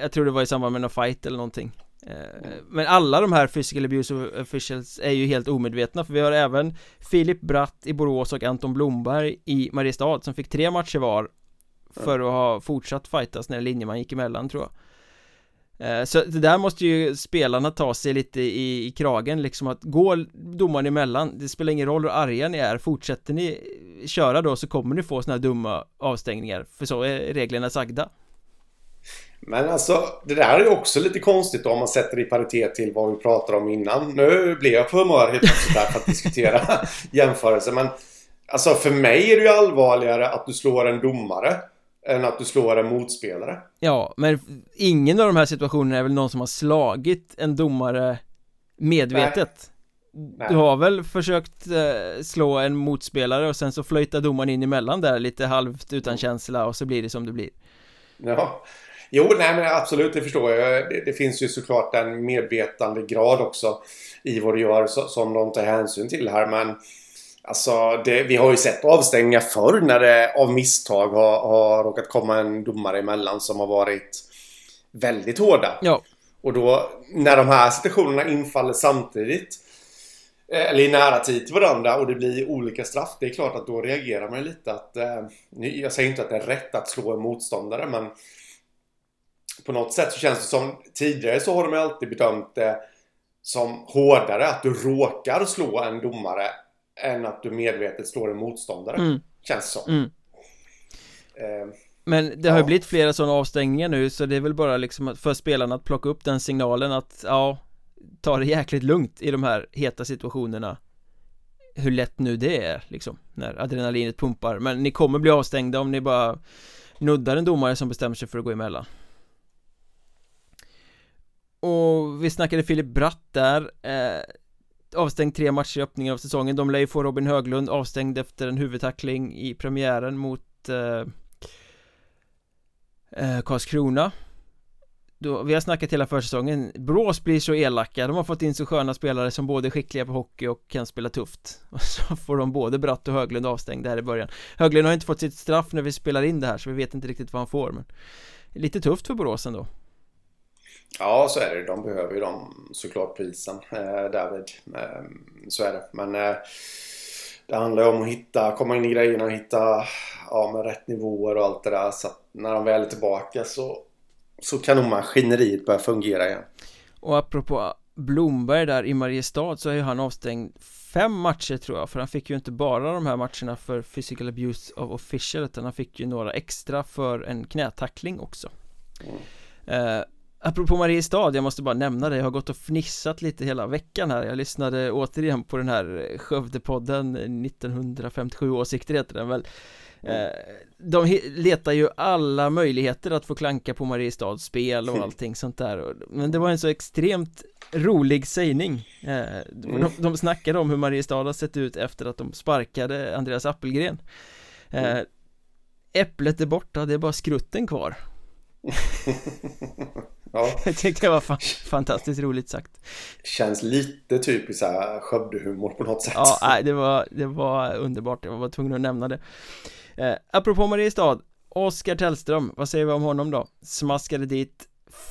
Jag 0.00 0.12
tror 0.12 0.24
det 0.24 0.30
var 0.30 0.42
i 0.42 0.46
samband 0.46 0.72
med 0.72 0.80
någon 0.80 0.90
fight 0.90 1.26
eller 1.26 1.36
någonting. 1.36 1.72
Eh, 2.06 2.50
men 2.68 2.86
alla 2.86 3.20
de 3.20 3.32
här 3.32 3.46
physical 3.46 3.84
abuse 3.84 4.14
officials 4.14 5.00
är 5.02 5.10
ju 5.10 5.26
helt 5.26 5.48
omedvetna 5.48 6.04
för 6.04 6.12
vi 6.12 6.20
har 6.20 6.32
även 6.32 6.76
Filip 7.10 7.40
Bratt 7.40 7.82
i 7.84 7.92
Borås 7.92 8.32
och 8.32 8.42
Anton 8.42 8.74
Blomberg 8.74 9.36
i 9.44 9.70
Mariestad 9.72 10.20
som 10.20 10.34
fick 10.34 10.48
tre 10.48 10.70
matcher 10.70 10.98
var 10.98 11.28
för 11.90 12.20
att 12.20 12.32
ha 12.32 12.60
fortsatt 12.60 13.08
fightas 13.08 13.48
när 13.48 13.60
linjeman 13.60 13.98
gick 13.98 14.12
emellan 14.12 14.48
tror 14.48 14.62
jag 14.62 14.70
Eh, 15.78 16.04
så 16.04 16.24
det 16.24 16.38
där 16.38 16.58
måste 16.58 16.86
ju 16.86 17.16
spelarna 17.16 17.70
ta 17.70 17.94
sig 17.94 18.12
lite 18.12 18.40
i, 18.40 18.86
i 18.86 18.90
kragen 18.90 19.42
liksom 19.42 19.66
att 19.66 19.82
gå 19.82 20.24
domaren 20.34 20.86
emellan 20.86 21.38
Det 21.38 21.48
spelar 21.48 21.72
ingen 21.72 21.86
roll 21.86 22.02
hur 22.02 22.10
arga 22.10 22.48
ni 22.48 22.58
är 22.58 22.78
Fortsätter 22.78 23.34
ni 23.34 23.58
köra 24.06 24.42
då 24.42 24.56
så 24.56 24.66
kommer 24.66 24.94
ni 24.94 25.02
få 25.02 25.22
såna 25.22 25.34
här 25.34 25.40
dumma 25.40 25.84
avstängningar 25.98 26.66
För 26.78 26.86
så 26.86 27.02
är 27.02 27.18
reglerna 27.18 27.70
sagda 27.70 28.08
men 29.46 29.68
alltså 29.68 30.04
det 30.24 30.34
där 30.34 30.60
är 30.60 30.64
ju 30.64 30.68
också 30.68 31.00
lite 31.00 31.18
konstigt 31.18 31.64
då 31.64 31.70
om 31.70 31.78
man 31.78 31.88
sätter 31.88 32.16
det 32.16 32.22
i 32.22 32.24
paritet 32.24 32.74
till 32.74 32.92
vad 32.92 33.10
vi 33.10 33.16
pratade 33.16 33.58
om 33.58 33.68
innan. 33.68 34.10
Nu 34.16 34.56
blev 34.60 34.72
jag 34.72 34.90
på 34.90 34.98
humör 34.98 35.28
helt 35.30 35.42
plötsligt 35.42 35.74
där 35.74 35.86
för 35.86 35.98
att 35.98 36.06
diskutera 36.06 36.60
jämförelser. 37.10 37.72
Men 37.72 37.88
alltså 38.48 38.74
för 38.74 38.90
mig 38.90 39.32
är 39.32 39.36
det 39.36 39.42
ju 39.42 39.48
allvarligare 39.48 40.28
att 40.28 40.46
du 40.46 40.52
slår 40.52 40.88
en 40.88 41.00
domare 41.00 41.56
än 42.06 42.24
att 42.24 42.38
du 42.38 42.44
slår 42.44 42.76
en 42.76 42.86
motspelare. 42.86 43.58
Ja, 43.80 44.14
men 44.16 44.40
ingen 44.74 45.20
av 45.20 45.26
de 45.26 45.36
här 45.36 45.46
situationerna 45.46 45.98
är 45.98 46.02
väl 46.02 46.12
någon 46.12 46.30
som 46.30 46.40
har 46.40 46.46
slagit 46.46 47.34
en 47.38 47.56
domare 47.56 48.18
medvetet? 48.76 49.70
Nej. 50.12 50.48
Du 50.50 50.56
har 50.56 50.76
väl 50.76 51.04
försökt 51.04 51.66
eh, 51.66 52.22
slå 52.22 52.58
en 52.58 52.76
motspelare 52.76 53.48
och 53.48 53.56
sen 53.56 53.72
så 53.72 53.82
flöjtar 53.82 54.20
domaren 54.20 54.48
in 54.48 54.62
emellan 54.62 55.00
där 55.00 55.18
lite 55.18 55.46
halvt 55.46 55.92
utan 55.92 56.16
känsla 56.16 56.66
och 56.66 56.76
så 56.76 56.86
blir 56.86 57.02
det 57.02 57.10
som 57.10 57.26
det 57.26 57.32
blir. 57.32 57.50
Ja, 58.16 58.62
Jo, 59.14 59.28
nej 59.38 59.56
men 59.56 59.76
absolut, 59.76 60.12
det 60.12 60.20
förstår 60.20 60.50
jag. 60.50 60.90
Det, 60.90 61.02
det 61.04 61.12
finns 61.12 61.42
ju 61.42 61.48
såklart 61.48 61.94
en 61.94 62.24
medvetande 62.24 63.02
grad 63.02 63.40
också 63.40 63.82
i 64.22 64.40
vad 64.40 64.54
du 64.54 64.60
gör 64.60 64.86
som 64.86 65.34
de 65.34 65.52
tar 65.52 65.64
hänsyn 65.64 66.08
till 66.08 66.28
här. 66.28 66.46
Men 66.46 66.76
alltså, 67.42 68.02
det, 68.04 68.22
vi 68.22 68.36
har 68.36 68.50
ju 68.50 68.56
sett 68.56 68.84
avstängningar 68.84 69.40
förr 69.40 69.80
när 69.80 70.00
det 70.00 70.34
av 70.34 70.52
misstag 70.52 71.08
har, 71.08 71.40
har 71.40 71.84
råkat 71.84 72.08
komma 72.08 72.38
en 72.38 72.64
domare 72.64 72.98
emellan 72.98 73.40
som 73.40 73.60
har 73.60 73.66
varit 73.66 74.24
väldigt 74.90 75.38
hårda. 75.38 75.78
Ja. 75.82 76.02
Och 76.42 76.52
då 76.52 76.90
när 77.08 77.36
de 77.36 77.48
här 77.48 77.70
situationerna 77.70 78.30
infaller 78.30 78.72
samtidigt 78.72 79.58
eh, 80.52 80.70
eller 80.70 80.80
i 80.80 80.92
nära 80.92 81.18
tid 81.18 81.46
till 81.46 81.54
varandra 81.54 81.96
och 81.96 82.06
det 82.06 82.14
blir 82.14 82.48
olika 82.48 82.84
straff. 82.84 83.16
Det 83.20 83.26
är 83.26 83.34
klart 83.34 83.56
att 83.56 83.66
då 83.66 83.80
reagerar 83.80 84.30
man 84.30 84.44
lite 84.44 84.72
att... 84.72 84.96
Eh, 84.96 85.22
jag 85.50 85.92
säger 85.92 86.10
inte 86.10 86.22
att 86.22 86.30
det 86.30 86.36
är 86.36 86.46
rätt 86.46 86.74
att 86.74 86.88
slå 86.88 87.12
en 87.12 87.22
motståndare 87.22 87.86
men 87.86 88.10
på 89.66 89.72
något 89.72 89.92
sätt 89.92 90.12
så 90.12 90.18
känns 90.18 90.38
det 90.38 90.44
som 90.44 90.76
tidigare 90.94 91.40
så 91.40 91.54
har 91.54 91.70
de 91.70 91.78
alltid 91.78 92.08
bedömt 92.08 92.54
det 92.54 92.80
som 93.42 93.84
hårdare 93.86 94.48
att 94.48 94.62
du 94.62 94.74
råkar 94.74 95.44
slå 95.44 95.80
en 95.80 96.00
domare 96.00 96.50
än 97.02 97.26
att 97.26 97.42
du 97.42 97.50
medvetet 97.50 98.08
slår 98.08 98.30
en 98.30 98.36
motståndare. 98.36 98.96
Mm. 98.96 99.20
Känns 99.42 99.72
så. 99.72 99.90
Mm. 99.90 100.10
Eh, 101.34 101.74
Men 102.04 102.42
det 102.42 102.50
har 102.50 102.58
ju 102.58 102.64
blivit 102.64 102.84
flera 102.84 103.12
sådana 103.12 103.32
avstängningar 103.32 103.88
nu 103.88 104.10
så 104.10 104.26
det 104.26 104.36
är 104.36 104.40
väl 104.40 104.54
bara 104.54 104.76
liksom 104.76 105.16
för 105.16 105.34
spelarna 105.34 105.74
att 105.74 105.84
plocka 105.84 106.08
upp 106.08 106.24
den 106.24 106.40
signalen 106.40 106.92
att 106.92 107.24
ja 107.26 107.58
Ta 108.20 108.36
det 108.36 108.44
jäkligt 108.44 108.82
lugnt 108.82 109.22
i 109.22 109.30
de 109.30 109.42
här 109.42 109.66
heta 109.72 110.04
situationerna 110.04 110.76
Hur 111.74 111.90
lätt 111.90 112.18
nu 112.18 112.36
det 112.36 112.64
är 112.64 112.84
liksom 112.88 113.18
När 113.34 113.62
adrenalinet 113.62 114.16
pumpar 114.16 114.58
Men 114.58 114.82
ni 114.82 114.90
kommer 114.90 115.18
bli 115.18 115.30
avstängda 115.30 115.80
om 115.80 115.90
ni 115.90 116.00
bara 116.00 116.38
Nuddar 116.98 117.36
en 117.36 117.44
domare 117.44 117.76
som 117.76 117.88
bestämmer 117.88 118.14
sig 118.14 118.28
för 118.28 118.38
att 118.38 118.44
gå 118.44 118.50
emellan 118.50 118.86
och 121.62 122.24
vi 122.24 122.30
snackade 122.30 122.62
Filip 122.62 122.86
Bratt 122.86 123.22
där 123.30 123.70
eh, 123.82 124.22
Avstängd 124.94 125.34
tre 125.34 125.52
matcher 125.52 125.78
i 125.78 125.82
öppningen 125.82 126.14
av 126.14 126.18
säsongen. 126.18 126.56
De 126.56 126.70
lär 126.70 126.78
ju 126.78 126.86
få 126.86 127.02
Robin 127.02 127.26
Höglund 127.26 127.70
avstängd 127.70 128.18
efter 128.18 128.48
en 128.48 128.56
huvudtackling 128.56 129.36
i 129.36 129.54
premiären 129.54 130.18
mot 130.18 130.68
eh, 130.68 131.06
eh, 133.10 133.42
Karlskrona. 133.42 134.12
Då, 135.18 135.42
Vi 135.42 135.54
har 135.54 135.60
snackat 135.60 135.92
hela 135.92 136.06
försäsongen. 136.06 136.72
Brås 136.74 137.24
blir 137.24 137.40
så 137.40 137.54
elaka. 137.54 138.06
De 138.06 138.16
har 138.16 138.24
fått 138.24 138.42
in 138.42 138.54
så 138.54 138.66
sköna 138.66 138.94
spelare 138.94 139.30
som 139.30 139.46
både 139.46 139.68
är 139.68 139.70
skickliga 139.70 140.06
på 140.06 140.12
hockey 140.12 140.46
och 140.46 140.68
kan 140.68 140.86
spela 140.86 141.08
tufft. 141.08 141.60
Och 141.70 141.82
så 141.82 142.16
får 142.16 142.36
de 142.36 142.52
både 142.52 142.78
Bratt 142.78 143.08
och 143.08 143.14
Höglund 143.14 143.46
avstängda 143.46 143.90
här 143.90 143.98
i 143.98 144.02
början. 144.02 144.28
Höglund 144.56 144.86
har 144.86 144.94
inte 144.94 145.06
fått 145.06 145.20
sitt 145.20 145.34
straff 145.34 145.72
när 145.72 145.82
vi 145.82 145.92
spelar 145.92 146.22
in 146.22 146.40
det 146.40 146.46
här 146.46 146.58
så 146.58 146.70
vi 146.70 146.76
vet 146.76 146.94
inte 146.94 147.08
riktigt 147.08 147.32
vad 147.32 147.40
han 147.40 147.46
får 147.46 147.72
men 147.72 147.84
Lite 148.54 148.80
tufft 148.80 149.06
för 149.06 149.14
Borås 149.14 149.46
ändå. 149.46 149.66
Ja, 150.98 151.26
så 151.28 151.40
är 151.40 151.54
det. 151.54 151.66
De 151.66 151.82
behöver 151.82 152.14
ju 152.14 152.20
dem 152.20 152.68
såklart 152.72 153.16
på 153.16 153.22
isen, 153.22 153.60
eh, 153.70 154.10
därvid. 154.12 154.44
Eh, 154.74 155.02
så 155.48 155.64
är 155.64 155.72
det. 155.72 155.88
Men 155.92 156.14
eh, 156.14 156.36
det 157.46 157.56
handlar 157.56 157.82
ju 157.82 157.88
om 157.88 158.02
att 158.02 158.08
hitta, 158.08 158.56
komma 158.56 158.76
in 158.76 158.84
i 158.84 158.88
grejerna 158.88 159.24
och 159.24 159.32
hitta 159.32 159.84
ja, 160.30 160.50
med 160.54 160.64
rätt 160.64 160.88
nivåer 160.88 161.36
och 161.36 161.44
allt 161.44 161.64
det 161.64 161.70
där. 161.70 161.90
Så 161.90 162.06
att 162.06 162.20
när 162.32 162.54
de 162.54 162.64
väl 162.64 162.82
är 162.82 162.86
tillbaka 162.86 163.44
så, 163.44 163.78
så 164.38 164.58
kan 164.58 164.76
nog 164.76 164.86
maskineriet 164.86 165.66
börja 165.66 165.78
fungera 165.78 166.28
igen. 166.28 166.42
Och 167.00 167.18
apropå 167.18 167.74
Blomberg 167.94 168.66
där 168.66 168.86
i 168.86 168.94
Mariestad 168.94 169.56
så 169.56 169.70
är 169.70 169.74
ju 169.74 169.80
han 169.80 170.00
avstängd 170.00 170.62
fem 170.92 171.12
matcher 171.12 171.56
tror 171.56 171.78
jag 171.78 171.90
För 171.90 171.98
han 171.98 172.08
fick 172.08 172.30
ju 172.30 172.36
inte 172.36 172.50
bara 172.50 172.92
de 172.92 173.06
här 173.06 173.16
matcherna 173.16 173.56
för 173.56 173.82
physical 173.82 174.28
abuse 174.28 174.72
of 174.72 174.90
official 174.90 175.44
Utan 175.44 175.64
han 175.64 175.72
fick 175.72 176.00
ju 176.00 176.06
några 176.06 176.32
extra 176.32 176.82
för 176.82 177.22
en 177.22 177.44
knätackling 177.44 178.20
också 178.20 178.48
mm. 179.04 179.98
eh, 179.98 180.04
Apropå 180.44 180.76
Mariestad, 180.76 181.34
jag 181.34 181.44
måste 181.44 181.62
bara 181.62 181.74
nämna 181.74 182.08
det 182.08 182.16
Jag 182.16 182.24
har 182.24 182.30
gått 182.30 182.50
och 182.50 182.56
fnissat 182.56 183.22
lite 183.22 183.44
hela 183.44 183.66
veckan 183.66 184.10
här. 184.10 184.24
Jag 184.24 184.36
lyssnade 184.36 184.92
återigen 184.92 185.44
på 185.44 185.56
den 185.56 185.68
här 185.68 186.16
Skövdepodden 186.18 187.16
1957 187.46 188.50
åsikter 188.50 188.94
heter 188.94 189.14
den 189.14 189.28
väl. 189.28 189.46
Mm. 190.02 190.30
De 190.78 191.20
letar 191.36 191.72
ju 191.72 191.88
alla 191.96 192.50
möjligheter 192.50 193.10
att 193.10 193.26
få 193.26 193.34
klanka 193.34 193.74
på 193.74 193.84
Mariestads 193.84 194.44
spel 194.44 194.90
och 194.90 194.98
allting 194.98 195.34
sånt 195.34 195.56
där. 195.56 195.94
Men 196.08 196.30
det 196.30 196.38
var 196.38 196.50
en 196.50 196.58
så 196.58 196.68
extremt 196.68 197.42
rolig 197.72 198.26
sägning. 198.26 198.88
Eh, 199.02 199.36
mm. 199.36 199.44
de, 199.52 199.90
de 199.98 200.16
snackade 200.16 200.58
om 200.58 200.70
hur 200.70 200.76
Mariestad 200.76 201.24
har 201.24 201.32
sett 201.32 201.56
ut 201.56 201.76
efter 201.76 202.06
att 202.06 202.16
de 202.16 202.32
sparkade 202.32 203.16
Andreas 203.16 203.46
Appelgren. 203.46 203.98
Mm. 204.70 205.06
Äpplet 205.92 206.40
är 206.40 206.46
borta, 206.46 206.86
det 206.86 206.94
är 206.94 206.98
bara 206.98 207.12
skrutten 207.12 207.66
kvar 207.66 207.96
Ja. 210.32 210.48
Jag 210.64 210.76
tyckte 210.76 211.06
det 211.06 211.10
var 211.10 211.20
fan, 211.20 211.38
fantastiskt 211.64 212.20
roligt 212.20 212.48
sagt. 212.48 212.80
Känns 213.24 213.62
lite 213.62 214.18
typiskt 214.18 214.58
såhär 214.60 215.00
Skövdehumor 215.00 215.70
på 215.70 215.84
något 215.84 216.02
sätt. 216.02 216.14
Ja, 216.16 216.38
nej, 216.42 216.62
det 216.62 216.72
var, 216.72 217.08
det 217.10 217.26
var 217.26 217.76
underbart, 217.76 218.24
jag 218.24 218.36
var 218.36 218.48
tvungen 218.48 218.74
att 218.74 218.80
nämna 218.80 219.08
det. 219.08 219.18
Eh, 219.96 220.14
Apropå 220.32 220.66
Mariestad 220.66 221.18
Oskar 221.48 221.94
Tellström, 221.96 222.52
vad 222.56 222.68
säger 222.68 222.84
vi 222.84 222.92
om 222.92 223.02
honom 223.02 223.30
då? 223.30 223.46
Smaskade 223.62 224.26
dit 224.26 224.68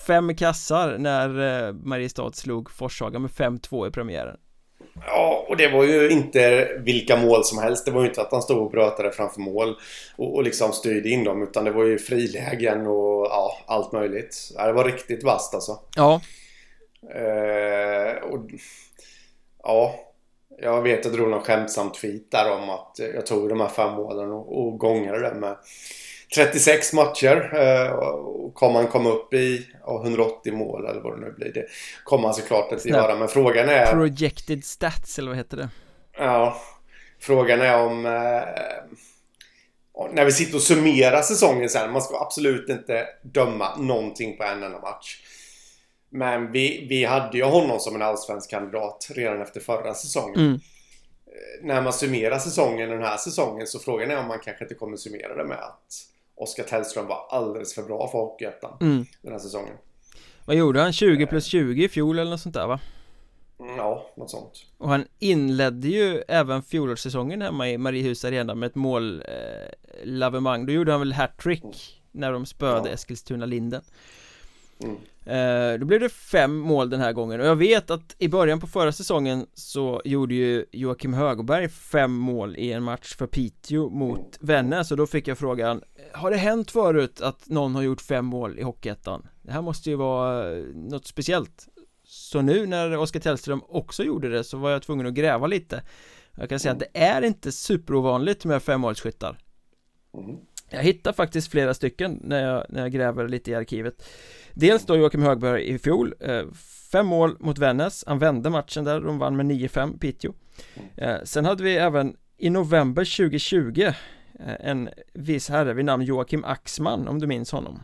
fem 0.08 0.36
kassar 0.36 0.98
när 0.98 1.68
eh, 1.68 1.74
Mariestad 1.74 2.32
slog 2.32 2.72
Forshaga 2.72 3.20
med 3.20 3.32
5-2 3.32 3.88
i 3.88 3.92
premiären 3.92 4.38
Ja, 5.08 5.46
och 5.48 5.58
det 5.58 5.68
var 5.68 5.84
ju 5.84 6.10
inte 6.10 6.72
vilka 6.78 7.16
mål 7.16 7.44
som 7.44 7.58
helst. 7.58 7.86
Det 7.86 7.92
var 7.92 8.02
ju 8.02 8.08
inte 8.08 8.22
att 8.22 8.32
han 8.32 8.42
stod 8.42 8.58
och 8.58 8.72
brötade 8.72 9.12
framför 9.12 9.42
mål 9.42 9.76
och, 10.16 10.36
och 10.36 10.44
liksom 10.44 10.74
styrde 10.74 11.10
in 11.10 11.24
dem. 11.24 11.44
Utan 11.44 11.66
det 11.66 11.72
var 11.72 11.86
ju 11.86 12.00
frilägen 12.00 12.88
och 12.88 13.26
ja, 13.30 13.58
allt 13.66 13.92
möjligt. 13.92 14.52
Ja, 14.56 14.68
det 14.68 14.74
var 14.74 14.86
riktigt 14.86 15.24
vasst 15.24 15.54
alltså. 15.54 15.80
Ja. 15.96 16.22
Eh, 17.16 18.24
och, 18.24 18.40
ja, 19.64 19.96
jag 20.62 20.82
vet 20.82 21.00
att 21.00 21.06
jag 21.06 21.14
drog 21.14 21.30
någon 21.30 21.42
skämtsamt 21.42 21.94
tweet 21.94 22.32
där 22.32 22.52
om 22.52 22.70
att 22.70 23.00
jag 23.16 23.26
tog 23.26 23.50
de 23.50 23.60
här 23.60 23.70
fem 23.70 23.94
målen 23.94 24.32
och, 24.32 24.62
och 24.62 24.78
gångade 24.78 25.20
det 25.20 25.36
med 25.36 25.58
36 26.36 26.94
matcher 26.94 27.52
eh, 27.54 27.92
och 27.92 28.54
kommer 28.54 28.76
han 28.76 28.88
komma 28.88 29.10
upp 29.10 29.34
i 29.34 29.68
180 29.88 30.54
mål 30.54 30.86
eller 30.86 31.02
vad 31.02 31.20
det 31.20 31.26
nu 31.26 31.32
blir. 31.32 31.54
Det 31.54 31.66
kommer 32.04 32.24
han 32.24 32.34
såklart 32.34 32.72
inte 32.72 32.90
göra. 32.90 33.16
Men 33.16 33.28
frågan 33.28 33.70
är... 33.70 33.92
Projected 33.92 34.66
stats 34.66 35.20
eller 35.20 35.30
vad 35.30 35.38
heter 35.38 35.58
det? 35.58 35.70
Ja. 36.18 36.62
Frågan 37.20 37.62
är 37.62 37.86
om... 37.86 38.06
Eh, 38.06 38.42
när 40.12 40.26
vi 40.26 40.32
sitter 40.32 40.56
och 40.56 40.62
summerar 40.62 41.22
säsongen 41.22 41.70
sen. 41.70 41.92
Man 41.92 42.02
ska 42.02 42.22
absolut 42.22 42.70
inte 42.70 43.08
döma 43.22 43.76
någonting 43.78 44.38
på 44.38 44.44
en 44.44 44.64
enda 44.64 44.80
match. 44.80 45.18
Men 46.10 46.52
vi, 46.52 46.86
vi 46.90 47.06
hade 47.06 47.38
ju 47.38 47.44
honom 47.44 47.80
som 47.80 47.96
en 47.96 48.02
allsvensk 48.02 48.50
kandidat 48.50 49.08
redan 49.10 49.42
efter 49.42 49.60
förra 49.60 49.94
säsongen. 49.94 50.40
Mm. 50.40 50.54
Eh, 50.54 51.66
när 51.66 51.82
man 51.82 51.94
summerar 51.94 52.40
säsongen 52.40 52.90
den 52.90 53.04
här 53.04 53.18
säsongen 53.18 53.68
så 53.68 53.80
frågan 53.80 54.12
är 54.12 54.18
om 54.18 54.28
man 54.28 54.40
kanske 54.40 54.64
inte 54.64 54.76
kommer 54.76 54.98
summera 54.98 55.36
det 55.36 55.44
med 55.44 55.58
att 55.58 56.11
Oskar 56.42 56.64
Tellström 56.64 57.08
var 57.08 57.28
alldeles 57.30 57.76
för 57.76 57.84
bra 57.84 58.08
för 58.08 58.18
Hockeyettan 58.18 58.78
mm. 58.82 59.06
den 59.22 59.32
här 59.32 59.40
säsongen. 59.40 59.74
Vad 60.46 60.56
gjorde 60.56 60.82
han? 60.82 60.94
20 60.94 61.28
plus 61.28 61.46
20 61.46 61.84
i 61.84 61.90
fjol 61.90 62.20
eller 62.20 62.32
något 62.32 62.42
sånt 62.42 62.56
där 62.56 62.68
va? 62.68 62.80
Mm, 63.60 63.78
ja, 63.78 64.06
något 64.16 64.30
sånt. 64.30 64.66
Och 64.78 64.90
han 64.90 65.06
inledde 65.20 65.88
ju 65.88 66.24
även 66.28 66.64
fjolårssäsongen 66.64 67.42
hemma 67.42 67.70
i 67.70 67.78
Mariehus 67.78 68.26
Arena 68.26 68.56
med 68.56 68.68
ett 68.68 68.76
mål 68.76 69.22
eh, 69.22 70.04
lavemang. 70.04 70.66
Då 70.66 70.74
gjorde 70.74 70.92
han 70.92 71.02
väl 71.02 71.14
hattrick 71.14 71.64
mm. 71.64 71.76
när 72.12 72.32
de 72.32 72.46
spöade 72.46 72.90
ja. 72.90 72.94
Eskilstuna 72.94 73.46
Linden. 73.46 73.82
Mm. 74.84 75.74
eh, 75.74 75.80
Då 75.80 75.86
blev 75.86 76.00
det 76.00 76.10
fem 76.10 76.58
mål 76.58 76.90
den 76.90 77.00
här 77.00 77.14
gången 77.14 77.42
och 77.42 77.48
jag 77.48 77.56
vet 77.56 77.92
att 77.92 78.16
i 78.18 78.28
början 78.28 78.60
på 78.60 78.68
förra 78.68 78.92
säsongen 78.92 79.46
så 79.54 80.02
gjorde 80.06 80.34
ju 80.34 80.66
Joakim 80.72 81.14
Högberg 81.14 81.70
fem 81.70 82.14
mål 82.14 82.56
i 82.58 82.72
en 82.72 82.84
match 82.84 83.16
för 83.16 83.28
Piteå 83.28 83.90
mot 83.90 84.20
mm. 84.20 84.30
Vännäs 84.40 84.92
och 84.92 84.98
då 84.98 85.08
fick 85.08 85.28
jag 85.28 85.38
frågan 85.38 85.82
Har 86.14 86.32
det 86.32 86.38
hänt 86.38 86.72
förut 86.72 87.22
att 87.22 87.50
någon 87.50 87.76
har 87.76 87.82
gjort 87.82 88.02
fem 88.02 88.26
mål 88.26 88.60
i 88.60 88.64
Hockeyettan? 88.64 89.28
Det 89.42 89.52
här 89.52 89.62
måste 89.62 89.90
ju 89.90 89.96
vara 89.96 90.58
eh, 90.58 90.64
något 90.76 91.08
speciellt 91.08 91.68
Så 92.04 92.42
nu 92.42 92.68
när 92.68 92.98
Oskar 92.98 93.20
Tellström 93.20 93.62
också 93.68 94.04
gjorde 94.04 94.30
det 94.30 94.44
så 94.44 94.58
var 94.58 94.72
jag 94.72 94.82
tvungen 94.82 95.08
att 95.08 95.14
gräva 95.14 95.48
lite 95.48 95.84
Jag 96.32 96.50
kan 96.50 96.60
säga 96.60 96.72
att 96.72 96.80
det 96.80 97.00
är 97.00 97.22
inte 97.22 97.52
superovanligt 97.52 98.46
med 98.46 98.64
femmålsskyttar 98.64 99.38
mm. 100.18 100.38
Jag 100.72 100.84
hittar 100.84 101.14
faktiskt 101.14 101.52
flera 101.52 101.74
stycken 101.74 102.20
när 102.24 102.44
jag, 102.44 102.66
när 102.70 102.82
jag 102.82 102.92
gräver 102.92 103.28
lite 103.28 103.52
i 103.52 103.56
arkivet. 103.56 104.04
Dels 104.54 104.86
då 104.86 104.98
Joakim 104.98 105.22
Högberg 105.22 105.68
i 105.68 105.80
fjol 105.80 106.14
eh, 106.20 106.44
Fem 106.92 107.06
mål 107.08 107.36
mot 107.40 107.58
Vännäs. 107.58 108.04
Han 108.08 108.20
vände 108.20 108.50
matchen 108.50 108.84
där, 108.84 109.02
de 109.02 109.20
vann 109.20 109.36
med 109.36 109.46
9-5 109.46 110.00
Piteå. 110.00 110.34
Eh, 110.98 111.16
Sen 111.24 111.46
hade 111.46 111.64
vi 111.64 111.76
även 111.76 112.16
i 112.38 112.50
november 112.50 113.18
2020 113.18 113.82
eh, 113.82 113.94
En 114.60 114.90
viss 115.14 115.50
herre 115.50 115.74
vid 115.74 115.86
namn 115.86 116.04
Joakim 116.04 116.46
Axman 116.46 117.08
om 117.08 117.20
du 117.20 117.28
minns 117.28 117.52
honom. 117.52 117.84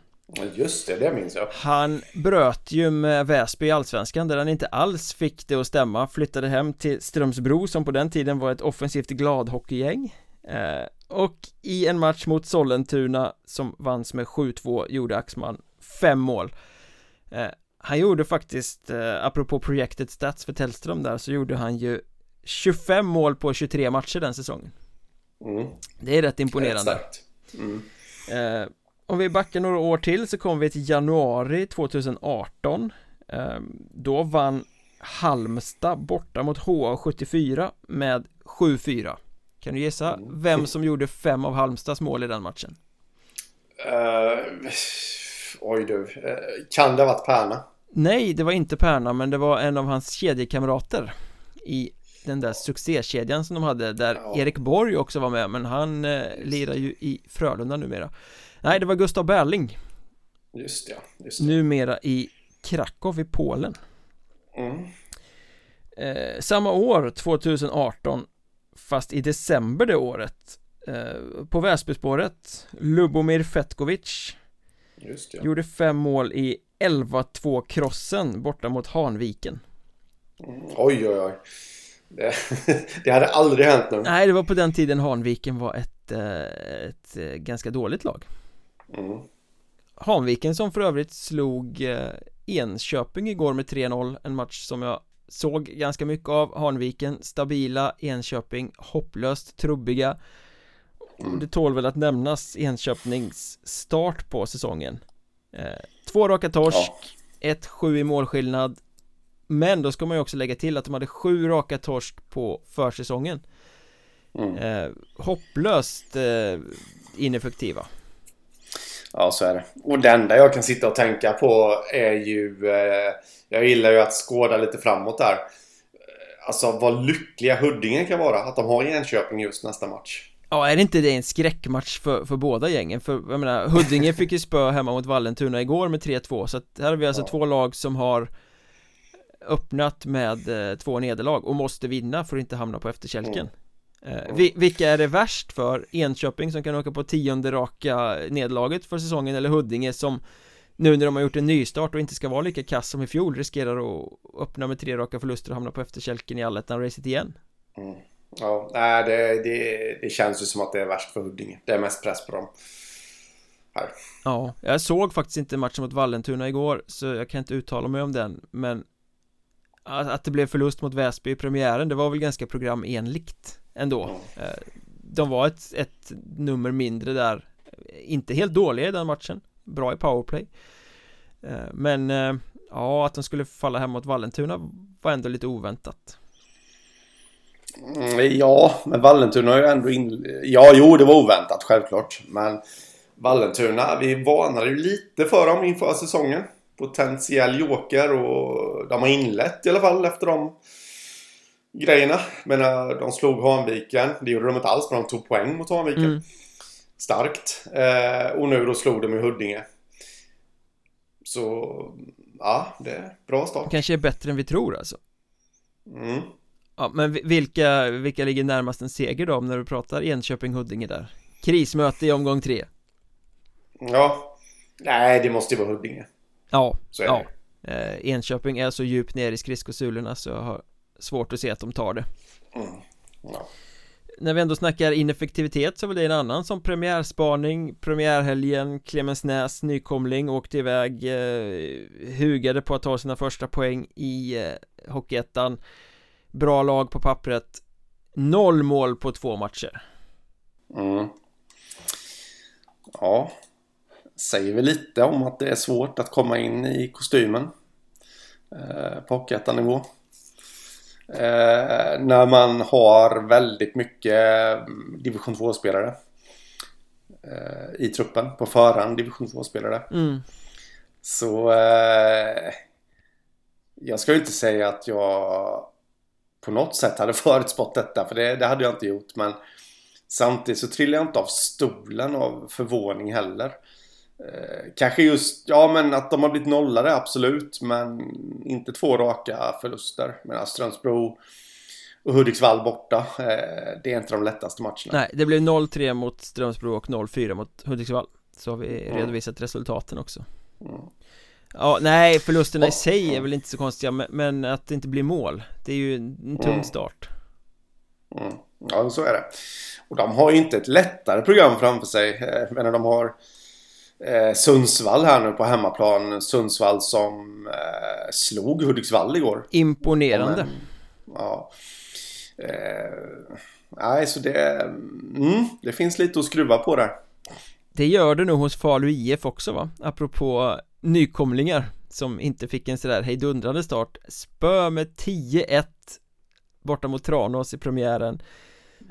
Just 0.54 0.88
det, 0.88 0.96
det 0.96 1.14
minns 1.14 1.36
jag. 1.36 1.48
Han 1.52 2.02
bröt 2.16 2.72
ju 2.72 2.92
med 2.92 3.28
Väsby 3.28 3.66
i 3.66 3.72
Allsvenskan 3.72 4.28
där 4.28 4.38
han 4.38 4.50
inte 4.50 4.66
alls 4.68 5.14
fick 5.14 5.48
det 5.48 5.56
att 5.56 5.68
stämma. 5.68 6.08
Flyttade 6.08 6.48
hem 6.48 6.74
till 6.74 7.02
Strömsbro 7.02 7.68
som 7.68 7.86
på 7.86 7.92
den 7.92 8.10
tiden 8.10 8.40
var 8.40 8.52
ett 8.52 8.62
offensivt 8.62 9.10
gladhockeygäng 9.10 10.14
Och 11.08 11.49
i 11.62 11.88
en 11.88 11.99
match 11.99 12.28
mot 12.28 12.45
Sollentuna 12.45 13.34
som 13.45 13.76
vanns 13.80 14.14
med 14.14 14.26
7-2 14.26 14.86
gjorde 14.89 15.18
Axman 15.18 15.62
fem 16.01 16.20
mål. 16.20 16.55
Eh, 17.32 17.47
Han 17.78 17.99
gjorde 17.99 18.26
faktiskt, 18.26 18.89
eh, 18.89 19.26
apropå 19.26 19.60
projektet 19.60 20.12
Stats 20.12 20.45
för 20.45 20.53
Tellström 20.53 21.03
där 21.03 21.18
så 21.18 21.32
gjorde 21.32 21.55
han 21.55 21.78
ju 21.78 22.01
25 22.43 23.05
mål 23.05 23.36
på 23.36 23.53
23 23.53 23.91
matcher 23.91 24.20
den 24.20 24.34
säsongen. 24.34 24.72
Mm. 25.45 25.68
Det 25.99 26.18
är 26.18 26.22
rätt 26.22 26.39
imponerande. 26.39 26.99
Mm. 27.53 27.82
eh, 28.32 28.68
Om 29.05 29.18
vi 29.18 29.30
backar 29.30 29.60
några 29.60 29.78
år 29.78 29.97
till 29.97 30.28
så 30.28 30.38
kommer 30.38 30.55
vi 30.62 30.70
till 30.70 30.89
januari 30.89 31.68
2018 31.68 32.91
eh, 33.28 33.60
Då 33.91 34.24
vann 34.24 34.64
Halmstad 34.99 35.99
borta 35.99 36.43
mot 36.43 36.58
HA74 36.60 37.72
med 37.82 38.28
7-4 38.45 39.16
Kan 39.68 39.76
du 39.76 39.82
gissa 39.82 40.13
mm. 40.13 40.41
vem 40.41 40.68
som 40.68 40.84
gjorde 40.84 41.07
fem 41.07 41.45
av 41.45 41.53
Halmstads 41.53 42.01
mål 42.01 42.24
i 42.24 42.28
den 42.28 42.41
matchen? 42.41 42.76
Uh, 43.86 44.72
oj 45.61 45.86
du. 45.86 45.97
Uh, 45.97 46.07
kan 46.70 46.95
det 46.95 47.03
ha 47.03 47.13
varit 47.13 47.26
Pärna? 47.26 47.63
Nej, 47.89 48.34
det 48.34 48.43
var 48.43 48.51
inte 48.51 48.78
Pärna 48.78 49.13
men 49.13 49.30
det 49.30 49.38
var 49.38 49.59
en 49.59 49.78
av 49.78 49.86
hans 49.86 50.11
kedjekamrater 50.11 51.13
I 51.65 51.91
den 52.26 52.39
där 52.39 52.53
succékedjan 52.53 53.45
som 53.45 53.53
de 53.53 53.63
hade 53.63 53.93
där 53.93 54.15
ja. 54.15 54.38
Erik 54.38 54.57
Borg 54.57 54.97
också 54.97 55.20
var 55.20 55.30
med 55.30 55.49
men 55.49 55.65
han 55.65 56.05
eh, 56.05 56.24
lirar 56.43 56.74
ju 56.74 56.89
i 56.89 57.22
Frölunda 57.30 57.78
numera 57.78 58.09
Nej, 58.61 58.80
det 58.80 58.86
var 58.86 58.95
Gustav 58.95 59.26
Berling 59.26 59.78
Just 60.53 60.89
ja, 60.89 60.95
just 61.18 61.39
det. 61.39 61.45
Numera 61.45 61.99
i 62.03 62.30
Krakow 62.63 63.20
i 63.20 63.26
Polen 63.26 63.74
mm. 64.57 64.86
eh, 65.97 66.39
Samma 66.39 66.72
år, 66.72 67.09
2018 67.09 68.26
Fast 68.78 69.14
i 69.14 69.22
december 69.22 69.86
det 69.86 69.96
året 69.96 70.60
eh, 70.88 71.46
På 71.50 71.60
Väsbyspåret 71.60 72.68
Lubomir 72.72 73.44
Fetkovic 73.44 74.36
Just 74.98 75.34
ja. 75.34 75.44
Gjorde 75.44 75.64
fem 75.64 75.98
mål 75.98 76.34
i 76.34 76.58
11-2 76.80 77.66
krossen 77.68 78.42
borta 78.42 78.70
mot 78.70 78.88
Hanviken 78.88 79.60
mm. 80.40 80.62
Oj 80.76 81.08
oj 81.08 81.20
oj 81.20 81.34
det, 82.10 82.34
det 83.04 83.12
hade 83.12 83.28
aldrig 83.28 83.66
hänt 83.66 83.92
nu 83.92 84.02
Nej, 84.02 84.28
det 84.28 84.34
var 84.34 84.44
på 84.44 84.54
den 84.54 84.74
tiden 84.74 85.00
Hanviken 85.00 85.60
var 85.60 85.74
ett, 85.74 86.12
eh, 86.12 86.42
ett, 86.90 87.18
eh, 87.18 87.24
ganska 87.24 87.72
dåligt 87.72 88.04
lag 88.04 88.26
mm. 88.98 89.20
Hanviken 89.96 90.56
som 90.56 90.72
för 90.72 90.82
övrigt 90.82 91.14
slog 91.14 91.82
eh, 91.82 92.10
Enköping 92.46 93.30
igår 93.30 93.54
med 93.54 93.66
3-0 93.66 94.18
En 94.24 94.36
match 94.36 94.66
som 94.66 94.82
jag 94.82 95.02
såg 95.28 95.66
ganska 95.66 96.06
mycket 96.06 96.30
av 96.30 96.58
Hanviken, 96.58 97.18
stabila 97.22 97.96
Enköping, 98.00 98.72
hopplöst 98.78 99.58
trubbiga. 99.58 100.18
Det 101.40 101.48
tål 101.48 101.74
väl 101.74 101.86
att 101.86 101.96
nämnas 101.96 102.58
Enköpings 102.58 103.60
start 103.64 104.30
på 104.30 104.46
säsongen 104.46 105.00
Två 106.12 106.28
raka 106.28 106.50
torsk, 106.50 106.92
ja. 107.40 107.54
1-7 107.54 107.98
i 107.98 108.04
målskillnad 108.04 108.78
men 109.48 109.82
då 109.82 109.92
ska 109.92 110.06
man 110.06 110.18
ju 110.18 110.22
också 110.22 110.38
lägga 110.38 110.56
till 110.56 110.78
att 110.78 110.86
de 110.86 110.94
hade 110.94 111.08
sju 111.08 111.48
raka 111.48 111.78
torsk 111.78 112.30
på 112.30 112.62
försäsongen 112.70 113.40
mm. 114.34 114.56
eh, 114.58 114.92
Hopplöst 115.16 116.16
eh, 116.16 116.60
ineffektiva 117.18 117.86
Ja 119.14 119.32
så 119.32 119.45
är 119.45 119.53
det 119.53 119.64
Och 119.84 119.99
det 119.99 120.10
enda 120.10 120.38
jag 120.38 120.53
kan 120.53 120.64
sitta 120.64 120.88
och 120.88 120.95
tänka 120.95 121.34
på 121.34 121.74
är 121.93 122.14
ju 122.14 122.70
eh, 122.70 123.14
Jag 123.49 123.68
gillar 123.68 123.91
ju 123.91 123.99
att 123.99 124.14
skåda 124.14 124.58
lite 124.58 124.78
framåt 124.78 125.18
där 125.18 125.38
Alltså 126.47 126.72
vad 126.72 127.05
lyckliga 127.05 127.55
Huddinge 127.55 128.05
kan 128.05 128.20
vara 128.20 128.39
att 128.39 128.55
de 128.55 128.66
har 128.66 128.84
Enköping 128.84 129.39
just 129.39 129.64
nästa 129.64 129.88
match 129.88 130.32
Ja, 130.49 130.70
är 130.70 130.76
det 130.76 130.82
inte 130.82 131.01
det 131.01 131.16
en 131.16 131.24
skräckmatch 131.24 131.99
för, 131.99 132.26
för 132.26 132.36
båda 132.36 132.70
gängen? 132.70 133.01
För 133.01 133.14
jag 133.14 133.39
menar, 133.39 133.68
Huddinge 133.68 134.14
fick 134.14 134.32
ju 134.32 134.39
spö 134.39 134.72
hemma 134.72 134.91
mot 134.91 135.05
Vallentuna 135.05 135.62
igår 135.62 135.88
med 135.88 136.03
3-2 136.03 136.47
Så 136.47 136.58
att 136.58 136.64
här 136.80 136.89
har 136.89 136.95
vi 136.95 137.08
alltså 137.08 137.22
ja. 137.22 137.28
två 137.28 137.45
lag 137.45 137.76
som 137.76 137.95
har 137.95 138.30
öppnat 139.47 140.05
med 140.05 140.72
eh, 140.72 140.78
två 140.78 140.99
nederlag 140.99 141.45
och 141.45 141.55
måste 141.55 141.88
vinna 141.88 142.24
för 142.24 142.38
att 142.38 142.41
inte 142.41 142.55
hamna 142.55 142.80
på 142.80 142.89
efterkälken 142.89 143.34
mm. 143.34 143.47
Eh, 144.02 144.36
vi, 144.36 144.54
Vilka 144.56 144.89
är 144.89 144.98
det 144.98 145.08
värst 145.08 145.54
för? 145.54 145.86
Enköping 145.91 146.52
som 146.52 146.64
kan 146.64 146.76
åka 146.76 146.91
på 146.91 147.04
tionde 147.04 147.52
raka 147.52 148.20
nederlaget 148.30 148.86
för 148.86 148.98
säsongen 148.98 149.36
eller 149.36 149.50
Huddinge 149.50 149.93
som 149.93 150.20
nu 150.76 150.98
när 150.98 151.06
de 151.06 151.16
har 151.16 151.24
gjort 151.24 151.36
en 151.36 151.45
nystart 151.45 151.93
och 151.93 152.00
inte 152.00 152.16
ska 152.16 152.30
vara 152.30 152.41
lika 152.41 152.64
kass 152.64 152.89
som 152.89 153.02
i 153.02 153.08
fjol 153.08 153.36
riskerar 153.36 153.78
att 153.78 154.10
öppna 154.41 154.68
med 154.68 154.80
tre 154.80 154.98
raka 154.98 155.20
förluster 155.20 155.52
och 155.52 155.56
hamna 155.56 155.72
på 155.72 155.82
efterkälken 155.82 156.38
i 156.38 156.43
allettan-racet 156.43 157.06
igen 157.06 157.38
mm. 157.78 157.95
Ja, 158.39 158.70
det, 159.06 159.43
det, 159.43 159.98
det 160.02 160.10
känns 160.10 160.41
ju 160.41 160.45
som 160.45 160.62
att 160.62 160.74
det 160.74 160.82
är 160.82 160.86
värst 160.86 161.10
för 161.10 161.22
Huddinge 161.22 161.60
Det 161.66 161.72
är 161.72 161.80
mest 161.80 162.04
press 162.04 162.26
på 162.26 162.32
dem 162.32 162.48
här. 163.76 163.89
Ja, 164.24 164.54
jag 164.62 164.82
såg 164.82 165.14
faktiskt 165.14 165.38
inte 165.38 165.58
matchen 165.58 165.84
mot 165.84 165.93
Vallentuna 165.93 166.48
igår 166.48 166.84
Så 166.88 167.06
jag 167.06 167.30
kan 167.30 167.39
inte 167.39 167.54
uttala 167.54 167.88
mig 167.88 168.02
om 168.02 168.12
den 168.12 168.45
Men 168.52 168.84
att 169.84 170.24
det 170.24 170.32
blev 170.32 170.48
förlust 170.48 170.82
mot 170.82 170.93
Väsby 170.93 171.32
i 171.32 171.36
premiären, 171.36 171.89
det 171.89 171.95
var 171.95 172.10
väl 172.10 172.20
ganska 172.20 172.48
programenligt 172.48 173.60
ändå. 173.78 174.04
Mm. 174.04 174.50
De 175.02 175.30
var 175.30 175.48
ett, 175.48 175.74
ett 175.74 176.12
nummer 176.38 176.72
mindre 176.72 177.14
där. 177.14 177.46
Inte 178.06 178.34
helt 178.34 178.54
dåliga 178.54 178.88
i 178.88 178.92
den 178.92 179.08
matchen. 179.08 179.42
Bra 179.64 179.94
i 179.94 179.98
powerplay. 179.98 180.48
Eh, 181.42 181.74
Men 181.74 182.12
eh, 182.12 182.34
ja, 182.72 183.06
att 183.06 183.14
de 183.14 183.24
skulle 183.24 183.46
falla 183.46 183.80
hem 183.80 183.90
mot 183.92 184.06
Vallentuna 184.06 184.70
var 185.02 185.12
ändå 185.12 185.30
lite 185.30 185.48
oväntat. 185.48 186.18
Mm, 187.96 188.38
Ja, 188.38 188.74
men 188.86 189.02
Vallentuna 189.02 189.52
har 189.52 189.58
ju 189.60 189.66
ändå 189.66 189.90
in... 189.90 190.26
Ja, 190.44 190.72
jo, 190.74 190.98
det 190.98 191.06
var 191.06 191.16
oväntat 191.16 191.64
självklart. 191.64 192.22
Men 192.28 192.62
Vallentuna, 193.16 194.00
vi 194.00 194.24
varnade 194.24 194.70
ju 194.70 194.76
lite 194.76 195.26
för 195.26 195.48
dem 195.48 195.64
inför 195.64 195.94
säsongen. 195.94 196.44
Potentiell 196.78 197.60
joker 197.60 198.14
och 198.14 198.88
de 198.88 199.02
har 199.02 199.08
inlett 199.08 199.66
i 199.66 199.70
alla 199.70 199.80
fall 199.80 200.06
efter 200.06 200.28
de 200.28 200.56
grejerna. 201.86 202.20
Men 202.44 202.60
de 203.00 203.12
slog 203.12 203.44
Hanviken. 203.44 204.10
Det 204.22 204.32
gjorde 204.32 204.46
de 204.46 204.56
inte 204.56 204.68
alls 204.68 204.92
men 204.92 205.02
de 205.02 205.08
tog 205.08 205.28
poäng 205.28 205.58
mot 205.58 205.70
Hanviken. 205.70 206.06
Mm. 206.06 206.22
Starkt. 206.98 207.68
Eh, 207.74 208.40
och 208.40 208.50
nu 208.50 208.66
då 208.66 208.74
slog 208.74 209.02
de 209.02 209.14
i 209.14 209.18
Huddinge. 209.18 209.64
Så 211.24 211.66
ja, 212.40 212.78
det 212.80 212.92
är 212.92 213.16
bra 213.28 213.46
start. 213.46 213.72
Kanske 213.72 213.94
är 213.94 213.98
bättre 213.98 214.30
än 214.30 214.38
vi 214.38 214.44
tror 214.44 214.78
alltså. 214.78 214.98
Mm. 215.96 216.22
Ja, 216.76 216.92
men 216.94 217.12
vilka, 217.24 217.92
vilka 217.92 218.26
ligger 218.26 218.44
närmast 218.44 218.82
en 218.82 218.90
seger 218.90 219.26
då 219.26 219.40
när 219.40 219.58
du 219.58 219.66
pratar 219.66 220.02
Enköping-Huddinge 220.02 220.88
där? 220.88 221.12
Krismöte 221.44 222.06
i 222.06 222.12
omgång 222.12 222.42
tre. 222.42 222.66
Ja. 223.80 224.38
Nej, 224.80 225.20
det 225.24 225.30
måste 225.30 225.56
ju 225.56 225.64
vara 225.64 225.76
Huddinge. 225.76 226.06
Ja, 226.50 226.78
ja. 227.00 227.26
Eh, 227.64 228.10
Enköping 228.10 228.58
är 228.58 228.70
så 228.70 228.84
djupt 228.84 229.16
ner 229.16 229.32
i 229.32 229.38
skridskosulorna 229.38 230.16
så 230.16 230.30
jag 230.30 230.42
har 230.42 230.62
svårt 231.00 231.34
att 231.34 231.39
se 231.39 231.50
att 231.50 231.60
de 231.60 231.72
tar 231.72 231.93
det 231.93 232.06
mm. 232.56 232.68
ja. 233.22 233.48
När 234.20 234.34
vi 234.34 234.41
ändå 234.41 234.56
snackar 234.56 234.91
ineffektivitet 234.91 235.78
så 235.78 235.86
är 235.86 235.88
väl 235.88 235.98
det 235.98 236.06
en 236.06 236.12
annan 236.12 236.43
som 236.43 236.62
premiärspaning 236.62 237.76
Premiärhelgen, 237.76 238.80
Clemensnäs, 238.80 239.64
nykomling 239.64 240.30
åkte 240.30 240.58
iväg 240.58 241.04
eh, 241.04 242.18
Hugade 242.18 242.62
på 242.62 242.76
att 242.76 242.84
ta 242.84 242.98
sina 242.98 243.16
första 243.16 243.48
poäng 243.48 243.88
i 243.95 244.38
eh, 244.38 244.54
Hockeyettan 244.88 245.62
Bra 246.32 246.64
lag 246.64 246.91
på 246.91 247.00
pappret 247.00 247.64
Noll 248.14 248.64
mål 248.64 248.95
på 248.95 249.12
två 249.12 249.36
matcher 249.36 249.82
mm. 250.76 251.08
Ja 253.02 253.32
säger 254.20 254.54
väl 254.54 254.66
lite 254.66 255.04
om 255.04 255.24
att 255.24 255.39
det 255.39 255.50
är 255.50 255.56
svårt 255.56 256.00
att 256.00 256.12
komma 256.12 256.38
in 256.38 256.66
i 256.66 256.91
kostymen 256.91 257.50
eh, 258.52 259.02
på 259.08 259.18
Hockeyettan-nivå. 259.18 259.82
Eh, 261.14 261.99
när 261.99 262.26
man 262.26 262.62
har 262.62 263.28
väldigt 263.28 263.76
mycket 263.76 264.14
mm, 264.58 265.03
division 265.03 265.36
2-spelare 265.36 265.93
eh, 267.24 267.86
i 267.86 267.89
truppen 267.89 268.36
på 268.38 268.45
förhand, 268.45 268.97
division 268.97 269.28
2-spelare. 269.28 269.84
mm. 269.91 270.22
Så 271.01 271.51
eh, 271.51 272.53
jag 273.76 273.99
ska 273.99 274.12
ju 274.12 274.20
inte 274.20 274.32
säga 274.32 274.68
att 274.70 274.88
jag 274.88 275.66
på 276.41 276.51
något 276.51 276.76
sätt 276.76 276.99
hade 276.99 277.14
förutspått 277.28 277.76
detta, 277.76 278.05
för 278.08 278.16
det, 278.16 278.36
det 278.36 278.45
hade 278.45 278.64
jag 278.64 278.74
inte 278.74 278.88
gjort. 278.88 279.16
Men 279.16 279.34
samtidigt 280.08 280.60
så 280.60 280.68
trillar 280.68 280.97
jag 280.97 281.08
inte 281.08 281.20
av 281.20 281.26
stolen 281.26 282.16
av 282.16 282.47
förvåning 282.49 283.14
heller. 283.14 283.51
Eh, 284.20 284.65
kanske 284.76 285.03
just, 285.03 285.49
ja 285.49 285.72
men 285.74 285.93
att 285.93 286.11
de 286.11 286.24
har 286.24 286.30
blivit 286.30 286.47
nollade 286.47 286.95
absolut, 286.95 287.61
men 287.61 288.01
inte 288.45 288.72
två 288.72 288.97
raka 288.97 289.55
förluster. 289.61 290.15
Medan 290.24 290.47
Strömsbro 290.47 291.18
och 292.03 292.13
Hudiksvall 292.13 292.63
borta, 292.63 292.97
eh, 293.20 293.80
det 293.84 293.93
är 293.93 293.97
inte 293.97 294.13
de 294.13 294.24
lättaste 294.24 294.61
matcherna. 294.61 294.91
Nej, 294.91 295.09
det 295.13 295.26
blev 295.26 295.41
0-3 295.41 295.93
mot 295.93 296.22
Strömsbro 296.22 296.76
och 296.76 296.89
0-4 296.89 297.34
mot 297.34 297.63
Hudiksvall 297.65 298.07
Så 298.38 298.51
har 298.51 298.57
vi 298.57 298.84
Mm. 298.88 298.97
redovisat 298.97 299.41
resultaten 299.41 299.97
också 299.97 300.26
Mm. 300.61 300.82
Ja, 301.53 301.78
nej, 301.82 302.20
förlusterna 302.20 302.68
i 302.68 302.72
sig 302.72 303.15
är 303.15 303.22
väl 303.22 303.34
inte 303.34 303.49
så 303.49 303.57
konstiga 303.57 303.91
men, 303.91 304.07
men 304.09 304.45
att 304.45 304.68
det 304.68 304.76
inte 304.76 304.88
blir 304.88 305.03
mål 305.03 305.43
Det 305.65 305.72
är 305.72 305.76
ju 305.76 305.95
en 305.95 306.38
tung 306.38 306.51
Mm. 306.53 306.63
start 306.63 307.09
Mm. 308.18 308.34
Ja, 308.70 308.89
så 308.89 309.03
är 309.03 309.13
det. 309.13 309.24
Och 309.88 309.95
de 309.95 310.11
har 310.15 310.32
ju 310.32 310.38
inte 310.38 310.57
ett 310.57 310.68
lättare 310.68 311.22
program 311.22 311.59
framför 311.59 311.86
sig. 311.86 312.09
Eh, 312.24 312.51
menar, 312.51 312.72
de 312.72 312.84
har 312.86 313.15
eh, 314.06 314.34
Sundsvall 314.36 315.06
här 315.06 315.24
nu 315.26 315.32
på 315.32 315.43
hemmaplan. 315.43 316.22
Sundsvall 316.22 316.82
som 316.82 317.48
eh, 317.48 318.12
slog 318.12 318.64
Hudiksvall 318.64 319.16
igår. 319.18 319.48
Imponerande 319.52 320.48
Men, 321.06 321.16
ja. 321.16 321.52
Eh, 322.38 322.93
nej, 323.70 324.08
så 324.08 324.20
det... 324.20 324.62
Mm, 325.16 325.45
det 325.62 325.72
finns 325.72 326.00
lite 326.00 326.20
att 326.20 326.26
skruva 326.26 326.58
på 326.58 326.76
där. 326.76 326.89
Det 327.74 327.86
gör 327.88 328.16
det 328.16 328.26
nog 328.26 328.39
hos 328.39 328.56
Falu 328.56 328.89
IF 328.91 329.26
också 329.26 329.52
va? 329.52 329.70
Apropå 329.80 330.60
nykomlingar 330.82 331.66
som 331.89 332.20
inte 332.20 332.48
fick 332.48 332.68
en 332.68 332.78
sådär 332.78 333.02
hejdundrande 333.02 333.64
start 333.64 333.98
Spö 334.08 334.70
med 334.70 334.88
10-1 334.88 335.64
borta 336.62 336.88
mot 336.88 337.04
Tranås 337.04 337.54
i 337.54 337.58
premiären 337.58 338.22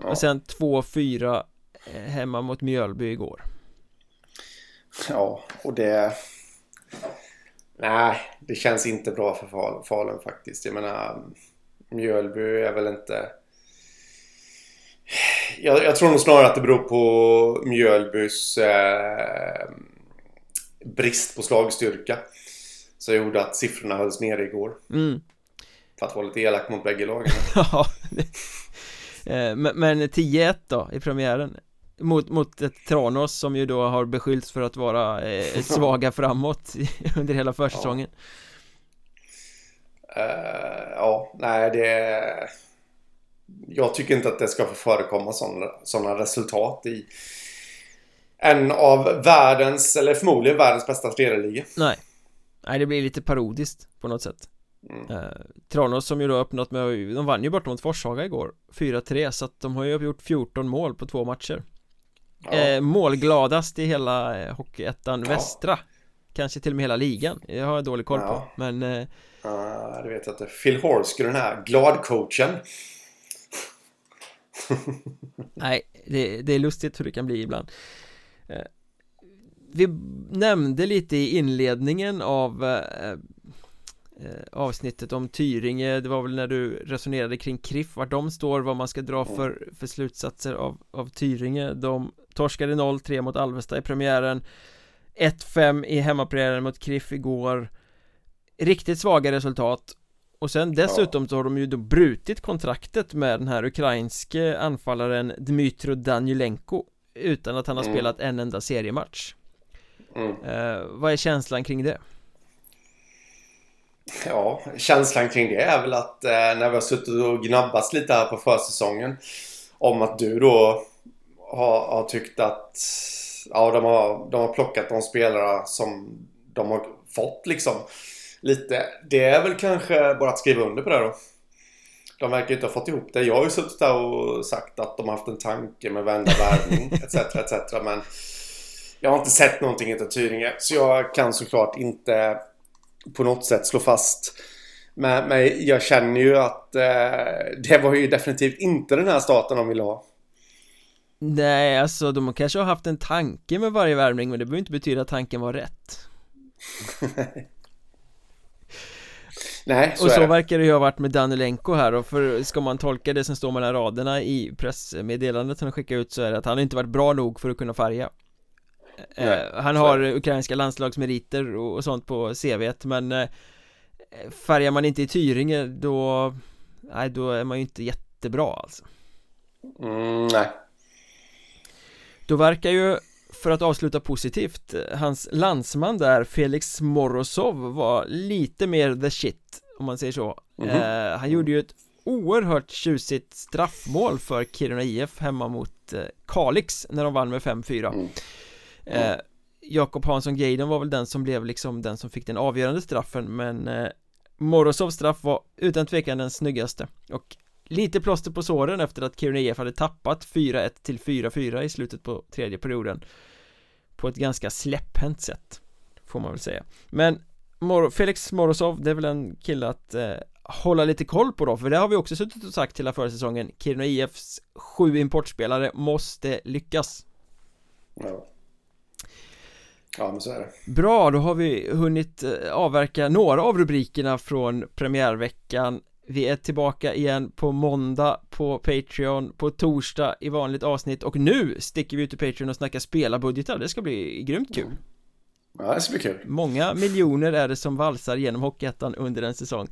Ja. 0.03 0.09
och 0.09 0.19
sen 0.19 0.41
2-4 0.41 1.43
eh, 1.95 2.01
hemma 2.03 2.41
mot 2.41 2.61
Mjölby 2.61 3.13
igår 3.13 3.43
Ja, 5.09 5.45
och 5.63 5.75
det... 5.75 6.13
Nej, 7.79 8.21
det 8.41 8.55
känns 8.55 8.87
inte 8.87 9.11
bra 9.11 9.35
för 9.35 9.47
Fal- 9.47 9.85
Falun 9.85 10.21
faktiskt. 10.25 10.65
Jag 10.65 10.75
menar, 10.75 11.23
Mjölby 11.91 12.41
är 12.41 12.73
väl 12.73 12.87
inte... 12.87 13.29
Jag, 15.59 15.85
jag 15.85 15.97
tror 15.97 16.11
nog 16.11 16.21
snarare 16.21 16.47
att 16.47 16.55
det 16.55 16.61
beror 16.61 16.79
på 16.79 17.63
Mjölbys 17.67 18.59
eh, 18.59 19.69
brist 20.85 21.37
på 21.37 21.43
slagstyrka. 21.43 22.19
Så 22.99 23.15
gjorde 23.15 23.41
att 23.41 23.57
siffrorna 23.57 23.97
hölls 23.97 24.21
nere 24.21 24.43
igår. 24.43 24.75
mm. 24.93 25.21
För 25.99 26.07
att 26.07 26.17
vara 26.17 26.27
lite 26.27 26.41
elak 26.41 26.69
mot 26.69 26.85
bägge 26.85 27.07
lagen. 27.07 27.33
Ja, 27.55 27.87
eh, 29.27 29.57
men, 29.57 29.77
men 29.81 30.03
10-1 30.03 30.55
då 30.67 30.89
i 30.93 31.01
premiären 31.01 31.57
mot, 32.01 32.29
mot 32.29 32.63
ett 32.63 32.75
Tranås 32.89 33.39
som 33.39 33.57
ju 33.57 33.67
då 33.67 33.89
har 33.89 34.05
beskyllts 34.05 34.53
för 34.53 34.61
att 34.61 34.77
vara 34.77 35.31
eh, 35.31 35.63
svaga 35.63 36.13
framåt 36.13 36.75
under 37.17 37.35
hela 37.35 37.53
försäsongen. 37.53 38.09
Eh, 40.17 40.91
ja, 40.97 41.33
nej 41.39 41.71
det... 41.71 42.49
Jag 43.69 43.95
tycker 43.95 44.17
inte 44.17 44.29
att 44.29 44.39
det 44.39 44.49
ska 44.49 44.67
få 44.67 44.75
förekomma 44.75 45.33
sådana, 45.83 46.19
resultat 46.19 46.87
i 46.87 47.07
en 48.39 48.73
av 48.73 49.23
världens, 49.25 49.97
eller 49.97 50.15
förmodligen 50.15 50.59
världens 50.59 50.87
bästa 50.87 51.11
spelliga. 51.11 51.65
Nej. 51.77 51.97
Nej, 52.67 52.79
det 52.79 52.87
blir 52.87 53.03
lite 53.03 53.23
parodiskt 53.23 53.89
på 54.01 54.09
något 54.09 54.23
sätt. 54.23 54.49
Mm. 54.91 55.11
eh, 55.11 55.31
Tranås 55.69 56.07
som 56.07 56.21
ju 56.21 56.29
då 56.29 56.37
öppnat 56.37 56.71
med, 56.71 57.15
de 57.15 57.27
vann 57.27 57.45
ju 57.45 57.51
borta 57.51 57.71
mot 57.71 57.81
Forshaga 57.81 58.25
igår 58.25 58.53
4-3 58.75 59.31
så 59.31 59.45
att 59.45 59.61
de 59.61 59.77
har 59.77 59.85
ju 59.85 59.93
gjort 59.93 60.23
14 60.23 60.69
mål 60.69 60.95
på 60.95 61.07
två 61.07 61.25
matcher 61.25 61.63
Ja. 62.51 62.59
eh, 62.59 62.81
Målgladast 62.81 63.79
i 63.79 63.85
hela 63.85 64.43
eh, 64.43 64.55
Hockeyettan 64.57 65.23
Ja. 65.23 65.29
Västra 65.29 65.79
Kanske 66.33 66.61
till 66.61 66.73
och 66.73 66.77
med 66.77 66.83
hela 66.83 66.97
ligan, 66.97 67.41
jag 67.49 67.67
har 67.67 67.83
dålig 67.83 68.07
koll 68.07 68.21
på 68.21 68.25
Ja. 68.27 68.53
Men 68.57 68.83
eh, 68.83 69.07
Ja, 69.43 70.01
det 70.05 70.09
vet 70.09 70.27
jag 70.27 70.33
inte. 70.33 70.47
Phil 70.63 70.81
Horsky, 70.83 71.25
den 71.25 71.35
här 71.35 71.63
gladcoachen. 71.67 72.51
Nej, 75.55 75.83
det, 76.07 76.43
det 76.43 76.53
är 76.53 76.59
lustigt 76.59 77.01
hur 77.01 77.05
det 77.05 77.11
kan 77.13 77.27
bli 77.27 77.43
ibland 77.43 77.71
Eh, 78.49 78.63
Vi 79.73 79.87
nämnde 80.31 80.87
lite 80.87 81.17
i 81.17 81.37
inledningen 81.39 82.23
av 82.23 82.65
eh, 82.65 83.19
avsnittet 84.53 85.13
om 85.13 85.29
Tyringe 85.29 86.01
Det 86.01 86.09
var 86.09 86.23
väl 86.23 86.35
när 86.35 86.47
du 86.47 86.77
resonerade 86.77 87.37
kring 87.37 87.59
Kriff, 87.59 87.97
vart 87.97 88.11
de 88.11 88.31
står, 88.31 88.61
vad 88.61 88.77
man 88.77 88.89
ska 88.89 89.03
dra 89.03 89.25
för, 89.25 89.69
för 89.79 89.87
slutsatser 89.87 90.55
av, 90.55 90.79
av 90.91 91.09
Tyringe 91.09 91.75
De 91.75 92.13
torskade 92.35 92.75
0-3 92.75 93.21
mot 93.21 93.37
Alvesta 93.37 93.79
i 93.79 93.83
premiären 93.83 94.43
1-5 95.21 95.85
i 95.85 96.01
hemmapremiären 96.01 96.63
mot 96.65 96.79
Kriff 96.79 97.13
igår 97.13 97.71
Riktigt 98.59 98.99
svaga 98.99 99.33
resultat 99.33 99.93
och 100.39 100.51
sen 100.51 100.75
dessutom 100.75 101.29
så 101.29 101.37
har 101.37 101.45
de 101.45 101.59
ju 101.59 101.67
då 101.67 101.77
brutit 101.77 102.41
kontraktet 102.41 103.15
med 103.15 103.41
den 103.41 103.49
här 103.49 103.65
ukrainske 103.65 104.59
anfallaren 104.59 105.33
Dmytro 105.39 105.95
Danilenko 105.95 106.85
Utan 107.15 107.57
att 107.57 107.67
han 107.67 107.77
har 107.77 107.85
Mm. 107.85 107.95
spelat 107.95 108.21
en 108.21 108.39
enda 108.41 108.61
seriematch 108.61 109.35
Mm. 110.17 110.31
eh, 110.45 110.87
Vad 110.91 111.13
är 111.13 111.17
känslan 111.17 111.65
kring 111.65 111.83
det? 111.83 111.99
Ja, 114.27 114.61
känslan 114.77 115.29
kring 115.29 115.49
det 115.49 115.63
är 115.63 115.83
väl 115.83 115.95
att 115.95 116.25
eh, 116.25 116.31
när 116.31 116.69
vi 116.69 116.75
har 116.75 116.81
suttit 116.81 117.25
och 117.25 117.43
gnabbats 117.43 117.93
lite 117.93 118.13
här 118.13 118.25
på 118.25 118.37
försäsongen 118.37 119.17
om 119.79 120.03
att 120.03 120.19
du 120.19 120.41
då 120.41 120.83
har, 121.39 121.81
har 121.81 122.09
tyckt 122.09 122.41
att 122.41 122.79
ja, 123.51 123.71
de, 123.71 123.85
har, 123.85 124.31
de 124.31 124.41
har 124.41 124.55
plockat 124.55 124.89
de 124.89 125.03
spelare 125.03 125.63
som 125.67 126.19
de 126.53 126.71
har 126.71 126.87
fått 127.15 127.47
liksom 127.47 127.75
lite. 128.41 128.87
Det 129.11 129.25
är 129.25 129.43
väl 129.43 129.55
kanske 129.55 130.15
bara 130.15 130.31
att 130.31 130.39
skriva 130.39 130.63
under 130.63 130.83
på 130.83 130.91
det 130.91 130.99
då. 130.99 131.15
De 132.19 132.31
verkar 132.31 132.55
inte 132.55 132.67
ha 132.67 132.73
fått 132.73 132.89
ihop 132.89 133.13
det. 133.13 133.23
Jag 133.23 133.35
har 133.35 133.45
ju 133.45 133.51
suttit 133.51 133.79
där 133.79 133.95
och 133.95 134.47
sagt 134.47 134.81
att 134.81 134.97
de 134.97 135.09
har 135.09 135.17
haft 135.17 135.29
en 135.29 135.39
tanke 135.39 135.91
med 135.91 136.05
vända 136.05 136.33
värvning 136.39 136.91
etc. 137.05 137.15
etc. 137.15 137.53
Men 137.85 138.01
jag 139.01 139.11
har 139.11 139.19
inte 139.19 139.31
sett 139.31 139.61
någonting 139.61 139.91
i 139.91 139.99
Tyringe. 139.99 140.53
Så 140.59 140.75
jag 140.75 141.15
kan 141.15 141.33
såklart 141.33 141.77
inte 141.77 142.41
på 143.15 143.25
något 143.25 143.45
sätt 143.45 143.67
slå 143.67 143.81
fast. 143.81 144.35
Men, 144.95 145.29
men 145.29 145.67
jag 145.67 145.83
känner 145.83 146.21
ju 146.21 146.37
att 146.39 146.75
eh, 146.75 146.83
det 147.63 147.81
var 147.83 147.95
ju 147.95 148.07
definitivt 148.07 148.59
inte 148.59 148.97
den 148.97 149.09
här 149.09 149.21
starten 149.21 149.57
de 149.57 149.69
ville 149.69 149.83
ha. 149.83 150.05
Nej, 151.19 151.79
alltså 151.79 152.13
de 152.13 152.33
kanske 152.35 152.59
har 152.59 152.67
haft 152.67 152.87
en 152.87 152.97
tanke 152.99 153.59
med 153.59 153.73
varje 153.73 153.95
värvning 153.95 154.31
men 154.31 154.39
det 154.39 154.45
behöver 154.45 154.59
inte 154.59 154.73
betyda 154.73 155.01
att 155.03 155.09
tanken 155.09 155.41
var 155.41 155.53
rätt 155.53 156.09
Nej, 159.67 159.93
så 159.97 160.05
Och 160.05 160.11
är 160.11 160.15
så 160.15 160.21
det. 160.21 160.27
verkar 160.27 160.59
det 160.59 160.65
ju 160.65 160.73
ha 160.73 160.79
varit 160.79 160.99
med 160.99 161.11
Danilenko 161.11 161.75
här 161.75 161.93
och 161.95 162.07
för 162.07 162.43
ska 162.43 162.61
man 162.61 162.79
tolka 162.79 163.13
det 163.15 163.25
som 163.25 163.37
står 163.37 163.53
mellan 163.53 163.73
raderna 163.73 164.23
i 164.23 164.53
pressmeddelandet 164.59 165.59
som 165.59 165.67
de 165.67 165.73
skickar 165.73 165.97
ut 165.97 166.13
så 166.13 166.23
är 166.23 166.33
det 166.33 166.39
att 166.39 166.45
han 166.45 166.59
inte 166.59 166.77
varit 166.77 166.89
bra 166.91 167.13
nog 167.13 167.41
för 167.41 167.51
att 167.51 167.57
kunna 167.57 167.75
färga 167.75 168.11
Nej, 169.17 169.51
eh, 169.55 169.63
Han 169.63 169.75
så 169.75 169.81
har 169.81 169.99
är 169.99 170.15
ukrainska 170.15 170.55
landslagsmeriter 170.55 171.57
och, 171.57 171.85
sånt 171.85 172.07
på 172.07 172.35
CVt 172.35 172.85
men 172.85 173.13
eh, 173.13 173.29
Färgar 174.47 174.71
man 174.71 174.85
inte 174.85 175.03
i 175.03 175.07
Tyringe 175.07 175.67
då 175.67 176.35
Nej 176.95 177.11
då 177.11 177.31
är 177.31 177.45
man 177.45 177.59
ju 177.59 177.63
inte 177.63 177.83
jättebra 177.83 178.53
alltså. 178.53 178.85
Mm, 179.81 180.27
nej. 180.27 180.49
Då 182.27 182.37
verkar 182.37 182.71
ju, 182.71 182.97
för 183.33 183.51
att 183.51 183.63
avsluta 183.63 184.01
positivt, 184.01 184.75
hans 184.95 185.29
landsman 185.33 185.99
där, 185.99 186.25
Felix 186.25 186.81
Morozov, 186.81 187.75
var 187.75 188.05
lite 188.09 188.67
mer 188.67 188.95
the 188.95 189.11
shit, 189.11 189.63
om 189.79 189.87
man 189.87 189.99
säger 189.99 190.13
så. 190.13 190.41
Mhm. 190.59 190.69
eh, 190.69 191.19
Han 191.19 191.31
gjorde 191.31 191.51
ju 191.51 191.59
ett 191.61 191.75
oerhört 192.05 192.71
tjusigt 192.71 193.35
straffmål 193.35 194.19
för 194.19 194.45
Kiruna 194.45 194.83
IF 194.83 195.19
hemma 195.19 195.49
mot 195.49 195.93
eh, 195.93 196.01
Kalix 196.27 196.87
när 196.91 197.05
de 197.05 197.15
vann 197.15 197.29
med 197.29 197.43
5-4 197.43 198.09
Mm. 198.87 199.03
eh, 199.03 199.17
Jakob 199.61 200.05
Hansson 200.05 200.37
Geiden 200.37 200.69
var 200.69 200.79
väl 200.79 200.91
den 200.91 201.07
som 201.07 201.23
blev 201.23 201.45
liksom 201.45 201.83
den 201.83 201.97
som 201.97 202.11
fick 202.11 202.27
den 202.27 202.37
avgörande 202.37 202.81
straffen 202.81 203.37
men 203.37 203.69
eh, 203.69 203.89
Morozovs 204.37 204.95
straff 204.95 205.25
var 205.25 205.41
utan 205.57 205.87
tvekan 205.87 206.19
den 206.19 206.31
snyggaste 206.31 206.89
och 207.11 207.37
lite 207.65 208.01
plåster 208.01 208.31
på 208.31 208.43
såren 208.43 208.81
efter 208.81 209.03
att 209.03 209.21
Kiruna 209.21 209.39
IF 209.39 209.59
hade 209.59 209.73
tappat 209.73 210.27
4-1 210.27 210.71
till 210.83 210.99
4-4 210.99 211.63
i 211.63 211.69
slutet 211.69 212.03
på 212.03 212.25
tredje 212.31 212.59
perioden 212.59 213.05
på 213.97 214.09
ett 214.09 214.17
ganska 214.17 214.51
släpphänt 214.51 215.21
sätt 215.21 215.61
Får 216.05 216.21
man 216.21 216.31
väl 216.31 216.41
säga 216.41 216.65
Men 216.89 217.23
Mor 217.59 217.91
Felix 217.91 218.33
Morozov, 218.33 218.83
det 218.83 218.91
är 218.91 218.95
väl 218.95 219.05
en 219.05 219.37
kille 219.37 219.69
att 219.69 219.95
eh, 219.95 220.15
hålla 220.43 220.85
lite 220.85 221.05
koll 221.05 221.33
på 221.33 221.45
då 221.45 221.57
För 221.57 221.71
det 221.71 221.77
har 221.77 221.89
vi 221.89 221.97
också 221.97 222.17
suttit 222.17 222.45
och 222.45 222.55
sagt 222.55 222.81
hela 222.81 222.93
förra 222.93 223.11
säsongen 223.11 223.51
Kiruna 223.59 223.87
IFs 223.87 224.41
sju 224.55 224.99
importspelare 224.99 225.71
måste 225.75 226.41
lyckas 226.45 227.07
Ja. 227.95 228.27
Ja, 229.99 230.13
men 230.13 230.21
så 230.21 230.31
är 230.31 230.39
det. 230.39 230.73
Bra, 230.73 231.11
då 231.11 231.19
har 231.19 231.35
vi 231.35 231.71
hunnit 231.73 232.23
eh, 232.23 232.53
avverka 232.53 233.09
några 233.09 233.43
av 233.43 233.59
rubrikerna 233.59 234.19
från 234.19 234.65
premiärveckan. 234.75 235.81
Vi 236.09 236.29
är 236.29 236.37
tillbaka 236.37 236.95
igen 236.95 237.33
på 237.37 237.53
måndag 237.53 238.21
på 238.31 238.59
Patreon 238.59 239.33
På 239.37 239.51
torsdag 239.51 240.15
i 240.21 240.29
vanligt 240.29 240.63
avsnitt. 240.63 241.03
Och 241.03 241.17
nu 241.17 241.57
sticker 241.59 241.97
vi 241.97 242.03
ut 242.03 242.11
till 242.11 242.19
Patreon 242.19 242.49
och 242.49 242.57
snackar 242.57 242.79
spelarbudgetar. 242.79 243.59
Det 243.59 243.69
ska 243.69 243.83
bli 243.83 244.23
grymt 244.23 244.55
kul. 244.55 244.65
Mm. 244.65 244.77
Ja, 245.59 245.75
det 245.75 245.81
ska 245.81 245.91
bli 245.91 246.01
kul. 246.01 246.19
Många 246.27 246.75
miljoner 246.75 247.33
är 247.33 247.49
det 247.49 247.57
som 247.57 247.77
valsar 247.77 248.17
genom 248.17 248.43
Hockeyettan 248.43 248.95
under 248.95 249.23
en 249.23 249.35
säsong. 249.35 249.69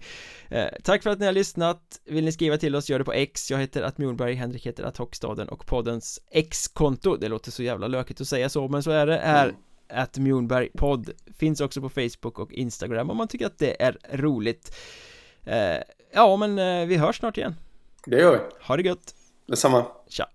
Eh, 0.49 0.67
Tack 0.83 1.03
för 1.03 1.11
att 1.11 1.19
ni 1.19 1.27
har 1.27 1.33
lyssnat. 1.33 2.01
Vill 2.05 2.25
ni 2.25 2.33
skriva 2.33 2.59
till 2.59 2.77
oss, 2.77 2.91
gör 2.91 2.99
det 2.99 3.05
på 3.05 3.13
X. 3.13 3.51
Jag 3.51 3.59
heter 3.59 3.83
att 3.83 3.99
Mjornberg, 3.99 4.35
Henrik 4.35 4.67
heter 4.67 4.85
att 4.85 4.97
Hockstaden 4.97 5.49
och 5.49 5.67
poddens 5.67 6.21
X-konto. 6.31 7.17
Det 7.17 7.29
låter 7.29 7.51
så 7.51 7.63
jävla 7.63 7.89
lökigt 7.89 8.21
att 8.21 8.29
säga 8.29 8.49
så, 8.49 8.69
men 8.69 8.83
så 8.83 8.91
är 8.91 9.07
det 9.07 9.19
är 9.19 9.45
mm. 9.45 9.57
Att 9.89 10.19
Mjornberg 10.19 10.69
podd 10.75 11.11
Finns 11.39 11.61
också 11.61 11.81
på 11.81 11.89
Facebook 11.89 12.39
och 12.39 12.53
Instagram 12.53 13.11
om 13.11 13.17
man 13.17 13.29
tycker 13.29 13.47
att 13.47 13.59
det 13.59 13.83
är 13.83 13.99
roligt. 14.13 14.77
Eh, 15.45 15.79
Ja, 16.17 16.37
men 16.37 16.59
eh, 16.59 16.87
vi 16.87 16.97
hörs 16.97 17.19
snart 17.19 17.39
igen. 17.39 17.55
Det 18.07 18.21
gör 18.21 18.33
vi. 18.33 18.39
Ha 18.67 18.77
det 18.77 18.83
gött. 18.83 19.15
Detsamma. 19.47 19.87
Tja 20.09 20.29